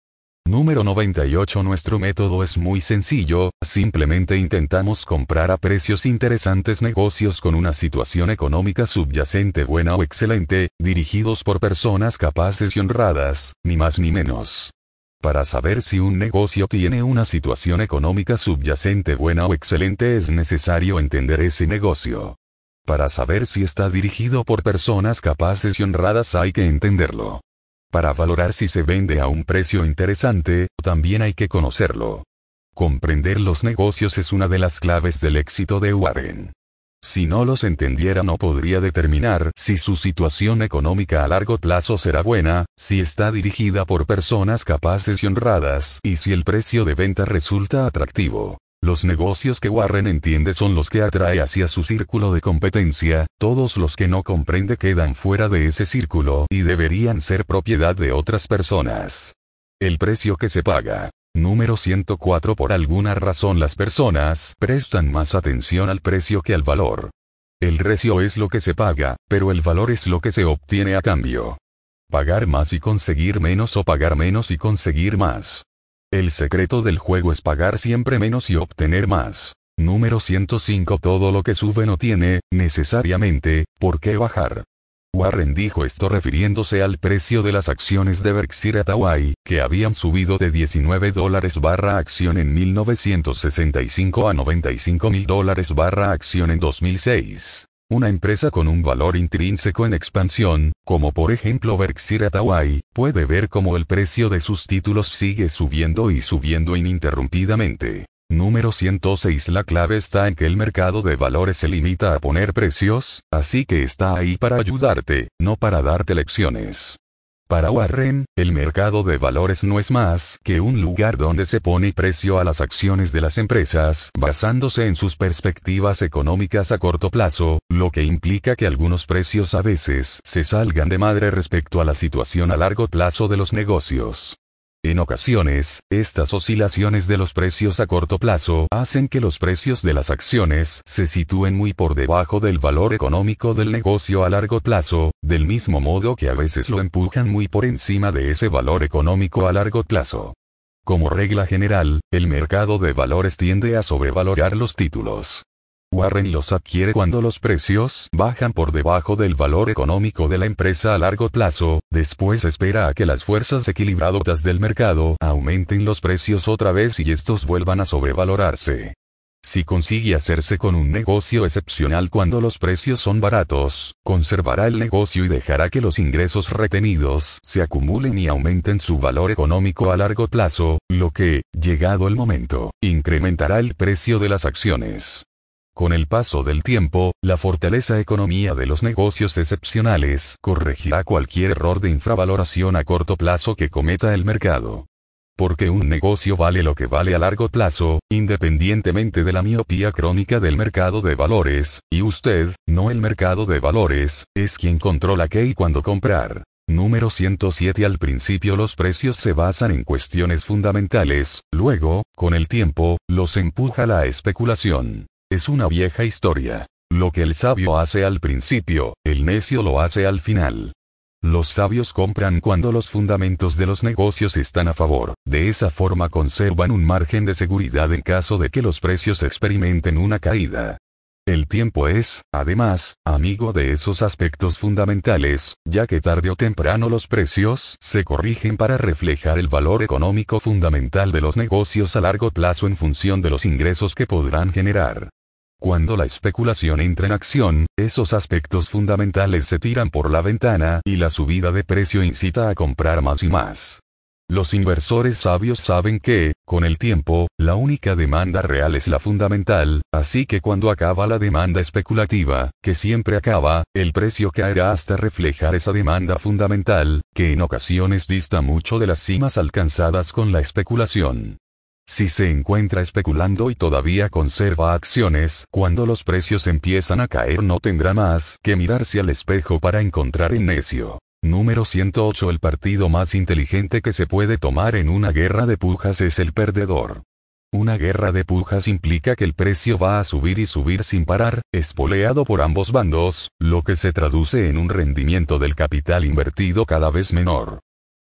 Número 0.48 0.84
98 0.84 1.64
Nuestro 1.64 2.00
método 2.00 2.42
es 2.42 2.58
muy 2.58 2.82
sencillo, 2.82 3.52
simplemente 3.62 4.38
intentamos 4.38 5.06
comprar 5.06 5.52
a 5.52 5.58
precios 5.58 6.06
interesantes 6.06 6.82
negocios 6.82 7.42
con 7.42 7.56
una 7.56 7.74
situación 7.74 8.30
económica 8.30 8.88
subyacente 8.88 9.64
buena 9.64 9.96
o 9.96 10.04
excelente, 10.04 10.70
dirigidos 10.80 11.44
por 11.44 11.60
personas 11.60 12.18
capaces 12.18 12.78
y 12.78 12.80
honradas, 12.80 13.54
ni 13.64 13.76
más 13.76 14.00
ni 14.00 14.12
menos. 14.12 14.72
Para 15.22 15.44
saber 15.46 15.82
si 15.82 16.00
un 16.00 16.18
negocio 16.18 16.68
tiene 16.68 17.04
una 17.04 17.26
situación 17.26 17.82
económica 17.82 18.38
subyacente 18.38 19.16
buena 19.16 19.46
o 19.46 19.54
excelente 19.54 20.16
es 20.16 20.30
necesario 20.30 21.00
entender 21.00 21.42
ese 21.42 21.68
negocio. 21.68 22.39
Para 22.90 23.08
saber 23.08 23.46
si 23.46 23.62
está 23.62 23.88
dirigido 23.88 24.44
por 24.44 24.64
personas 24.64 25.22
capaces 25.22 25.80
y 25.80 25.84
honradas 25.84 26.34
hay 26.34 26.52
que 26.52 26.66
entenderlo. 26.66 27.40
Para 27.92 28.14
valorar 28.14 28.52
si 28.52 28.68
se 28.68 28.82
vende 28.82 29.20
a 29.20 29.28
un 29.28 29.44
precio 29.44 29.86
interesante, 29.86 30.70
también 30.82 31.22
hay 31.22 31.36
que 31.36 31.48
conocerlo. 31.48 32.24
Comprender 32.74 33.40
los 33.40 33.64
negocios 33.64 34.18
es 34.18 34.34
una 34.34 34.48
de 34.48 34.58
las 34.58 34.80
claves 34.80 35.22
del 35.22 35.38
éxito 35.38 35.80
de 35.80 35.94
Warren. 35.94 36.52
Si 37.04 37.28
no 37.28 37.46
los 37.46 37.64
entendiera 37.64 38.24
no 38.24 38.38
podría 38.38 38.82
determinar 38.82 39.52
si 39.56 39.78
su 39.78 39.96
situación 39.96 40.64
económica 40.64 41.24
a 41.24 41.28
largo 41.28 41.60
plazo 41.60 41.96
será 41.96 42.24
buena, 42.24 42.66
si 42.76 43.02
está 43.02 43.32
dirigida 43.32 43.86
por 43.86 44.08
personas 44.08 44.66
capaces 44.66 45.22
y 45.22 45.28
honradas, 45.28 46.00
y 46.02 46.16
si 46.16 46.34
el 46.34 46.44
precio 46.44 46.86
de 46.86 46.96
venta 46.96 47.24
resulta 47.26 47.86
atractivo. 47.86 48.58
Los 48.82 49.04
negocios 49.04 49.60
que 49.60 49.68
Warren 49.68 50.08
entiende 50.08 50.54
son 50.54 50.74
los 50.74 50.90
que 50.90 51.02
atrae 51.02 51.42
hacia 51.42 51.68
su 51.68 51.84
círculo 51.84 52.34
de 52.34 52.40
competencia, 52.40 53.28
todos 53.38 53.76
los 53.76 53.98
que 53.98 54.08
no 54.08 54.24
comprende 54.24 54.78
quedan 54.78 55.16
fuera 55.16 55.50
de 55.50 55.66
ese 55.66 55.86
círculo 55.86 56.46
y 56.50 56.62
deberían 56.62 57.20
ser 57.20 57.46
propiedad 57.46 57.94
de 57.96 58.14
otras 58.14 58.48
personas. 58.48 59.36
El 59.82 59.98
precio 59.98 60.38
que 60.38 60.48
se 60.48 60.64
paga. 60.64 61.10
Número 61.36 61.78
104 61.78 62.56
Por 62.56 62.72
alguna 62.72 63.16
razón 63.16 63.60
las 63.60 63.76
personas 63.76 64.56
prestan 64.58 65.12
más 65.12 65.36
atención 65.36 65.90
al 65.90 66.00
precio 66.00 66.42
que 66.42 66.54
al 66.54 66.64
valor. 66.64 67.12
El 67.62 67.78
precio 67.78 68.22
es 68.22 68.38
lo 68.38 68.48
que 68.48 68.62
se 68.62 68.76
paga, 68.76 69.18
pero 69.28 69.52
el 69.52 69.62
valor 69.62 69.92
es 69.92 70.08
lo 70.08 70.22
que 70.22 70.32
se 70.32 70.46
obtiene 70.46 70.96
a 70.96 71.02
cambio. 71.02 71.58
Pagar 72.10 72.48
más 72.48 72.72
y 72.72 72.80
conseguir 72.80 73.42
menos 73.42 73.76
o 73.76 73.84
pagar 73.84 74.16
menos 74.16 74.52
y 74.52 74.58
conseguir 74.58 75.18
más. 75.18 75.64
El 76.12 76.32
secreto 76.32 76.82
del 76.82 76.98
juego 76.98 77.32
es 77.32 77.42
pagar 77.42 77.78
siempre 77.78 78.18
menos 78.18 78.50
y 78.50 78.56
obtener 78.56 79.08
más. 79.08 79.54
Número 79.78 80.20
105 80.20 80.98
Todo 80.98 81.32
lo 81.32 81.44
que 81.44 81.54
sube 81.54 81.86
no 81.86 81.98
tiene, 81.98 82.40
necesariamente, 82.52 83.66
por 83.78 84.00
qué 84.00 84.18
bajar. 84.18 84.64
Warren 85.16 85.54
dijo 85.54 85.86
esto 85.86 86.10
refiriéndose 86.10 86.82
al 86.82 86.98
precio 86.98 87.44
de 87.44 87.52
las 87.52 87.70
acciones 87.70 88.24
de 88.24 88.34
Berkshire 88.34 88.80
Hathaway, 88.80 89.36
que 89.46 89.62
habían 89.62 89.94
subido 89.94 90.40
de 90.40 90.50
19 90.50 91.12
dólares 91.12 91.62
barra 91.62 92.00
acción 92.00 92.40
en 92.40 92.56
1965 92.56 94.30
a 94.30 94.34
95 94.34 95.12
mil 95.12 95.28
dólares 95.28 95.76
barra 95.76 96.12
acción 96.12 96.50
en 96.50 96.60
2006. 96.60 97.69
Una 97.92 98.08
empresa 98.08 98.52
con 98.52 98.68
un 98.68 98.84
valor 98.84 99.18
intrínseco 99.18 99.84
en 99.84 99.96
expansión, 99.96 100.74
como 100.86 101.12
por 101.12 101.32
ejemplo 101.32 101.76
Berkshire 101.76 102.28
Hathaway, 102.28 102.82
puede 102.94 103.26
ver 103.26 103.50
cómo 103.50 103.76
el 103.78 103.88
precio 103.88 104.30
de 104.30 104.42
sus 104.42 104.68
títulos 104.68 105.08
sigue 105.08 105.50
subiendo 105.50 106.12
y 106.12 106.22
subiendo 106.22 106.76
ininterrumpidamente. 106.76 108.06
Número 108.30 108.72
106 108.72 109.48
La 109.48 109.64
clave 109.64 109.98
está 109.98 110.28
en 110.28 110.36
que 110.36 110.46
el 110.46 110.56
mercado 110.56 111.02
de 111.02 111.16
valores 111.16 111.58
se 111.58 111.68
limita 111.68 112.14
a 112.14 112.20
poner 112.20 112.54
precios, 112.54 113.22
así 113.32 113.66
que 113.66 113.82
está 113.82 114.16
ahí 114.16 114.38
para 114.38 114.58
ayudarte, 114.58 115.30
no 115.42 115.56
para 115.56 115.82
darte 115.82 116.14
lecciones. 116.14 117.00
Para 117.50 117.72
Warren, 117.72 118.26
el 118.36 118.52
mercado 118.52 119.02
de 119.02 119.18
valores 119.18 119.64
no 119.64 119.80
es 119.80 119.90
más 119.90 120.40
que 120.44 120.62
un 120.62 120.82
lugar 120.82 121.18
donde 121.18 121.48
se 121.48 121.60
pone 121.60 121.94
precio 121.94 122.38
a 122.38 122.44
las 122.44 122.62
acciones 122.62 123.12
de 123.12 123.22
las 123.22 123.40
empresas, 123.40 124.12
basándose 124.16 124.86
en 124.86 124.96
sus 124.96 125.16
perspectivas 125.16 126.04
económicas 126.04 126.72
a 126.72 126.78
corto 126.78 127.10
plazo, 127.10 127.58
lo 127.68 127.90
que 127.90 128.04
implica 128.04 128.56
que 128.56 128.68
algunos 128.68 129.08
precios 129.08 129.56
a 129.56 129.64
veces 129.64 130.20
se 130.24 130.44
salgan 130.44 130.90
de 130.90 131.00
madre 131.00 131.32
respecto 131.32 131.82
a 131.82 131.86
la 131.86 131.96
situación 131.96 132.52
a 132.52 132.56
largo 132.56 132.88
plazo 132.88 133.28
de 133.28 133.38
los 133.38 133.52
negocios. 133.52 134.38
En 134.82 134.98
ocasiones, 135.00 135.82
estas 135.92 136.34
oscilaciones 136.34 137.06
de 137.06 137.18
los 137.18 137.34
precios 137.34 137.82
a 137.82 137.86
corto 137.86 138.18
plazo 138.18 138.66
hacen 138.72 139.10
que 139.10 139.20
los 139.20 139.38
precios 139.38 139.82
de 139.82 139.94
las 139.94 140.10
acciones 140.10 140.84
se 140.86 141.06
sitúen 141.06 141.54
muy 141.54 141.74
por 141.74 141.96
debajo 141.96 142.40
del 142.40 142.60
valor 142.60 142.94
económico 142.94 143.54
del 143.54 143.74
negocio 143.74 144.24
a 144.24 144.30
largo 144.30 144.62
plazo, 144.62 145.12
del 145.22 145.46
mismo 145.46 145.82
modo 145.82 146.16
que 146.16 146.30
a 146.30 146.34
veces 146.34 146.70
lo 146.70 146.80
empujan 146.80 147.30
muy 147.30 147.50
por 147.50 147.66
encima 147.66 148.14
de 148.14 148.32
ese 148.32 148.48
valor 148.48 148.84
económico 148.84 149.48
a 149.48 149.52
largo 149.52 149.84
plazo. 149.84 150.34
Como 150.86 151.10
regla 151.10 151.46
general, 151.46 152.00
el 152.10 152.28
mercado 152.28 152.78
de 152.78 152.94
valores 152.94 153.36
tiende 153.36 153.76
a 153.76 153.84
sobrevalorar 153.84 154.56
los 154.56 154.78
títulos. 154.78 155.44
Warren 155.92 156.32
los 156.32 156.52
adquiere 156.52 156.94
cuando 156.94 157.20
los 157.20 157.40
precios 157.40 158.10
bajan 158.14 158.54
por 158.54 158.72
debajo 158.72 159.16
del 159.16 159.34
valor 159.34 159.72
económico 159.72 160.28
de 160.28 160.38
la 160.38 160.46
empresa 160.46 160.94
a 160.94 161.00
largo 161.00 161.30
plazo, 161.30 161.80
después 161.90 162.46
espera 162.46 162.88
a 162.88 162.94
que 162.94 163.08
las 163.08 163.24
fuerzas 163.24 163.68
equilibradoras 163.68 164.44
del 164.44 164.60
mercado 164.60 165.18
aumenten 165.20 165.86
los 165.86 166.00
precios 166.00 166.48
otra 166.48 166.72
vez 166.72 167.00
y 167.00 167.12
estos 167.12 167.48
vuelvan 167.48 167.82
a 167.82 167.86
sobrevalorarse. 167.86 168.94
Si 169.44 169.64
consigue 169.64 170.16
hacerse 170.16 170.58
con 170.58 170.76
un 170.76 170.92
negocio 170.92 171.46
excepcional 171.46 172.10
cuando 172.10 172.40
los 172.40 172.60
precios 172.60 173.00
son 173.00 173.20
baratos, 173.20 173.96
conservará 174.04 174.68
el 174.68 174.78
negocio 174.78 175.26
y 175.26 175.28
dejará 175.28 175.70
que 175.70 175.82
los 175.82 175.98
ingresos 175.98 176.52
retenidos 176.52 177.40
se 177.42 177.62
acumulen 177.64 178.18
y 178.18 178.28
aumenten 178.28 178.80
su 178.80 179.00
valor 179.00 179.32
económico 179.32 179.92
a 179.92 179.98
largo 179.98 180.28
plazo, 180.28 180.78
lo 180.90 181.12
que, 181.12 181.44
llegado 181.60 182.08
el 182.08 182.16
momento, 182.16 182.72
incrementará 182.82 183.60
el 183.60 183.74
precio 183.76 184.20
de 184.20 184.30
las 184.30 184.46
acciones. 184.46 185.24
Con 185.76 185.94
el 185.94 186.08
paso 186.08 186.44
del 186.44 186.64
tiempo, 186.64 187.14
la 187.22 187.38
fortaleza 187.38 188.00
economía 188.00 188.54
de 188.54 188.66
los 188.66 188.84
negocios 188.84 189.38
excepcionales 189.38 190.36
corregirá 190.42 191.04
cualquier 191.04 191.52
error 191.52 191.80
de 191.80 191.90
infravaloración 191.90 192.76
a 192.76 192.84
corto 192.84 193.16
plazo 193.16 193.56
que 193.56 193.70
cometa 193.70 194.14
el 194.14 194.26
mercado. 194.26 194.88
Porque 195.38 195.70
un 195.70 195.88
negocio 195.88 196.36
vale 196.36 196.64
lo 196.64 196.76
que 196.76 196.86
vale 196.86 197.16
a 197.16 197.20
largo 197.20 197.48
plazo, 197.48 198.02
independientemente 198.12 199.24
de 199.24 199.32
la 199.32 199.42
miopía 199.42 199.94
crónica 199.94 200.42
del 200.42 200.58
mercado 200.58 201.00
de 201.00 201.16
valores, 201.16 201.80
y 201.90 202.02
usted, 202.02 202.50
no 202.68 202.92
el 202.92 203.00
mercado 203.00 203.46
de 203.46 203.62
valores, 203.62 204.26
es 204.36 204.58
quien 204.58 204.80
controla 204.80 205.30
qué 205.30 205.46
y 205.46 205.54
cuándo 205.54 205.82
comprar. 205.82 206.44
Número 206.70 207.10
107 207.10 207.84
Al 207.84 207.98
principio 207.98 208.56
los 208.56 208.76
precios 208.76 209.16
se 209.16 209.34
basan 209.34 209.72
en 209.72 209.84
cuestiones 209.84 210.46
fundamentales, 210.46 211.42
luego, 211.52 212.04
con 212.16 212.36
el 212.36 212.48
tiempo, 212.48 212.98
los 213.10 213.38
empuja 213.38 213.88
la 213.88 214.06
especulación. 214.06 215.08
Es 215.32 215.48
una 215.48 215.68
vieja 215.68 216.06
historia. 216.06 216.66
Lo 216.92 217.12
que 217.12 217.22
el 217.22 217.36
sabio 217.36 217.78
hace 217.78 218.04
al 218.04 218.20
principio, 218.20 218.96
el 219.06 219.26
necio 219.26 219.62
lo 219.62 219.80
hace 219.80 220.08
al 220.08 220.22
final. 220.22 220.74
Los 221.22 221.50
sabios 221.50 221.94
compran 221.94 222.40
cuando 222.40 222.72
los 222.72 222.90
fundamentos 222.90 223.56
de 223.56 223.68
los 223.68 223.84
negocios 223.84 224.38
están 224.38 224.68
a 224.68 224.74
favor, 224.74 225.14
de 225.28 225.48
esa 225.48 225.70
forma 225.70 226.10
conservan 226.10 226.72
un 226.72 226.84
margen 226.84 227.26
de 227.26 227.36
seguridad 227.36 227.94
en 227.94 228.02
caso 228.02 228.40
de 228.40 228.50
que 228.50 228.64
los 228.64 228.80
precios 228.80 229.22
experimenten 229.22 230.00
una 230.00 230.18
caída. 230.18 230.80
El 231.28 231.48
tiempo 231.48 231.88
es, 231.88 232.24
además, 232.34 232.96
amigo 233.06 233.54
de 233.54 233.72
esos 233.72 234.02
aspectos 234.02 234.58
fundamentales, 234.58 235.58
ya 235.64 235.86
que 235.86 236.02
tarde 236.02 236.32
o 236.32 236.36
temprano 236.36 236.90
los 236.90 237.06
precios 237.06 237.76
se 237.80 238.04
corrigen 238.04 238.58
para 238.58 238.80
reflejar 238.80 239.38
el 239.38 239.48
valor 239.48 239.84
económico 239.84 240.40
fundamental 240.40 241.12
de 241.12 241.22
los 241.22 241.38
negocios 241.38 241.96
a 241.96 242.02
largo 242.02 242.32
plazo 242.32 242.66
en 242.66 242.76
función 242.76 243.22
de 243.22 243.30
los 243.30 243.46
ingresos 243.46 243.94
que 243.94 244.08
podrán 244.08 244.52
generar. 244.52 245.10
Cuando 245.62 245.98
la 245.98 246.06
especulación 246.06 246.80
entra 246.80 247.08
en 247.08 247.12
acción, 247.12 247.66
esos 247.78 248.14
aspectos 248.14 248.70
fundamentales 248.70 249.44
se 249.44 249.60
tiran 249.60 249.90
por 249.90 250.10
la 250.10 250.22
ventana 250.22 250.80
y 250.86 250.96
la 250.96 251.10
subida 251.10 251.52
de 251.52 251.66
precio 251.66 252.02
incita 252.02 252.50
a 252.50 252.56
comprar 252.56 253.02
más 253.02 253.24
y 253.24 253.28
más. 253.28 253.82
Los 254.30 254.54
inversores 254.54 255.18
sabios 255.18 255.60
saben 255.60 256.00
que, 256.00 256.32
con 256.46 256.64
el 256.64 256.78
tiempo, 256.78 257.28
la 257.38 257.56
única 257.56 257.98
demanda 257.98 258.42
real 258.42 258.76
es 258.76 258.88
la 258.88 259.00
fundamental, 259.00 259.82
así 259.92 260.26
que 260.26 260.40
cuando 260.40 260.72
acaba 260.72 261.08
la 261.08 261.20
demanda 261.20 261.60
especulativa, 261.60 262.52
que 262.64 262.74
siempre 262.74 263.18
acaba, 263.18 263.64
el 263.76 263.92
precio 263.92 264.32
caerá 264.32 264.72
hasta 264.72 264.96
reflejar 264.96 265.56
esa 265.56 265.74
demanda 265.74 266.20
fundamental, 266.20 267.02
que 267.14 267.34
en 267.34 267.42
ocasiones 267.42 268.08
dista 268.08 268.40
mucho 268.42 268.80
de 268.80 268.88
las 268.88 269.00
cimas 269.00 269.38
alcanzadas 269.38 270.14
con 270.14 270.32
la 270.32 270.40
especulación. 270.40 271.38
Si 271.90 272.08
se 272.08 272.30
encuentra 272.30 272.84
especulando 272.84 273.50
y 273.50 273.56
todavía 273.56 274.10
conserva 274.10 274.76
acciones, 274.76 275.48
cuando 275.50 275.88
los 275.88 276.04
precios 276.04 276.46
empiezan 276.46 277.02
a 277.02 277.08
caer 277.08 277.42
no 277.42 277.58
tendrá 277.58 277.96
más 277.96 278.38
que 278.44 278.56
mirarse 278.56 279.00
al 279.00 279.10
espejo 279.10 279.60
para 279.60 279.82
encontrar 279.82 280.32
el 280.34 280.46
necio. 280.46 281.00
Número 281.24 281.66
108 281.66 282.30
El 282.30 282.40
partido 282.40 282.90
más 282.90 283.16
inteligente 283.16 283.82
que 283.82 283.92
se 283.92 284.06
puede 284.06 284.38
tomar 284.38 284.76
en 284.76 284.88
una 284.88 285.12
guerra 285.12 285.48
de 285.48 285.58
pujas 285.58 286.00
es 286.02 286.20
el 286.20 286.32
perdedor. 286.32 287.02
Una 287.52 287.76
guerra 287.76 288.12
de 288.12 288.24
pujas 288.24 288.68
implica 288.68 289.16
que 289.16 289.24
el 289.24 289.34
precio 289.34 289.80
va 289.80 290.00
a 290.00 290.04
subir 290.04 290.38
y 290.38 290.46
subir 290.46 290.84
sin 290.84 291.06
parar, 291.06 291.42
espoleado 291.52 292.24
por 292.24 292.44
ambos 292.44 292.72
bandos, 292.72 293.32
lo 293.40 293.64
que 293.64 293.76
se 293.76 293.94
traduce 293.94 294.48
en 294.48 294.60
un 294.60 294.70
rendimiento 294.70 295.40
del 295.40 295.56
capital 295.56 296.06
invertido 296.06 296.68
cada 296.68 296.92
vez 296.92 297.14
menor. 297.14 297.62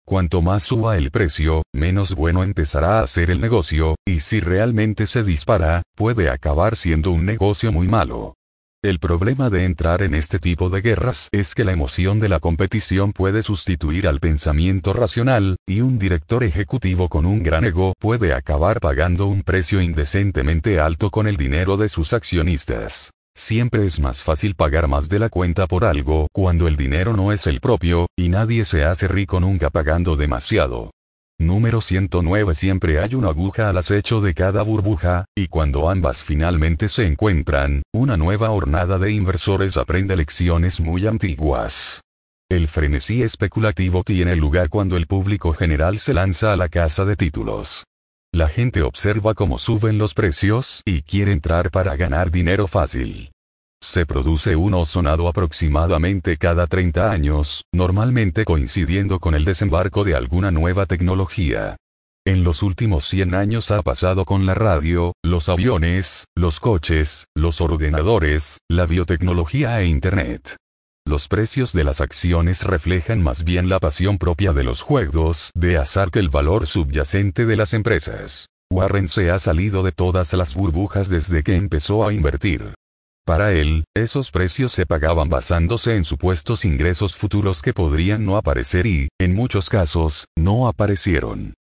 Cuanto 0.07 0.43
más 0.43 0.63
suba 0.65 0.99
el 0.99 1.11
precio, 1.11 1.63
menos 1.73 2.15
bueno 2.15 2.43
empezará 2.43 3.01
a 3.01 3.07
ser 3.07 3.31
el 3.31 3.41
negocio, 3.41 3.97
y 4.07 4.21
si 4.21 4.39
realmente 4.39 5.07
se 5.07 5.23
dispara, 5.23 5.83
puede 5.97 6.29
acabar 6.29 6.77
siendo 6.77 7.11
un 7.11 7.25
negocio 7.25 7.73
muy 7.73 7.89
malo. 7.89 8.35
El 8.83 8.99
problema 8.99 9.49
de 9.49 9.65
entrar 9.65 10.03
en 10.03 10.15
este 10.15 10.39
tipo 10.39 10.69
de 10.69 10.83
guerras 10.83 11.31
es 11.33 11.55
que 11.55 11.65
la 11.65 11.73
emoción 11.73 12.21
de 12.21 12.29
la 12.29 12.39
competición 12.39 13.15
puede 13.15 13.43
sustituir 13.43 14.07
al 14.07 14.21
pensamiento 14.21 14.93
racional, 14.93 15.57
y 15.67 15.81
un 15.81 15.99
director 15.99 16.45
ejecutivo 16.45 17.09
con 17.09 17.25
un 17.25 17.43
gran 17.43 17.65
ego 17.65 17.95
puede 17.99 18.35
acabar 18.35 18.81
pagando 18.81 19.27
un 19.27 19.43
precio 19.43 19.81
indecentemente 19.81 20.81
alto 20.81 21.11
con 21.11 21.27
el 21.27 21.39
dinero 21.39 21.79
de 21.79 21.89
sus 21.89 22.13
accionistas. 22.13 23.11
Siempre 23.37 23.85
es 23.85 23.99
más 23.99 24.23
fácil 24.23 24.55
pagar 24.55 24.87
más 24.87 25.09
de 25.09 25.19
la 25.19 25.29
cuenta 25.29 25.67
por 25.67 25.85
algo 25.85 26.29
cuando 26.33 26.69
el 26.69 26.77
dinero 26.77 27.15
no 27.17 27.33
es 27.33 27.49
el 27.49 27.61
propio, 27.61 28.07
y 28.17 28.29
nadie 28.29 28.65
se 28.65 28.85
hace 28.85 29.09
rico 29.09 29.41
nunca 29.41 29.71
pagando 29.71 30.15
demasiado. 30.15 30.93
Número 31.41 31.81
109 31.81 32.55
Siempre 32.55 33.01
hay 33.01 33.17
una 33.17 33.31
aguja 33.31 33.69
al 33.69 33.79
acecho 33.79 34.21
de 34.21 34.35
cada 34.35 34.63
burbuja, 34.63 35.25
y 35.37 35.49
cuando 35.49 35.91
ambas 35.91 36.23
finalmente 36.23 36.89
se 36.89 37.07
encuentran, 37.07 37.83
una 37.93 38.17
nueva 38.17 38.51
hornada 38.51 39.01
de 39.01 39.11
inversores 39.11 39.77
aprende 39.77 40.15
lecciones 40.15 40.79
muy 40.79 41.05
antiguas. 41.09 42.03
El 42.49 42.69
frenesí 42.69 43.25
especulativo 43.25 44.05
tiene 44.05 44.37
lugar 44.37 44.69
cuando 44.69 44.97
el 44.97 45.09
público 45.09 45.53
general 45.53 45.99
se 45.99 46.15
lanza 46.15 46.53
a 46.53 46.57
la 46.57 46.69
casa 46.69 47.05
de 47.05 47.17
títulos. 47.17 47.85
La 48.35 48.49
gente 48.49 48.83
observa 48.83 49.35
cómo 49.35 49.59
suben 49.59 49.97
los 49.97 50.13
precios 50.13 50.83
y 50.85 51.03
quiere 51.03 51.31
entrar 51.31 51.71
para 51.71 51.95
ganar 51.95 52.33
dinero 52.33 52.67
fácil. 52.67 53.31
Se 53.81 54.07
produce 54.07 54.57
uno 54.57 54.85
sonado 54.87 55.29
aproximadamente 55.29 56.37
cada 56.37 56.67
30 56.67 57.13
años, 57.13 57.63
normalmente 57.73 58.45
coincidiendo 58.45 59.21
con 59.21 59.37
el 59.37 59.45
desembarco 59.45 60.03
de 60.03 60.17
alguna 60.17 60.51
nueva 60.51 60.85
tecnología. 60.87 61.77
En 62.27 62.43
los 62.43 62.65
últimos 62.65 63.05
100 63.05 63.37
años 63.37 63.71
ha 63.71 63.83
pasado 63.83 64.25
con 64.25 64.47
la 64.47 64.55
radio, 64.55 65.13
los 65.23 65.49
aviones, 65.49 66.25
los 66.35 66.59
coches, 66.59 67.27
los 67.37 67.61
ordenadores, 67.61 68.59
la 68.69 68.87
biotecnología 68.87 69.81
e 69.81 69.87
Internet. 69.87 70.57
Los 71.07 71.29
precios 71.29 71.75
de 71.75 71.85
las 71.85 72.01
acciones 72.01 72.65
reflejan 72.65 73.23
más 73.23 73.45
bien 73.45 73.69
la 73.69 73.79
pasión 73.79 74.17
propia 74.17 74.55
de 74.55 74.65
los 74.65 74.81
juegos 74.81 75.51
de 75.55 75.77
azar 75.77 76.11
que 76.11 76.19
el 76.19 76.31
valor 76.31 76.67
subyacente 76.67 77.45
de 77.45 77.57
las 77.57 77.75
empresas. 77.75 78.49
Warren 78.73 79.09
se 79.09 79.31
ha 79.31 79.39
salido 79.39 79.83
de 79.83 79.93
todas 79.93 80.33
las 80.33 80.55
burbujas 80.55 81.11
desde 81.11 81.43
que 81.43 81.57
empezó 81.57 82.07
a 82.09 82.15
invertir. 82.15 82.73
Para 83.27 83.53
él, 83.53 83.85
esos 83.95 84.31
precios 84.31 84.73
se 84.73 84.87
pagaban 84.87 85.29
basándose 85.29 85.95
en 85.95 86.05
supuestos 86.05 86.65
ingresos 86.65 87.17
futuros 87.17 87.61
que 87.61 87.75
podrían 87.75 88.25
no 88.25 88.39
aparecer 88.39 88.87
y, 88.87 89.09
en 89.21 89.35
muchos 89.35 89.69
casos, 89.69 90.25
no 90.39 90.69
aparecieron. 90.69 91.53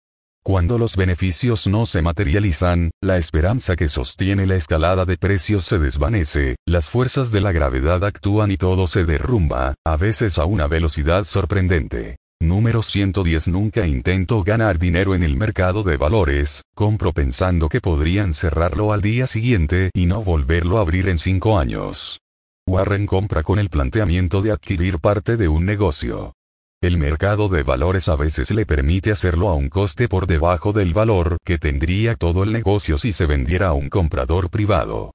Cuando 0.44 0.77
los 0.77 0.97
beneficios 0.97 1.69
no 1.69 1.86
se 1.86 2.02
materializan, 2.02 2.90
la 3.01 3.16
esperanza 3.16 3.77
que 3.77 3.89
sostiene 3.89 4.44
la 4.44 4.56
escalada 4.56 5.05
de 5.05 5.16
precios 5.16 5.64
se 5.64 5.78
desvanece, 5.78 6.56
las 6.66 6.90
fuerzas 6.90 7.31
de 7.31 7.40
la 7.40 7.52
gravedad 7.52 8.05
actúan 8.05 8.51
y 8.51 8.56
todo 8.56 8.89
se 8.89 9.05
derrumba, 9.05 9.74
a 9.86 9.97
veces 9.97 10.40
a 10.40 10.44
una 10.44 10.66
velocidad 10.66 11.23
sorprendente. 11.23 12.16
Número 12.40 12.82
110 12.82 13.47
Nunca 13.47 13.86
intento 13.86 14.43
ganar 14.43 14.81
dinero 14.81 15.14
en 15.14 15.23
el 15.23 15.36
mercado 15.36 15.85
de 15.85 15.97
valores, 15.97 16.62
compro 16.74 17.12
pensando 17.12 17.69
que 17.69 17.81
podrían 17.81 18.35
cerrarlo 18.35 18.93
al 18.93 19.01
día 19.01 19.28
siguiente 19.28 19.90
y 19.94 20.06
no 20.06 20.24
volverlo 20.24 20.78
a 20.78 20.81
abrir 20.81 21.09
en 21.09 21.20
5 21.20 21.56
años. 21.56 22.19
Warren 22.66 23.06
compra 23.06 23.44
con 23.44 23.60
el 23.60 23.69
planteamiento 23.69 24.43
de 24.43 24.51
adquirir 24.51 24.98
parte 24.98 25.36
de 25.36 25.47
un 25.47 25.64
negocio. 25.64 26.32
El 26.82 26.98
mercado 26.98 27.48
de 27.48 27.62
valores 27.62 28.09
a 28.09 28.16
veces 28.16 28.50
le 28.50 28.66
permite 28.66 29.12
hacerlo 29.12 29.50
a 29.50 29.54
un 29.54 29.68
coste 29.68 30.09
por 30.09 30.26
debajo 30.26 30.72
del 30.72 30.92
valor 30.92 31.36
que 31.44 31.56
tendría 31.56 32.16
todo 32.16 32.42
el 32.42 32.52
negocio 32.52 32.98
si 32.98 33.12
se 33.12 33.24
vendiera 33.24 33.68
a 33.68 33.72
un 33.72 33.88
comprador 33.88 34.50
privado. 34.50 35.12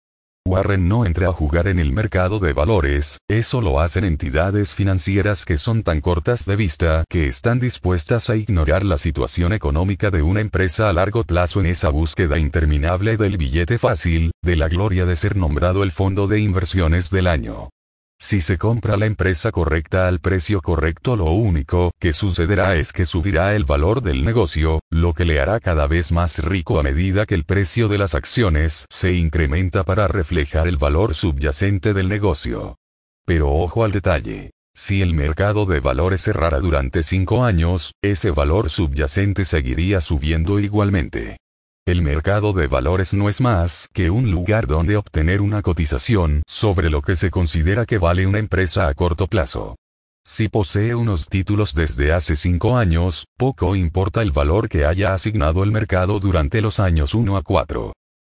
Warren 0.48 0.88
no 0.88 1.06
entra 1.06 1.28
a 1.28 1.34
jugar 1.34 1.68
en 1.68 1.80
el 1.80 1.92
mercado 1.92 2.40
de 2.40 2.54
valores, 2.54 3.18
eso 3.30 3.60
lo 3.60 3.82
hacen 3.82 4.06
entidades 4.06 4.74
financieras 4.74 5.44
que 5.44 5.58
son 5.58 5.84
tan 5.84 6.00
cortas 6.00 6.46
de 6.46 6.56
vista 6.56 7.04
que 7.10 7.28
están 7.28 7.60
dispuestas 7.60 8.30
a 8.30 8.38
ignorar 8.38 8.86
la 8.86 8.98
situación 8.98 9.52
económica 9.52 10.10
de 10.10 10.22
una 10.22 10.40
empresa 10.40 10.88
a 10.88 10.94
largo 10.94 11.26
plazo 11.26 11.60
en 11.60 11.66
esa 11.66 11.90
búsqueda 11.90 12.38
interminable 12.40 13.18
del 13.18 13.36
billete 13.36 13.78
fácil, 13.78 14.32
de 14.42 14.56
la 14.56 14.70
gloria 14.70 15.06
de 15.06 15.18
ser 15.18 15.36
nombrado 15.36 15.84
el 15.84 15.92
fondo 15.92 16.28
de 16.28 16.40
inversiones 16.40 17.10
del 17.12 17.28
año. 17.28 17.72
Si 18.20 18.42
se 18.42 18.58
compra 18.58 18.98
la 18.98 19.06
empresa 19.06 19.52
correcta 19.52 20.08
al 20.08 20.20
precio 20.20 20.62
correcto 20.62 21.16
lo 21.16 21.26
único 21.26 21.92
que 22.00 22.14
sucederá 22.14 22.76
es 22.76 22.92
que 22.92 23.06
subirá 23.06 23.56
el 23.56 23.64
valor 23.64 24.02
del 24.02 24.26
negocio, 24.26 24.82
lo 24.90 25.14
que 25.14 25.24
le 25.24 25.40
hará 25.40 25.60
cada 25.60 25.86
vez 25.86 26.12
más 26.12 26.40
rico 26.40 26.80
a 26.80 26.84
medida 26.84 27.28
que 27.28 27.36
el 27.36 27.46
precio 27.46 27.88
de 27.88 28.00
las 28.00 28.16
acciones 28.16 28.86
se 28.90 29.14
incrementa 29.14 29.84
para 29.84 30.08
reflejar 30.08 30.68
el 30.68 30.78
valor 30.78 31.14
subyacente 31.14 31.94
del 31.94 32.10
negocio. 32.10 32.76
Pero 33.26 33.52
ojo 33.52 33.84
al 33.84 33.92
detalle. 33.92 34.52
Si 34.76 35.02
el 35.02 35.14
mercado 35.14 35.66
de 35.66 35.80
valores 35.80 36.22
cerrara 36.22 36.60
durante 36.60 37.04
5 37.04 37.44
años, 37.44 37.94
ese 38.04 38.32
valor 38.32 38.70
subyacente 38.70 39.46
seguiría 39.46 40.02
subiendo 40.02 40.60
igualmente. 40.60 41.38
El 41.88 42.02
mercado 42.02 42.52
de 42.52 42.68
valores 42.68 43.14
no 43.14 43.30
es 43.30 43.40
más 43.40 43.88
que 43.94 44.10
un 44.10 44.30
lugar 44.30 44.68
donde 44.68 44.98
obtener 44.98 45.42
una 45.42 45.62
cotización 45.62 46.44
sobre 46.46 46.90
lo 46.90 47.02
que 47.02 47.16
se 47.16 47.32
considera 47.32 47.86
que 47.86 47.98
vale 47.98 48.28
una 48.28 48.40
empresa 48.40 48.90
a 48.90 48.94
corto 48.94 49.28
plazo. 49.28 49.78
Si 50.26 50.50
posee 50.50 50.96
unos 50.96 51.30
títulos 51.30 51.74
desde 51.74 52.12
hace 52.12 52.36
5 52.36 52.76
años, 52.78 53.24
poco 53.38 53.74
importa 53.74 54.22
el 54.22 54.34
valor 54.34 54.68
que 54.68 54.84
haya 54.84 55.14
asignado 55.14 55.64
el 55.64 55.72
mercado 55.72 56.20
durante 56.20 56.62
los 56.62 56.82
años 56.82 57.14
1 57.14 57.38
a 57.38 57.42
4. 57.42 57.94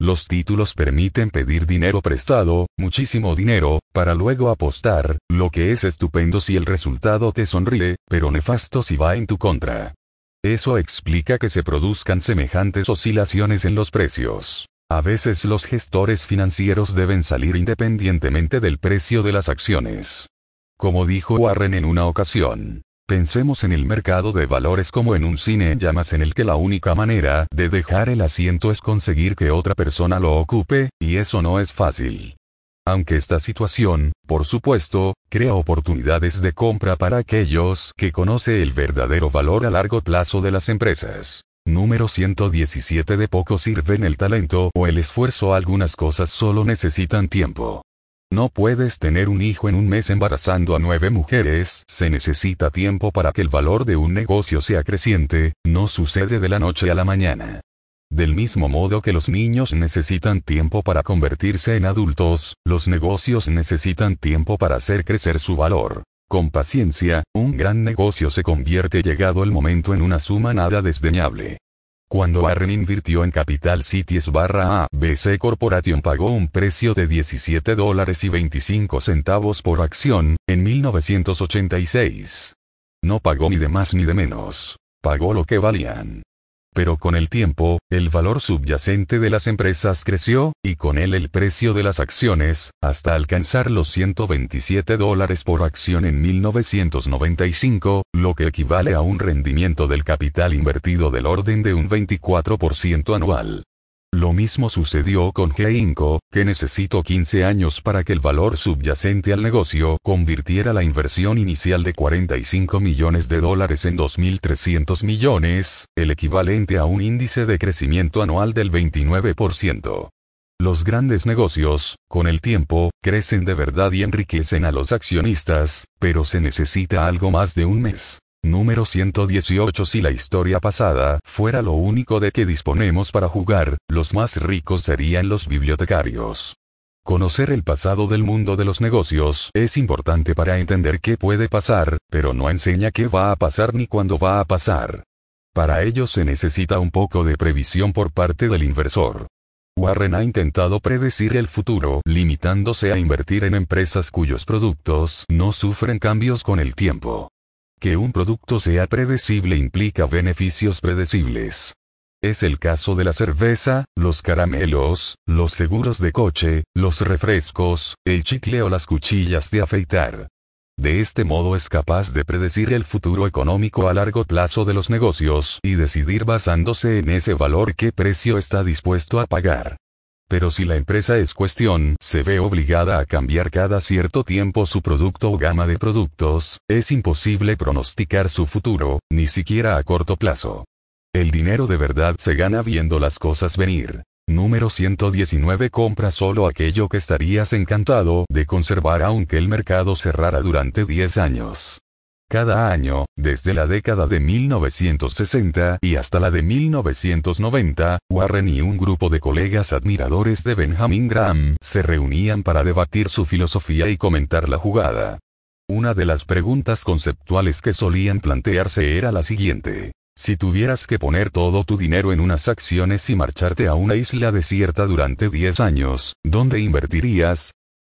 Los 0.00 0.26
títulos 0.26 0.72
permiten 0.72 1.28
pedir 1.28 1.66
dinero 1.66 2.00
prestado, 2.00 2.66
muchísimo 2.78 3.36
dinero, 3.36 3.80
para 3.92 4.14
luego 4.14 4.48
apostar, 4.48 5.18
lo 5.28 5.50
que 5.50 5.70
es 5.70 5.84
estupendo 5.84 6.40
si 6.40 6.56
el 6.56 6.64
resultado 6.64 7.30
te 7.30 7.44
sonríe, 7.44 7.96
pero 8.08 8.30
nefasto 8.30 8.82
si 8.82 8.96
va 8.96 9.16
en 9.16 9.26
tu 9.26 9.36
contra. 9.36 9.94
Eso 10.42 10.78
explica 10.78 11.36
que 11.36 11.50
se 11.50 11.62
produzcan 11.62 12.22
semejantes 12.22 12.88
oscilaciones 12.88 13.66
en 13.66 13.74
los 13.74 13.90
precios. 13.90 14.69
A 14.92 15.02
veces 15.02 15.44
los 15.44 15.66
gestores 15.66 16.26
financieros 16.26 16.96
deben 16.96 17.22
salir 17.22 17.54
independientemente 17.54 18.58
del 18.58 18.78
precio 18.78 19.22
de 19.22 19.30
las 19.30 19.48
acciones. 19.48 20.30
Como 20.76 21.06
dijo 21.06 21.36
Warren 21.36 21.74
en 21.74 21.84
una 21.84 22.06
ocasión, 22.06 22.82
pensemos 23.06 23.62
en 23.62 23.70
el 23.70 23.84
mercado 23.84 24.32
de 24.32 24.46
valores 24.46 24.90
como 24.90 25.14
en 25.14 25.22
un 25.22 25.38
cine 25.38 25.70
en 25.70 25.78
llamas 25.78 26.12
en 26.12 26.22
el 26.22 26.34
que 26.34 26.42
la 26.42 26.56
única 26.56 26.96
manera 26.96 27.46
de 27.54 27.68
dejar 27.68 28.08
el 28.08 28.20
asiento 28.20 28.72
es 28.72 28.80
conseguir 28.80 29.36
que 29.36 29.52
otra 29.52 29.76
persona 29.76 30.18
lo 30.18 30.34
ocupe, 30.34 30.90
y 31.00 31.18
eso 31.18 31.40
no 31.40 31.60
es 31.60 31.72
fácil. 31.72 32.34
Aunque 32.84 33.14
esta 33.14 33.38
situación, 33.38 34.10
por 34.26 34.44
supuesto, 34.44 35.14
crea 35.28 35.54
oportunidades 35.54 36.42
de 36.42 36.50
compra 36.50 36.96
para 36.96 37.18
aquellos 37.18 37.92
que 37.96 38.10
conoce 38.10 38.60
el 38.60 38.72
verdadero 38.72 39.30
valor 39.30 39.66
a 39.66 39.70
largo 39.70 40.00
plazo 40.00 40.40
de 40.40 40.50
las 40.50 40.68
empresas. 40.68 41.42
Número 41.70 42.08
117 42.08 43.16
de 43.16 43.28
poco 43.28 43.56
sirven 43.56 44.02
el 44.02 44.16
talento 44.16 44.72
o 44.74 44.88
el 44.88 44.98
esfuerzo 44.98 45.54
algunas 45.54 45.94
cosas 45.94 46.28
solo 46.28 46.64
necesitan 46.64 47.28
tiempo. 47.28 47.82
No 48.32 48.48
puedes 48.48 48.98
tener 48.98 49.28
un 49.28 49.40
hijo 49.40 49.68
en 49.68 49.76
un 49.76 49.88
mes 49.88 50.10
embarazando 50.10 50.74
a 50.74 50.80
nueve 50.80 51.10
mujeres, 51.10 51.84
se 51.86 52.10
necesita 52.10 52.70
tiempo 52.70 53.12
para 53.12 53.30
que 53.30 53.40
el 53.40 53.48
valor 53.48 53.84
de 53.84 53.94
un 53.94 54.14
negocio 54.14 54.60
sea 54.60 54.82
creciente, 54.82 55.54
no 55.64 55.86
sucede 55.86 56.40
de 56.40 56.48
la 56.48 56.58
noche 56.58 56.90
a 56.90 56.94
la 56.96 57.04
mañana. 57.04 57.60
Del 58.12 58.34
mismo 58.34 58.68
modo 58.68 59.00
que 59.00 59.12
los 59.12 59.28
niños 59.28 59.72
necesitan 59.72 60.40
tiempo 60.40 60.82
para 60.82 61.04
convertirse 61.04 61.76
en 61.76 61.84
adultos, 61.84 62.56
los 62.66 62.88
negocios 62.88 63.48
necesitan 63.48 64.16
tiempo 64.16 64.58
para 64.58 64.74
hacer 64.74 65.04
crecer 65.04 65.38
su 65.38 65.54
valor. 65.54 66.02
Con 66.30 66.50
paciencia, 66.50 67.24
un 67.34 67.56
gran 67.56 67.82
negocio 67.82 68.30
se 68.30 68.44
convierte 68.44 69.02
llegado 69.02 69.42
el 69.42 69.50
momento 69.50 69.94
en 69.94 70.00
una 70.00 70.20
suma 70.20 70.54
nada 70.54 70.80
desdeñable. 70.80 71.58
Cuando 72.08 72.42
Warren 72.42 72.70
invirtió 72.70 73.24
en 73.24 73.32
Capital 73.32 73.82
Cities 73.82 74.30
barra 74.30 74.84
ABC 74.84 75.38
Corporation 75.38 76.02
pagó 76.02 76.30
un 76.30 76.46
precio 76.46 76.94
de 76.94 77.08
17 77.08 77.74
dólares 77.74 78.22
y 78.22 78.28
25 78.28 79.00
centavos 79.00 79.60
por 79.60 79.80
acción, 79.80 80.36
en 80.48 80.62
1986. 80.62 82.54
No 83.02 83.18
pagó 83.18 83.50
ni 83.50 83.56
de 83.56 83.66
más 83.66 83.92
ni 83.92 84.04
de 84.04 84.14
menos. 84.14 84.76
Pagó 85.02 85.34
lo 85.34 85.44
que 85.44 85.58
valían. 85.58 86.22
Pero 86.72 86.96
con 86.98 87.16
el 87.16 87.28
tiempo, 87.28 87.78
el 87.90 88.10
valor 88.10 88.40
subyacente 88.40 89.18
de 89.18 89.30
las 89.30 89.46
empresas 89.46 90.04
creció, 90.04 90.52
y 90.62 90.76
con 90.76 90.98
él 90.98 91.14
el 91.14 91.28
precio 91.28 91.72
de 91.72 91.82
las 91.82 91.98
acciones, 91.98 92.70
hasta 92.80 93.14
alcanzar 93.14 93.70
los 93.70 93.88
127 93.88 94.96
dólares 94.96 95.42
por 95.42 95.62
acción 95.62 96.04
en 96.04 96.20
1995, 96.20 98.04
lo 98.12 98.34
que 98.34 98.46
equivale 98.46 98.94
a 98.94 99.00
un 99.00 99.18
rendimiento 99.18 99.88
del 99.88 100.04
capital 100.04 100.54
invertido 100.54 101.10
del 101.10 101.26
orden 101.26 101.62
de 101.62 101.74
un 101.74 101.88
24% 101.88 103.16
anual. 103.16 103.64
Lo 104.12 104.32
mismo 104.32 104.68
sucedió 104.68 105.30
con 105.32 105.52
G-Inco, 105.52 106.18
que 106.32 106.44
necesitó 106.44 107.02
15 107.02 107.44
años 107.44 107.80
para 107.80 108.02
que 108.02 108.12
el 108.12 108.18
valor 108.18 108.56
subyacente 108.56 109.32
al 109.32 109.42
negocio 109.42 109.98
convirtiera 110.02 110.72
la 110.72 110.82
inversión 110.82 111.38
inicial 111.38 111.84
de 111.84 111.94
45 111.94 112.80
millones 112.80 113.28
de 113.28 113.40
dólares 113.40 113.84
en 113.84 113.96
2.300 113.96 115.04
millones, 115.04 115.86
el 115.96 116.10
equivalente 116.10 116.76
a 116.76 116.84
un 116.84 117.02
índice 117.02 117.46
de 117.46 117.58
crecimiento 117.58 118.20
anual 118.20 118.52
del 118.52 118.72
29%. 118.72 120.08
Los 120.60 120.84
grandes 120.84 121.24
negocios, 121.24 121.96
con 122.08 122.26
el 122.26 122.40
tiempo, 122.40 122.90
crecen 123.02 123.44
de 123.44 123.54
verdad 123.54 123.92
y 123.92 124.02
enriquecen 124.02 124.64
a 124.64 124.72
los 124.72 124.92
accionistas, 124.92 125.86
pero 125.98 126.24
se 126.24 126.40
necesita 126.40 127.06
algo 127.06 127.30
más 127.30 127.54
de 127.54 127.64
un 127.64 127.80
mes. 127.80 128.18
Número 128.42 128.86
118 128.86 129.84
Si 129.84 130.00
la 130.00 130.10
historia 130.10 130.60
pasada 130.60 131.20
fuera 131.24 131.60
lo 131.60 131.72
único 131.72 132.20
de 132.20 132.32
que 132.32 132.46
disponemos 132.46 133.12
para 133.12 133.28
jugar, 133.28 133.76
los 133.88 134.14
más 134.14 134.38
ricos 134.38 134.82
serían 134.82 135.28
los 135.28 135.46
bibliotecarios. 135.46 136.56
Conocer 137.04 137.50
el 137.50 137.64
pasado 137.64 138.06
del 138.06 138.22
mundo 138.22 138.56
de 138.56 138.64
los 138.64 138.80
negocios 138.80 139.50
es 139.54 139.76
importante 139.76 140.34
para 140.34 140.58
entender 140.58 141.00
qué 141.00 141.16
puede 141.16 141.48
pasar, 141.48 141.98
pero 142.10 142.32
no 142.32 142.50
enseña 142.50 142.90
qué 142.90 143.08
va 143.08 143.30
a 143.30 143.36
pasar 143.36 143.74
ni 143.74 143.86
cuándo 143.86 144.18
va 144.18 144.40
a 144.40 144.44
pasar. 144.44 145.04
Para 145.54 145.82
ello 145.82 146.06
se 146.06 146.24
necesita 146.24 146.78
un 146.78 146.90
poco 146.90 147.24
de 147.24 147.36
previsión 147.36 147.92
por 147.92 148.10
parte 148.10 148.48
del 148.48 148.62
inversor. 148.62 149.26
Warren 149.78 150.14
ha 150.14 150.24
intentado 150.24 150.80
predecir 150.80 151.36
el 151.36 151.46
futuro, 151.46 152.00
limitándose 152.04 152.92
a 152.92 152.98
invertir 152.98 153.44
en 153.44 153.54
empresas 153.54 154.10
cuyos 154.10 154.44
productos 154.44 155.24
no 155.28 155.52
sufren 155.52 155.98
cambios 155.98 156.42
con 156.42 156.58
el 156.58 156.74
tiempo. 156.74 157.30
Que 157.80 157.96
un 157.96 158.12
producto 158.12 158.60
sea 158.60 158.86
predecible 158.86 159.56
implica 159.56 160.04
beneficios 160.04 160.82
predecibles. 160.82 161.72
Es 162.22 162.42
el 162.42 162.58
caso 162.58 162.94
de 162.94 163.04
la 163.04 163.14
cerveza, 163.14 163.86
los 163.96 164.20
caramelos, 164.20 165.16
los 165.26 165.52
seguros 165.52 165.98
de 165.98 166.12
coche, 166.12 166.64
los 166.74 167.00
refrescos, 167.00 167.94
el 168.04 168.22
chicle 168.22 168.60
o 168.60 168.68
las 168.68 168.84
cuchillas 168.84 169.50
de 169.50 169.62
afeitar. 169.62 170.28
De 170.78 171.00
este 171.00 171.24
modo 171.24 171.56
es 171.56 171.70
capaz 171.70 172.12
de 172.12 172.26
predecir 172.26 172.74
el 172.74 172.84
futuro 172.84 173.26
económico 173.26 173.88
a 173.88 173.94
largo 173.94 174.24
plazo 174.24 174.66
de 174.66 174.74
los 174.74 174.90
negocios 174.90 175.58
y 175.62 175.76
decidir 175.76 176.26
basándose 176.26 176.98
en 176.98 177.08
ese 177.08 177.32
valor 177.32 177.74
qué 177.74 177.92
precio 177.92 178.36
está 178.36 178.62
dispuesto 178.62 179.20
a 179.20 179.26
pagar. 179.26 179.78
Pero 180.30 180.52
si 180.52 180.64
la 180.64 180.76
empresa 180.76 181.18
es 181.18 181.34
cuestión, 181.34 181.96
se 182.00 182.22
ve 182.22 182.38
obligada 182.38 183.00
a 183.00 183.04
cambiar 183.04 183.50
cada 183.50 183.80
cierto 183.80 184.22
tiempo 184.22 184.64
su 184.64 184.80
producto 184.80 185.32
o 185.32 185.38
gama 185.38 185.66
de 185.66 185.76
productos, 185.76 186.60
es 186.68 186.92
imposible 186.92 187.56
pronosticar 187.56 188.28
su 188.28 188.46
futuro, 188.46 189.00
ni 189.10 189.26
siquiera 189.26 189.76
a 189.76 189.82
corto 189.82 190.16
plazo. 190.16 190.66
El 191.12 191.32
dinero 191.32 191.66
de 191.66 191.76
verdad 191.76 192.14
se 192.16 192.36
gana 192.36 192.62
viendo 192.62 193.00
las 193.00 193.18
cosas 193.18 193.56
venir. 193.56 194.04
Número 194.28 194.70
119 194.70 195.68
Compra 195.70 196.12
solo 196.12 196.46
aquello 196.46 196.88
que 196.88 196.98
estarías 196.98 197.52
encantado 197.52 198.24
de 198.30 198.46
conservar 198.46 199.02
aunque 199.02 199.36
el 199.36 199.48
mercado 199.48 199.96
cerrara 199.96 200.42
durante 200.42 200.84
10 200.84 201.18
años. 201.18 201.80
Cada 202.30 202.70
año, 202.70 203.06
desde 203.16 203.54
la 203.54 203.66
década 203.66 204.06
de 204.06 204.20
1960 204.20 205.78
y 205.82 205.96
hasta 205.96 206.20
la 206.20 206.30
de 206.30 206.42
1990, 206.42 207.98
Warren 208.08 208.48
y 208.48 208.60
un 208.60 208.78
grupo 208.78 209.08
de 209.08 209.18
colegas 209.18 209.72
admiradores 209.72 210.44
de 210.44 210.54
Benjamin 210.54 211.08
Graham 211.08 211.56
se 211.60 211.82
reunían 211.82 212.44
para 212.44 212.62
debatir 212.62 213.08
su 213.08 213.24
filosofía 213.24 213.88
y 213.88 213.96
comentar 213.96 214.48
la 214.48 214.58
jugada. 214.58 215.18
Una 215.68 215.92
de 215.92 216.04
las 216.04 216.24
preguntas 216.24 216.84
conceptuales 216.84 217.60
que 217.60 217.72
solían 217.72 218.20
plantearse 218.20 218.96
era 218.96 219.10
la 219.10 219.24
siguiente. 219.24 219.90
Si 220.16 220.36
tuvieras 220.36 220.86
que 220.86 221.00
poner 221.00 221.30
todo 221.30 221.64
tu 221.64 221.76
dinero 221.76 222.12
en 222.12 222.20
unas 222.20 222.46
acciones 222.46 223.10
y 223.10 223.16
marcharte 223.16 223.66
a 223.66 223.74
una 223.74 223.96
isla 223.96 224.30
desierta 224.30 224.86
durante 224.86 225.30
10 225.30 225.58
años, 225.58 226.14
¿dónde 226.22 226.60
invertirías? 226.60 227.50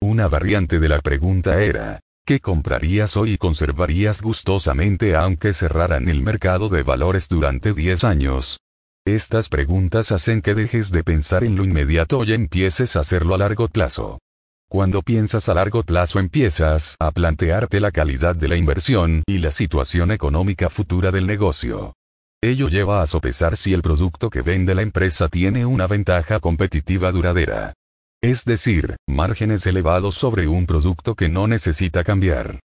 Una 0.02 0.30
variante 0.30 0.80
de 0.80 0.88
la 0.88 1.02
pregunta 1.02 1.62
era, 1.62 2.00
¿Qué 2.26 2.40
comprarías 2.40 3.18
hoy 3.18 3.32
y 3.34 3.38
conservarías 3.38 4.22
gustosamente 4.22 5.16
aunque 5.16 5.54
cerraran 5.54 6.08
el 6.08 6.22
mercado 6.22 6.70
de 6.70 6.84
valores 6.84 7.28
durante 7.28 7.74
10 7.74 8.04
años? 8.04 8.60
Estas 9.06 9.50
preguntas 9.50 10.12
hacen 10.12 10.44
que 10.44 10.54
dejes 10.54 10.92
de 10.92 11.04
pensar 11.04 11.44
en 11.44 11.56
lo 11.56 11.64
inmediato 11.64 12.24
y 12.24 12.34
empieces 12.34 12.96
a 12.96 13.00
hacerlo 13.00 13.34
a 13.34 13.40
largo 13.40 13.68
plazo. 13.68 14.20
Cuando 14.70 15.02
piensas 15.02 15.50
a 15.50 15.56
largo 15.56 15.82
plazo 15.82 16.20
empiezas 16.20 16.96
a 17.00 17.12
plantearte 17.12 17.80
la 17.80 17.92
calidad 17.92 18.36
de 18.36 18.48
la 18.48 18.56
inversión 18.56 19.24
y 19.26 19.40
la 19.40 19.52
situación 19.52 20.12
económica 20.12 20.70
futura 20.70 21.12
del 21.12 21.26
negocio. 21.26 21.96
Ello 22.44 22.70
lleva 22.70 23.02
a 23.02 23.08
sopesar 23.08 23.58
si 23.58 23.74
el 23.74 23.82
producto 23.82 24.30
que 24.30 24.44
vende 24.44 24.76
la 24.76 24.84
empresa 24.84 25.28
tiene 25.28 25.66
una 25.66 25.88
ventaja 25.88 26.40
competitiva 26.40 27.12
duradera. 27.12 27.74
Es 28.24 28.46
decir, 28.46 28.98
márgenes 29.10 29.66
elevados 29.66 30.14
sobre 30.14 30.48
un 30.48 30.68
producto 30.68 31.16
que 31.16 31.28
no 31.28 31.48
necesita 31.48 32.04
cambiar. 32.04 32.60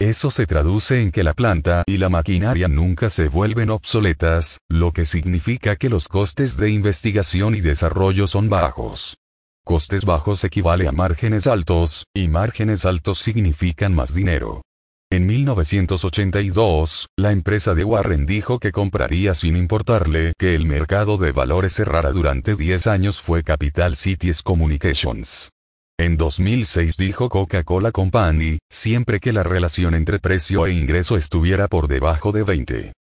Eso 0.00 0.30
se 0.30 0.46
traduce 0.46 1.02
en 1.02 1.12
que 1.12 1.22
la 1.22 1.34
planta 1.34 1.84
y 1.86 1.98
la 1.98 2.08
maquinaria 2.08 2.66
nunca 2.66 3.10
se 3.10 3.28
vuelven 3.28 3.68
obsoletas, 3.68 4.58
lo 4.70 4.90
que 4.92 5.04
significa 5.04 5.76
que 5.76 5.90
los 5.90 6.08
costes 6.08 6.56
de 6.56 6.70
investigación 6.70 7.54
y 7.54 7.60
desarrollo 7.60 8.26
son 8.26 8.48
bajos. 8.48 9.18
Costes 9.64 10.06
bajos 10.06 10.44
equivale 10.44 10.88
a 10.88 10.92
márgenes 10.92 11.46
altos, 11.46 12.04
y 12.16 12.28
márgenes 12.28 12.86
altos 12.86 13.18
significan 13.18 13.94
más 13.94 14.14
dinero. 14.14 14.62
En 15.12 15.26
1982, 15.26 17.08
la 17.18 17.32
empresa 17.32 17.74
de 17.74 17.84
Warren 17.84 18.24
dijo 18.24 18.58
que 18.58 18.72
compraría 18.72 19.34
sin 19.34 19.58
importarle 19.58 20.32
que 20.38 20.54
el 20.54 20.64
mercado 20.64 21.18
de 21.18 21.32
valores 21.32 21.74
cerrara 21.74 22.12
durante 22.12 22.56
10 22.56 22.86
años 22.86 23.20
fue 23.20 23.42
Capital 23.42 23.94
Cities 23.94 24.40
Communications. 24.40 25.50
En 26.00 26.16
2006 26.16 26.96
dijo 26.96 27.28
Coca-Cola 27.28 27.92
Company, 27.92 28.56
siempre 28.70 29.20
que 29.20 29.34
la 29.34 29.42
relación 29.42 29.94
entre 29.94 30.18
precio 30.18 30.64
e 30.64 30.72
ingreso 30.72 31.18
estuviera 31.18 31.68
por 31.68 31.88
debajo 31.88 32.32
de 32.32 32.44
20. 32.44 32.92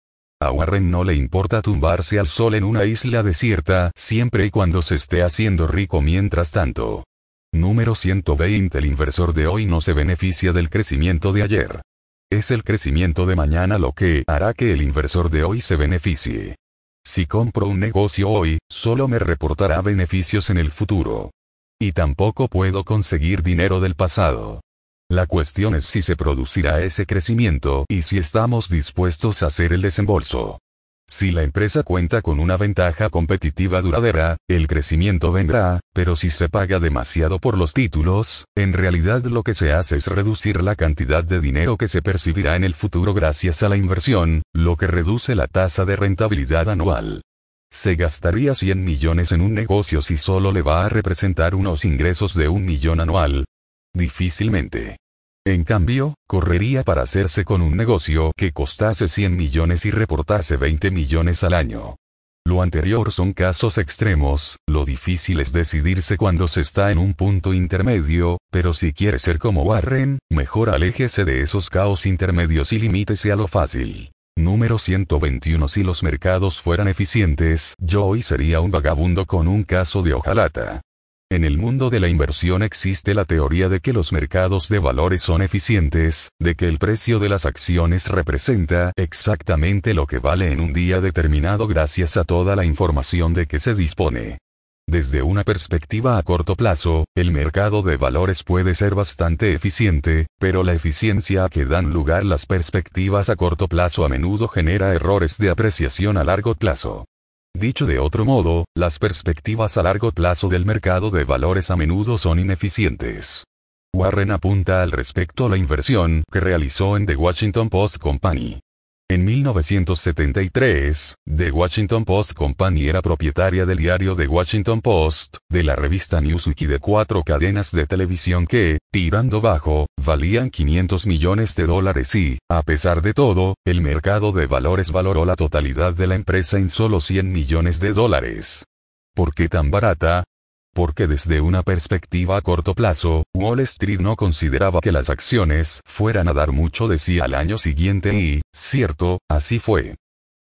A 0.41 0.51
Warren 0.51 0.91
no 0.91 1.05
le 1.05 1.15
importa 1.15 1.61
tumbarse 1.61 2.19
al 2.19 2.27
sol 2.27 2.55
en 2.55 2.65
una 2.65 2.83
isla 2.83 3.23
desierta, 3.23 3.89
siempre 3.95 4.45
y 4.45 4.49
cuando 4.49 4.81
se 4.81 4.95
esté 4.95 5.23
haciendo 5.23 5.65
rico 5.65 6.01
mientras 6.01 6.51
tanto. 6.51 7.05
Número 7.53 7.95
120 7.95 8.77
El 8.79 8.85
inversor 8.85 9.33
de 9.33 9.47
hoy 9.47 9.65
no 9.65 9.79
se 9.79 9.93
beneficia 9.93 10.51
del 10.51 10.69
crecimiento 10.69 11.31
de 11.31 11.43
ayer. 11.43 11.81
Es 12.31 12.49
el 12.49 12.63
crecimiento 12.63 13.25
de 13.25 13.35
mañana 13.35 13.77
lo 13.77 13.91
que 13.91 14.23
hará 14.25 14.53
que 14.53 14.71
el 14.71 14.81
inversor 14.81 15.29
de 15.29 15.43
hoy 15.43 15.59
se 15.59 15.75
beneficie. 15.75 16.55
Si 17.05 17.25
compro 17.25 17.67
un 17.67 17.81
negocio 17.81 18.29
hoy, 18.29 18.59
solo 18.69 19.09
me 19.09 19.19
reportará 19.19 19.81
beneficios 19.81 20.49
en 20.49 20.57
el 20.57 20.71
futuro. 20.71 21.31
Y 21.77 21.91
tampoco 21.91 22.47
puedo 22.47 22.85
conseguir 22.85 23.43
dinero 23.43 23.81
del 23.81 23.95
pasado. 23.95 24.61
La 25.09 25.27
cuestión 25.27 25.75
es 25.75 25.83
si 25.83 26.01
se 26.01 26.15
producirá 26.15 26.81
ese 26.81 27.05
crecimiento 27.05 27.85
y 27.89 28.03
si 28.03 28.17
estamos 28.17 28.69
dispuestos 28.69 29.43
a 29.43 29.47
hacer 29.47 29.73
el 29.73 29.81
desembolso. 29.81 30.59
Si 31.11 31.31
la 31.31 31.43
empresa 31.43 31.83
cuenta 31.83 32.21
con 32.21 32.39
una 32.39 32.55
ventaja 32.55 33.09
competitiva 33.09 33.81
duradera, 33.81 34.37
el 34.47 34.67
crecimiento 34.67 35.33
vendrá, 35.33 35.81
pero 35.93 36.15
si 36.15 36.29
se 36.29 36.47
paga 36.47 36.79
demasiado 36.79 37.37
por 37.37 37.57
los 37.57 37.73
títulos, 37.73 38.45
en 38.55 38.71
realidad 38.71 39.21
lo 39.25 39.43
que 39.43 39.53
se 39.53 39.73
hace 39.73 39.97
es 39.97 40.07
reducir 40.07 40.63
la 40.63 40.77
cantidad 40.77 41.21
de 41.21 41.41
dinero 41.41 41.75
que 41.75 41.89
se 41.89 42.01
percibirá 42.01 42.55
en 42.55 42.63
el 42.63 42.73
futuro 42.73 43.13
gracias 43.13 43.61
a 43.61 43.67
la 43.67 43.75
inversión, 43.75 44.41
lo 44.53 44.77
que 44.77 44.87
reduce 44.87 45.35
la 45.35 45.47
tasa 45.47 45.83
de 45.83 45.97
rentabilidad 45.97 46.69
anual. 46.69 47.23
Se 47.69 47.95
gastaría 47.95 48.55
100 48.55 48.81
millones 48.81 49.33
en 49.33 49.41
un 49.41 49.53
negocio 49.53 50.01
si 50.01 50.15
solo 50.15 50.53
le 50.53 50.61
va 50.61 50.85
a 50.85 50.89
representar 50.89 51.55
unos 51.55 51.83
ingresos 51.83 52.35
de 52.35 52.47
un 52.47 52.63
millón 52.63 53.01
anual. 53.01 53.43
Difícilmente. 53.93 55.00
En 55.45 55.63
cambio, 55.63 56.13
correría 56.27 56.83
para 56.83 57.01
hacerse 57.01 57.43
con 57.43 57.63
un 57.63 57.75
negocio 57.75 58.31
que 58.37 58.51
costase 58.51 59.07
100 59.07 59.35
millones 59.35 59.87
y 59.87 59.91
reportase 59.91 60.55
20 60.55 60.91
millones 60.91 61.43
al 61.43 61.55
año. 61.55 61.95
Lo 62.45 62.61
anterior 62.61 63.11
son 63.11 63.33
casos 63.33 63.79
extremos, 63.79 64.57
lo 64.67 64.85
difícil 64.85 65.39
es 65.39 65.51
decidirse 65.51 66.15
cuando 66.17 66.47
se 66.47 66.61
está 66.61 66.91
en 66.91 66.99
un 66.99 67.15
punto 67.15 67.55
intermedio, 67.55 68.37
pero 68.51 68.73
si 68.73 68.93
quiere 68.93 69.17
ser 69.17 69.39
como 69.39 69.63
Warren, 69.63 70.19
mejor 70.29 70.69
aléjese 70.69 71.25
de 71.25 71.41
esos 71.41 71.71
caos 71.71 72.05
intermedios 72.05 72.71
y 72.71 72.79
limítese 72.79 73.31
a 73.31 73.35
lo 73.35 73.47
fácil. 73.47 74.11
Número 74.37 74.77
121 74.77 75.67
Si 75.67 75.83
los 75.83 76.03
mercados 76.03 76.61
fueran 76.61 76.87
eficientes, 76.87 77.73
yo 77.79 78.05
hoy 78.05 78.21
sería 78.21 78.61
un 78.61 78.69
vagabundo 78.69 79.25
con 79.25 79.47
un 79.47 79.63
caso 79.63 80.03
de 80.03 80.13
hojalata. 80.13 80.81
En 81.31 81.45
el 81.45 81.57
mundo 81.57 81.89
de 81.89 82.01
la 82.01 82.09
inversión 82.09 82.61
existe 82.61 83.13
la 83.13 83.23
teoría 83.23 83.69
de 83.69 83.79
que 83.79 83.93
los 83.93 84.11
mercados 84.11 84.67
de 84.67 84.79
valores 84.79 85.21
son 85.21 85.41
eficientes, 85.41 86.29
de 86.41 86.55
que 86.55 86.65
el 86.65 86.77
precio 86.77 87.19
de 87.19 87.29
las 87.29 87.45
acciones 87.45 88.09
representa 88.09 88.91
exactamente 88.97 89.93
lo 89.93 90.07
que 90.07 90.19
vale 90.19 90.51
en 90.51 90.59
un 90.59 90.73
día 90.73 90.99
determinado 90.99 91.67
gracias 91.67 92.17
a 92.17 92.25
toda 92.25 92.57
la 92.57 92.65
información 92.65 93.33
de 93.33 93.47
que 93.47 93.59
se 93.59 93.75
dispone. 93.75 94.39
Desde 94.85 95.21
una 95.21 95.45
perspectiva 95.45 96.17
a 96.17 96.23
corto 96.23 96.57
plazo, 96.57 97.05
el 97.15 97.31
mercado 97.31 97.81
de 97.81 97.95
valores 97.95 98.43
puede 98.43 98.75
ser 98.75 98.93
bastante 98.93 99.53
eficiente, 99.53 100.27
pero 100.37 100.63
la 100.63 100.73
eficiencia 100.73 101.45
a 101.45 101.49
que 101.49 101.63
dan 101.63 101.91
lugar 101.91 102.25
las 102.25 102.45
perspectivas 102.45 103.29
a 103.29 103.37
corto 103.37 103.69
plazo 103.69 104.03
a 104.03 104.09
menudo 104.09 104.49
genera 104.49 104.93
errores 104.93 105.37
de 105.37 105.49
apreciación 105.49 106.17
a 106.17 106.25
largo 106.25 106.55
plazo. 106.55 107.05
Dicho 107.53 107.85
de 107.85 107.99
otro 107.99 108.25
modo, 108.25 108.65
las 108.75 108.97
perspectivas 108.97 109.77
a 109.77 109.83
largo 109.83 110.11
plazo 110.11 110.47
del 110.47 110.65
mercado 110.65 111.11
de 111.11 111.25
valores 111.25 111.69
a 111.69 111.75
menudo 111.75 112.17
son 112.17 112.39
ineficientes. 112.39 113.43
Warren 113.93 114.31
apunta 114.31 114.81
al 114.81 114.91
respecto 114.91 115.45
a 115.45 115.49
la 115.49 115.57
inversión 115.57 116.23
que 116.31 116.39
realizó 116.39 116.95
en 116.97 117.05
The 117.05 117.15
Washington 117.17 117.69
Post 117.69 117.97
Company. 117.97 118.59
En 119.11 119.25
1973, 119.25 121.15
The 121.35 121.51
Washington 121.51 122.05
Post 122.05 122.31
Company 122.31 122.87
era 122.87 123.01
propietaria 123.01 123.65
del 123.65 123.77
diario 123.77 124.15
The 124.15 124.25
Washington 124.25 124.79
Post, 124.79 125.35
de 125.49 125.65
la 125.65 125.75
revista 125.75 126.21
Newsweek 126.21 126.61
y 126.61 126.65
de 126.67 126.79
cuatro 126.79 127.21
cadenas 127.21 127.73
de 127.73 127.85
televisión 127.85 128.47
que, 128.47 128.77
tirando 128.89 129.41
bajo, 129.41 129.87
valían 130.01 130.49
500 130.49 131.07
millones 131.07 131.57
de 131.57 131.65
dólares 131.65 132.15
y, 132.15 132.37
a 132.49 132.63
pesar 132.63 133.01
de 133.01 133.13
todo, 133.13 133.55
el 133.65 133.81
mercado 133.81 134.31
de 134.31 134.47
valores 134.47 134.93
valoró 134.93 135.25
la 135.25 135.35
totalidad 135.35 135.93
de 135.93 136.07
la 136.07 136.15
empresa 136.15 136.57
en 136.57 136.69
solo 136.69 137.01
100 137.01 137.33
millones 137.33 137.81
de 137.81 137.91
dólares. 137.91 138.63
¿Por 139.13 139.33
qué 139.33 139.49
tan 139.49 139.71
barata? 139.71 140.23
Porque 140.73 141.07
desde 141.07 141.41
una 141.41 141.63
perspectiva 141.63 142.37
a 142.37 142.41
corto 142.41 142.73
plazo, 142.73 143.23
Wall 143.33 143.59
Street 143.61 143.99
no 143.99 144.15
consideraba 144.15 144.79
que 144.81 144.91
las 144.91 145.09
acciones 145.09 145.81
fueran 145.85 146.27
a 146.27 146.33
dar 146.33 146.51
mucho 146.51 146.87
de 146.87 146.97
sí 146.97 147.19
al 147.19 147.33
año 147.33 147.57
siguiente 147.57 148.13
y, 148.13 148.41
cierto, 148.53 149.19
así 149.29 149.59
fue. 149.59 149.95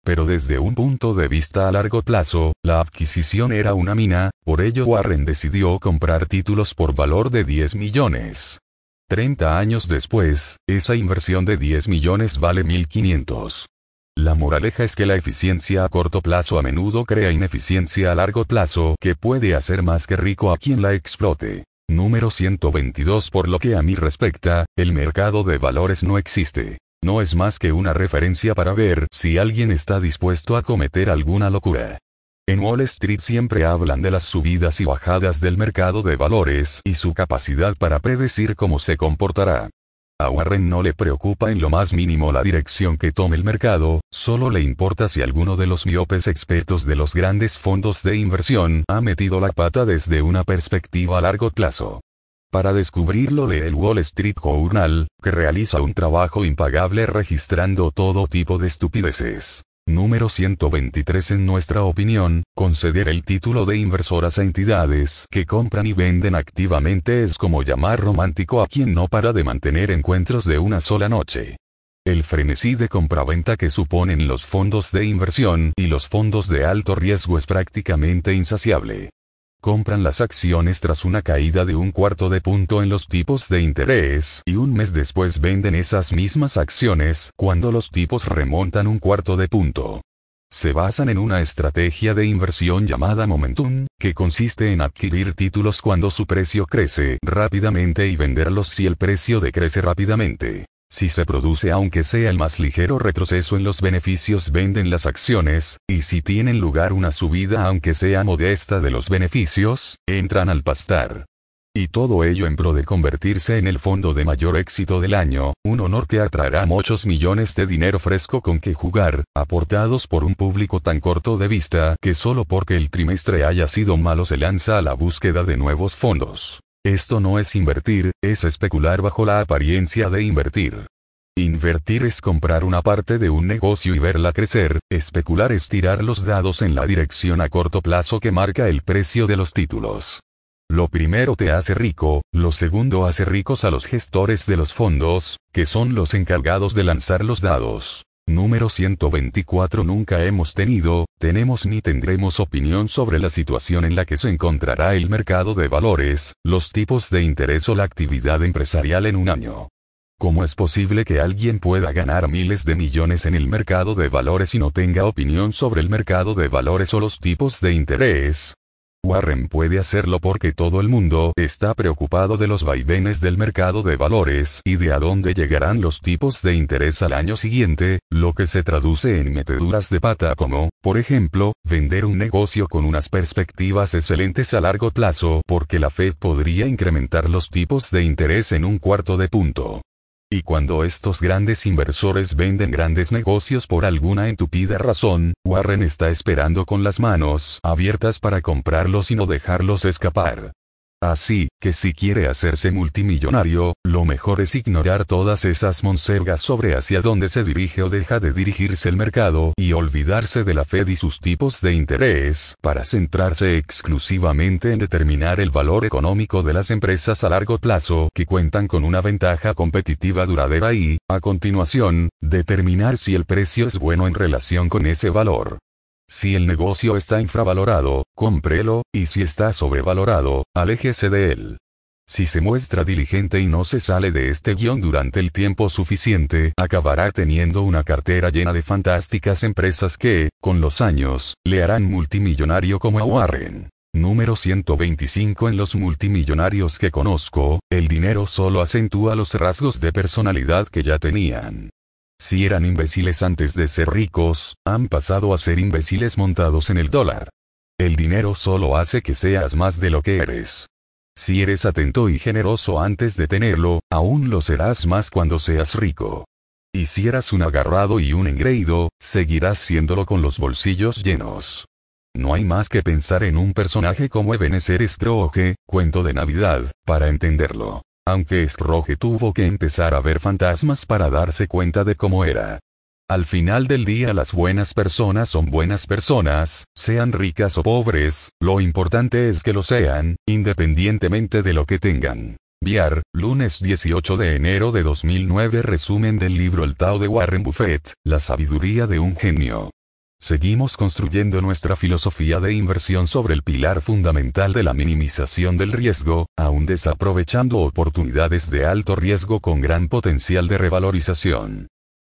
Pero 0.04 0.26
desde 0.26 0.60
un 0.60 0.76
punto 0.76 1.14
de 1.14 1.28
vista 1.28 1.68
a 1.68 1.72
largo 1.72 2.02
plazo, 2.02 2.54
la 2.64 2.80
adquisición 2.80 3.52
era 3.52 3.74
una 3.74 3.96
mina, 3.96 4.32
por 4.44 4.62
ello 4.62 4.86
Warren 4.86 5.26
decidió 5.26 5.78
comprar 5.80 6.26
títulos 6.26 6.74
por 6.74 6.96
valor 6.96 7.30
de 7.30 7.44
10 7.44 7.76
millones. 7.76 8.60
30 9.10 9.58
años 9.58 9.88
después, 9.88 10.58
esa 10.68 10.96
inversión 10.96 11.44
de 11.44 11.58
10 11.58 11.88
millones 11.88 12.40
vale 12.40 12.64
1.500. 12.64 13.66
La 14.18 14.36
moraleja 14.36 14.84
es 14.84 14.96
que 14.96 15.06
la 15.06 15.16
eficiencia 15.16 15.86
a 15.86 15.90
corto 15.90 16.22
plazo 16.22 16.60
a 16.60 16.62
menudo 16.62 17.06
crea 17.06 17.32
ineficiencia 17.32 18.12
a 18.12 18.16
largo 18.16 18.44
plazo 18.44 18.96
que 19.00 19.16
puede 19.16 19.56
hacer 19.56 19.82
más 19.82 20.08
que 20.08 20.18
rico 20.18 20.52
a 20.52 20.58
quien 20.58 20.82
la 20.82 20.94
explote. 20.94 21.64
Número 21.90 22.30
122 22.30 23.30
Por 23.32 23.48
lo 23.48 23.60
que 23.60 23.76
a 23.76 23.82
mí 23.82 23.96
respecta, 23.96 24.66
el 24.78 24.92
mercado 24.92 25.44
de 25.44 25.58
valores 25.58 26.04
no 26.04 26.18
existe. 26.18 26.78
No 27.02 27.22
es 27.22 27.34
más 27.34 27.60
que 27.60 27.72
una 27.72 27.94
referencia 27.94 28.54
para 28.54 28.74
ver 28.74 29.08
si 29.12 29.38
alguien 29.38 29.72
está 29.72 30.00
dispuesto 30.02 30.58
a 30.58 30.64
cometer 30.64 31.10
alguna 31.10 31.50
locura. 31.50 31.98
En 32.48 32.60
Wall 32.60 32.82
Street 32.82 33.20
siempre 33.20 33.64
hablan 33.64 34.02
de 34.02 34.12
las 34.12 34.24
subidas 34.24 34.82
y 34.82 34.86
bajadas 34.86 35.40
del 35.40 35.58
mercado 35.58 36.02
de 36.02 36.18
valores 36.18 36.82
y 36.84 36.96
su 36.96 37.14
capacidad 37.14 37.76
para 37.78 38.00
predecir 38.00 38.56
cómo 38.56 38.80
se 38.80 38.98
comportará. 38.98 39.70
A 40.22 40.30
Warren 40.30 40.68
no 40.68 40.84
le 40.84 40.94
preocupa 40.94 41.50
en 41.50 41.62
lo 41.62 41.70
más 41.70 41.94
mínimo 41.94 42.34
la 42.34 42.44
dirección 42.44 42.98
que 42.98 43.14
tome 43.14 43.38
el 43.38 43.46
mercado, 43.46 44.02
solo 44.12 44.50
le 44.50 44.60
importa 44.60 45.08
si 45.08 45.22
alguno 45.22 45.56
de 45.56 45.66
los 45.66 45.86
miopes 45.86 46.28
expertos 46.28 46.86
de 46.86 46.98
los 46.98 47.14
grandes 47.14 47.58
fondos 47.58 48.04
de 48.04 48.18
inversión 48.18 48.84
ha 48.90 49.00
metido 49.00 49.40
la 49.40 49.54
pata 49.54 49.86
desde 49.86 50.22
una 50.22 50.44
perspectiva 50.44 51.20
a 51.20 51.22
largo 51.22 51.52
plazo. 51.52 52.02
Para 52.52 52.74
descubrirlo 52.74 53.48
lee 53.48 53.60
el 53.60 53.76
Wall 53.76 54.00
Street 54.00 54.36
Journal, 54.44 55.08
que 55.24 55.32
realiza 55.32 55.82
un 55.82 55.94
trabajo 55.94 56.44
impagable 56.44 57.06
registrando 57.06 57.92
todo 57.92 58.28
tipo 58.28 58.58
de 58.58 58.68
estupideces. 58.68 59.62
Número 59.90 60.30
123 60.30 61.32
En 61.32 61.48
nuestra 61.48 61.82
opinión, 61.82 62.44
conceder 62.56 63.08
el 63.08 63.24
título 63.24 63.66
de 63.66 63.78
inversoras 63.78 64.38
a 64.38 64.44
entidades 64.44 65.26
que 65.32 65.48
compran 65.48 65.88
y 65.88 65.94
venden 65.94 66.36
activamente 66.36 67.24
es 67.24 67.40
como 67.40 67.64
llamar 67.64 68.00
romántico 68.00 68.62
a 68.62 68.68
quien 68.68 68.94
no 68.94 69.08
para 69.08 69.34
de 69.34 69.44
mantener 69.44 69.90
encuentros 69.90 70.46
de 70.46 70.60
una 70.60 70.80
sola 70.80 71.10
noche. 71.10 71.58
El 72.06 72.24
frenesí 72.24 72.76
de 72.76 72.88
compraventa 72.88 73.58
que 73.58 73.72
suponen 73.72 74.28
los 74.28 74.46
fondos 74.46 74.92
de 74.92 75.06
inversión 75.06 75.74
y 75.76 75.88
los 75.88 76.08
fondos 76.08 76.50
de 76.50 76.66
alto 76.66 76.94
riesgo 76.94 77.40
es 77.40 77.48
prácticamente 77.48 78.36
insaciable 78.36 79.10
compran 79.62 80.04
las 80.04 80.22
acciones 80.22 80.80
tras 80.80 81.06
una 81.06 81.22
caída 81.22 81.66
de 81.66 81.76
un 81.76 81.92
cuarto 81.92 82.30
de 82.30 82.42
punto 82.42 82.82
en 82.82 82.90
los 82.90 83.08
tipos 83.08 83.50
de 83.50 83.62
interés 83.62 84.42
y 84.46 84.56
un 84.56 84.74
mes 84.74 84.94
después 84.94 85.42
venden 85.42 85.76
esas 85.76 86.14
mismas 86.14 86.58
acciones 86.58 87.32
cuando 87.36 87.72
los 87.72 87.90
tipos 87.90 88.26
remontan 88.26 88.88
un 88.88 89.00
cuarto 89.00 89.38
de 89.38 89.48
punto. 89.48 90.02
Se 90.52 90.74
basan 90.74 91.10
en 91.10 91.20
una 91.20 91.42
estrategia 91.42 92.16
de 92.16 92.26
inversión 92.26 92.88
llamada 92.88 93.28
momentum, 93.28 93.86
que 94.00 94.16
consiste 94.16 94.72
en 94.72 94.82
adquirir 94.82 95.36
títulos 95.36 95.82
cuando 95.82 96.10
su 96.10 96.26
precio 96.26 96.66
crece 96.66 97.20
rápidamente 97.22 98.08
y 98.08 98.16
venderlos 98.16 98.70
si 98.70 98.88
el 98.88 98.96
precio 98.96 99.40
decrece 99.40 99.82
rápidamente. 99.82 100.66
Si 100.92 101.08
se 101.08 101.24
produce 101.24 101.72
aunque 101.72 102.04
sea 102.04 102.32
el 102.32 102.38
más 102.38 102.60
ligero 102.60 102.98
retroceso 102.98 103.56
en 103.56 103.64
los 103.64 103.80
beneficios 103.80 104.52
venden 104.52 104.90
las 104.90 105.06
acciones, 105.06 105.78
y 105.88 106.02
si 106.02 106.24
tienen 106.24 106.60
lugar 106.60 106.94
una 106.94 107.12
subida 107.12 107.66
aunque 107.66 107.94
sea 107.94 108.24
modesta 108.24 108.80
de 108.80 108.90
los 108.90 109.08
beneficios, 109.08 109.98
entran 110.08 110.50
al 110.50 110.64
pastar. 110.64 111.26
Y 111.76 111.90
todo 111.90 112.24
ello 112.24 112.48
en 112.48 112.56
pro 112.56 112.74
de 112.74 112.84
convertirse 112.84 113.60
en 113.60 113.68
el 113.68 113.78
fondo 113.78 114.16
de 114.16 114.26
mayor 114.26 114.58
éxito 114.58 115.00
del 115.00 115.14
año, 115.14 115.54
un 115.64 115.80
honor 115.80 116.08
que 116.08 116.20
atraerá 116.20 116.66
muchos 116.66 117.06
millones 117.06 117.54
de 117.54 117.68
dinero 117.68 118.00
fresco 118.00 118.42
con 118.42 118.60
que 118.60 118.74
jugar, 118.74 119.24
aportados 119.36 120.08
por 120.08 120.24
un 120.24 120.34
público 120.34 120.80
tan 120.80 121.00
corto 121.00 121.38
de 121.38 121.48
vista 121.48 121.96
que 122.02 122.16
solo 122.16 122.46
porque 122.46 122.76
el 122.76 122.90
trimestre 122.90 123.46
haya 123.46 123.68
sido 123.68 123.96
malo 123.96 124.26
se 124.26 124.38
lanza 124.38 124.80
a 124.80 124.82
la 124.82 124.96
búsqueda 124.96 125.44
de 125.44 125.56
nuevos 125.58 125.96
fondos. 125.96 126.62
Esto 126.90 127.20
no 127.20 127.38
es 127.38 127.56
invertir, 127.56 128.14
es 128.20 128.44
especular 128.44 129.04
bajo 129.04 129.24
la 129.24 129.42
apariencia 129.42 130.10
de 130.10 130.24
invertir. 130.24 130.88
Invertir 131.38 132.04
es 132.04 132.20
comprar 132.20 132.64
una 132.64 132.82
parte 132.82 133.20
de 133.20 133.30
un 133.30 133.46
negocio 133.46 133.94
y 133.94 134.00
verla 134.00 134.34
crecer, 134.34 134.80
especular 134.90 135.52
es 135.52 135.70
tirar 135.70 136.04
los 136.04 136.26
dados 136.26 136.64
en 136.64 136.74
la 136.74 136.88
dirección 136.88 137.42
a 137.42 137.50
corto 137.50 137.84
plazo 137.84 138.20
que 138.20 138.32
marca 138.32 138.70
el 138.70 138.82
precio 138.82 139.28
de 139.28 139.38
los 139.38 139.54
títulos. 139.54 140.22
Lo 140.68 140.88
primero 140.88 141.36
te 141.36 141.52
hace 141.52 141.76
rico, 141.76 142.24
lo 142.34 142.52
segundo 142.52 143.06
hace 143.06 143.24
ricos 143.24 143.66
a 143.66 143.70
los 143.70 143.86
gestores 143.86 144.48
de 144.48 144.58
los 144.58 144.74
fondos, 144.74 145.38
que 145.54 145.68
son 145.68 145.94
los 145.94 146.16
encargados 146.16 146.74
de 146.74 146.86
lanzar 146.86 147.24
los 147.24 147.40
dados. 147.40 148.04
Número 148.30 148.70
124 148.70 149.84
Nunca 149.84 150.24
hemos 150.24 150.54
tenido, 150.54 151.08
tenemos 151.18 151.66
ni 151.66 151.82
tendremos 151.82 152.40
opinión 152.40 152.88
sobre 152.88 153.18
la 153.18 153.32
situación 153.32 153.86
en 153.86 153.96
la 153.96 154.06
que 154.06 154.18
se 154.18 154.30
encontrará 154.30 154.94
el 154.94 155.10
mercado 155.10 155.56
de 155.56 155.68
valores, 155.68 156.36
los 156.44 156.72
tipos 156.72 157.10
de 157.10 157.24
interés 157.24 157.68
o 157.70 157.74
la 157.74 157.86
actividad 157.86 158.44
empresarial 158.44 159.08
en 159.08 159.16
un 159.16 159.30
año. 159.30 159.70
¿Cómo 160.20 160.44
es 160.44 160.54
posible 160.54 161.06
que 161.06 161.20
alguien 161.20 161.58
pueda 161.58 161.92
ganar 161.92 162.28
miles 162.28 162.66
de 162.66 162.76
millones 162.76 163.26
en 163.26 163.34
el 163.34 163.48
mercado 163.48 163.96
de 163.96 164.10
valores 164.10 164.54
y 164.54 164.60
no 164.60 164.70
tenga 164.70 165.06
opinión 165.06 165.52
sobre 165.52 165.82
el 165.82 165.90
mercado 165.90 166.36
de 166.36 166.50
valores 166.50 166.94
o 166.94 167.00
los 167.00 167.20
tipos 167.20 167.60
de 167.62 167.74
interés? 167.74 168.54
Warren 169.06 169.48
puede 169.48 169.80
hacerlo 169.80 170.20
porque 170.20 170.52
todo 170.52 170.82
el 170.82 170.90
mundo 170.90 171.32
está 171.38 171.74
preocupado 171.74 172.36
de 172.36 172.48
los 172.48 172.64
vaivenes 172.64 173.22
del 173.22 173.38
mercado 173.38 173.82
de 173.82 173.96
valores 173.96 174.62
y 174.66 174.76
de 174.76 174.92
a 174.92 175.00
dónde 175.00 175.34
llegarán 175.34 175.80
los 175.80 176.02
tipos 176.02 176.42
de 176.42 176.56
interés 176.56 177.02
al 177.02 177.14
año 177.14 177.38
siguiente, 177.38 178.00
lo 178.12 178.34
que 178.34 178.46
se 178.46 178.62
traduce 178.62 179.22
en 179.22 179.32
meteduras 179.34 179.90
de 179.90 180.02
pata 180.02 180.36
como, 180.36 180.70
por 180.82 180.98
ejemplo, 180.98 181.54
vender 181.64 182.04
un 182.04 182.18
negocio 182.18 182.68
con 182.68 182.84
unas 182.84 183.08
perspectivas 183.08 183.94
excelentes 183.94 184.54
a 184.54 184.60
largo 184.60 184.92
plazo 184.92 185.42
porque 185.48 185.80
la 185.80 185.90
Fed 185.90 186.16
podría 186.20 186.68
incrementar 186.68 187.30
los 187.30 187.50
tipos 187.50 187.92
de 187.92 188.04
interés 188.04 188.52
en 188.52 188.66
un 188.66 188.80
cuarto 188.80 189.16
de 189.16 189.30
punto. 189.30 189.82
Y 190.32 190.44
cuando 190.44 190.84
estos 190.84 191.22
grandes 191.22 191.66
inversores 191.66 192.36
venden 192.36 192.70
grandes 192.70 193.12
negocios 193.12 193.66
por 193.66 193.84
alguna 193.84 194.30
entupida 194.30 194.78
razón, 194.78 195.34
Warren 195.44 195.82
está 195.82 196.10
esperando 196.10 196.66
con 196.66 196.84
las 196.84 197.00
manos 197.00 197.60
abiertas 197.64 198.20
para 198.20 198.42
comprarlos 198.42 199.10
y 199.10 199.16
no 199.16 199.26
dejarlos 199.26 199.86
escapar. 199.86 200.54
Así, 201.02 201.48
que 201.62 201.72
si 201.72 201.94
quiere 201.94 202.28
hacerse 202.28 202.72
multimillonario, 202.72 203.74
lo 203.86 204.04
mejor 204.04 204.42
es 204.42 204.54
ignorar 204.56 205.06
todas 205.06 205.46
esas 205.46 205.82
monsergas 205.82 206.42
sobre 206.42 206.76
hacia 206.76 207.00
dónde 207.00 207.30
se 207.30 207.46
dirige 207.46 207.84
o 207.84 207.90
deja 207.90 208.20
de 208.20 208.34
dirigirse 208.34 208.90
el 208.90 208.98
mercado 208.98 209.54
y 209.56 209.72
olvidarse 209.72 210.44
de 210.44 210.54
la 210.54 210.66
Fed 210.66 210.90
y 210.90 210.98
sus 210.98 211.22
tipos 211.22 211.62
de 211.62 211.74
interés 211.74 212.56
para 212.62 212.84
centrarse 212.84 213.58
exclusivamente 213.58 214.74
en 214.74 214.80
determinar 214.80 215.40
el 215.40 215.52
valor 215.52 215.86
económico 215.86 216.44
de 216.44 216.54
las 216.54 216.70
empresas 216.70 217.24
a 217.24 217.30
largo 217.30 217.60
plazo 217.60 218.10
que 218.14 218.26
cuentan 218.26 218.68
con 218.68 218.84
una 218.84 219.00
ventaja 219.00 219.54
competitiva 219.54 220.26
duradera 220.26 220.74
y, 220.74 220.98
a 221.08 221.22
continuación, 221.22 222.10
determinar 222.20 222.98
si 222.98 223.16
el 223.16 223.24
precio 223.24 223.68
es 223.68 223.80
bueno 223.80 224.06
en 224.06 224.16
relación 224.16 224.68
con 224.68 224.86
ese 224.86 225.10
valor. 225.10 225.60
Si 226.12 226.34
el 226.34 226.48
negocio 226.48 226.98
está 226.98 227.22
infravalorado, 227.22 228.04
cómprelo, 228.16 228.82
y 228.92 229.06
si 229.06 229.22
está 229.22 229.54
sobrevalorado, 229.54 230.44
aléjese 230.56 231.12
de 231.12 231.32
él. 231.32 231.58
Si 232.08 232.26
se 232.26 232.42
muestra 232.42 232.84
diligente 232.84 233.40
y 233.40 233.46
no 233.46 233.64
se 233.64 233.80
sale 233.80 234.12
de 234.12 234.30
este 234.30 234.56
guion 234.56 234.82
durante 234.82 235.20
el 235.20 235.32
tiempo 235.32 235.70
suficiente, 235.70 236.54
acabará 236.58 237.12
teniendo 237.12 237.62
una 237.62 237.84
cartera 237.84 238.32
llena 238.32 238.54
de 238.54 238.64
fantásticas 238.64 239.44
empresas 239.44 240.00
que, 240.00 240.30
con 240.42 240.62
los 240.62 240.82
años, 240.82 241.36
le 241.46 241.62
harán 241.62 241.84
multimillonario 241.84 242.80
como 242.80 242.98
a 242.98 243.04
Warren. 243.04 243.70
Número 243.94 244.36
125 244.36 245.50
En 245.50 245.58
los 245.58 245.76
multimillonarios 245.76 246.80
que 246.80 246.90
conozco, 246.90 247.60
el 247.72 247.88
dinero 247.88 248.26
solo 248.26 248.62
acentúa 248.62 249.16
los 249.16 249.36
rasgos 249.36 249.80
de 249.80 249.94
personalidad 249.94 250.68
que 250.68 250.82
ya 250.82 250.98
tenían. 250.98 251.70
Si 252.22 252.46
eran 252.46 252.66
imbéciles 252.66 253.24
antes 253.24 253.54
de 253.54 253.68
ser 253.70 253.90
ricos, 253.90 254.56
han 254.68 254.90
pasado 254.90 255.34
a 255.34 255.38
ser 255.38 255.58
imbéciles 255.58 256.18
montados 256.18 256.70
en 256.70 256.78
el 256.78 256.90
dólar. 256.90 257.30
El 257.80 257.96
dinero 257.96 258.36
solo 258.36 258.76
hace 258.76 259.02
que 259.02 259.16
seas 259.16 259.56
más 259.56 259.80
de 259.80 259.90
lo 259.90 260.02
que 260.02 260.18
eres. 260.18 260.68
Si 261.18 261.42
eres 261.42 261.66
atento 261.66 262.10
y 262.10 262.20
generoso 262.20 262.82
antes 262.82 263.16
de 263.16 263.28
tenerlo, 263.28 263.80
aún 263.90 264.30
lo 264.30 264.42
serás 264.42 264.86
más 264.86 265.10
cuando 265.10 265.40
seas 265.40 265.76
rico. 265.76 266.26
Y 266.74 266.88
si 266.88 267.08
eras 267.08 267.32
un 267.32 267.42
agarrado 267.42 268.02
y 268.02 268.12
un 268.12 268.28
engreído, 268.28 268.90
seguirás 269.02 269.58
siéndolo 269.58 270.06
con 270.06 270.22
los 270.22 270.40
bolsillos 270.40 271.02
llenos. 271.04 271.66
No 272.16 272.34
hay 272.34 272.44
más 272.44 272.68
que 272.68 272.84
pensar 272.84 273.24
en 273.24 273.38
un 273.38 273.54
personaje 273.54 274.10
como 274.10 274.34
Ebenezer 274.34 274.88
Scrooge, 274.88 275.56
cuento 275.66 276.04
de 276.04 276.14
Navidad, 276.14 276.72
para 276.86 277.08
entenderlo 277.08 277.82
aunque 278.12 278.48
Scrooge 278.48 278.98
tuvo 278.98 279.34
que 279.34 279.46
empezar 279.46 279.94
a 279.94 280.02
ver 280.02 280.20
fantasmas 280.20 280.86
para 280.86 281.10
darse 281.10 281.48
cuenta 281.48 281.84
de 281.84 281.96
cómo 281.96 282.26
era. 282.26 282.60
Al 283.10 283.26
final 283.26 283.68
del 283.68 283.86
día 283.86 284.14
las 284.14 284.34
buenas 284.34 284.74
personas 284.74 285.30
son 285.30 285.48
buenas 285.48 285.88
personas, 285.88 286.66
sean 286.76 287.12
ricas 287.12 287.58
o 287.58 287.64
pobres, 287.64 288.32
lo 288.40 288.62
importante 288.62 289.30
es 289.30 289.42
que 289.42 289.54
lo 289.54 289.64
sean, 289.64 290.16
independientemente 290.28 291.42
de 291.42 291.54
lo 291.54 291.66
que 291.66 291.80
tengan. 291.80 292.38
Viar, 292.62 293.04
lunes 293.14 293.62
18 293.62 294.18
de 294.18 294.36
enero 294.36 294.72
de 294.72 294.84
2009 294.84 295.62
Resumen 295.62 296.20
del 296.20 296.36
libro 296.36 296.66
El 296.66 296.76
Tao 296.76 297.00
de 297.00 297.08
Warren 297.08 297.42
Buffett, 297.42 297.94
La 298.06 298.20
sabiduría 298.20 298.86
de 298.86 299.00
un 299.00 299.16
genio. 299.16 299.72
Seguimos 300.22 300.76
construyendo 300.76 301.40
nuestra 301.42 301.78
filosofía 301.78 302.42
de 302.42 302.54
inversión 302.54 303.08
sobre 303.08 303.34
el 303.34 303.42
pilar 303.42 303.82
fundamental 303.82 304.52
de 304.52 304.64
la 304.64 304.74
minimización 304.74 305.58
del 305.58 305.72
riesgo, 305.72 306.28
aún 306.38 306.66
desaprovechando 306.66 307.60
oportunidades 307.60 308.52
de 308.52 308.66
alto 308.66 308.98
riesgo 308.98 309.40
con 309.40 309.62
gran 309.62 309.88
potencial 309.88 310.50
de 310.50 310.58
revalorización. 310.58 311.70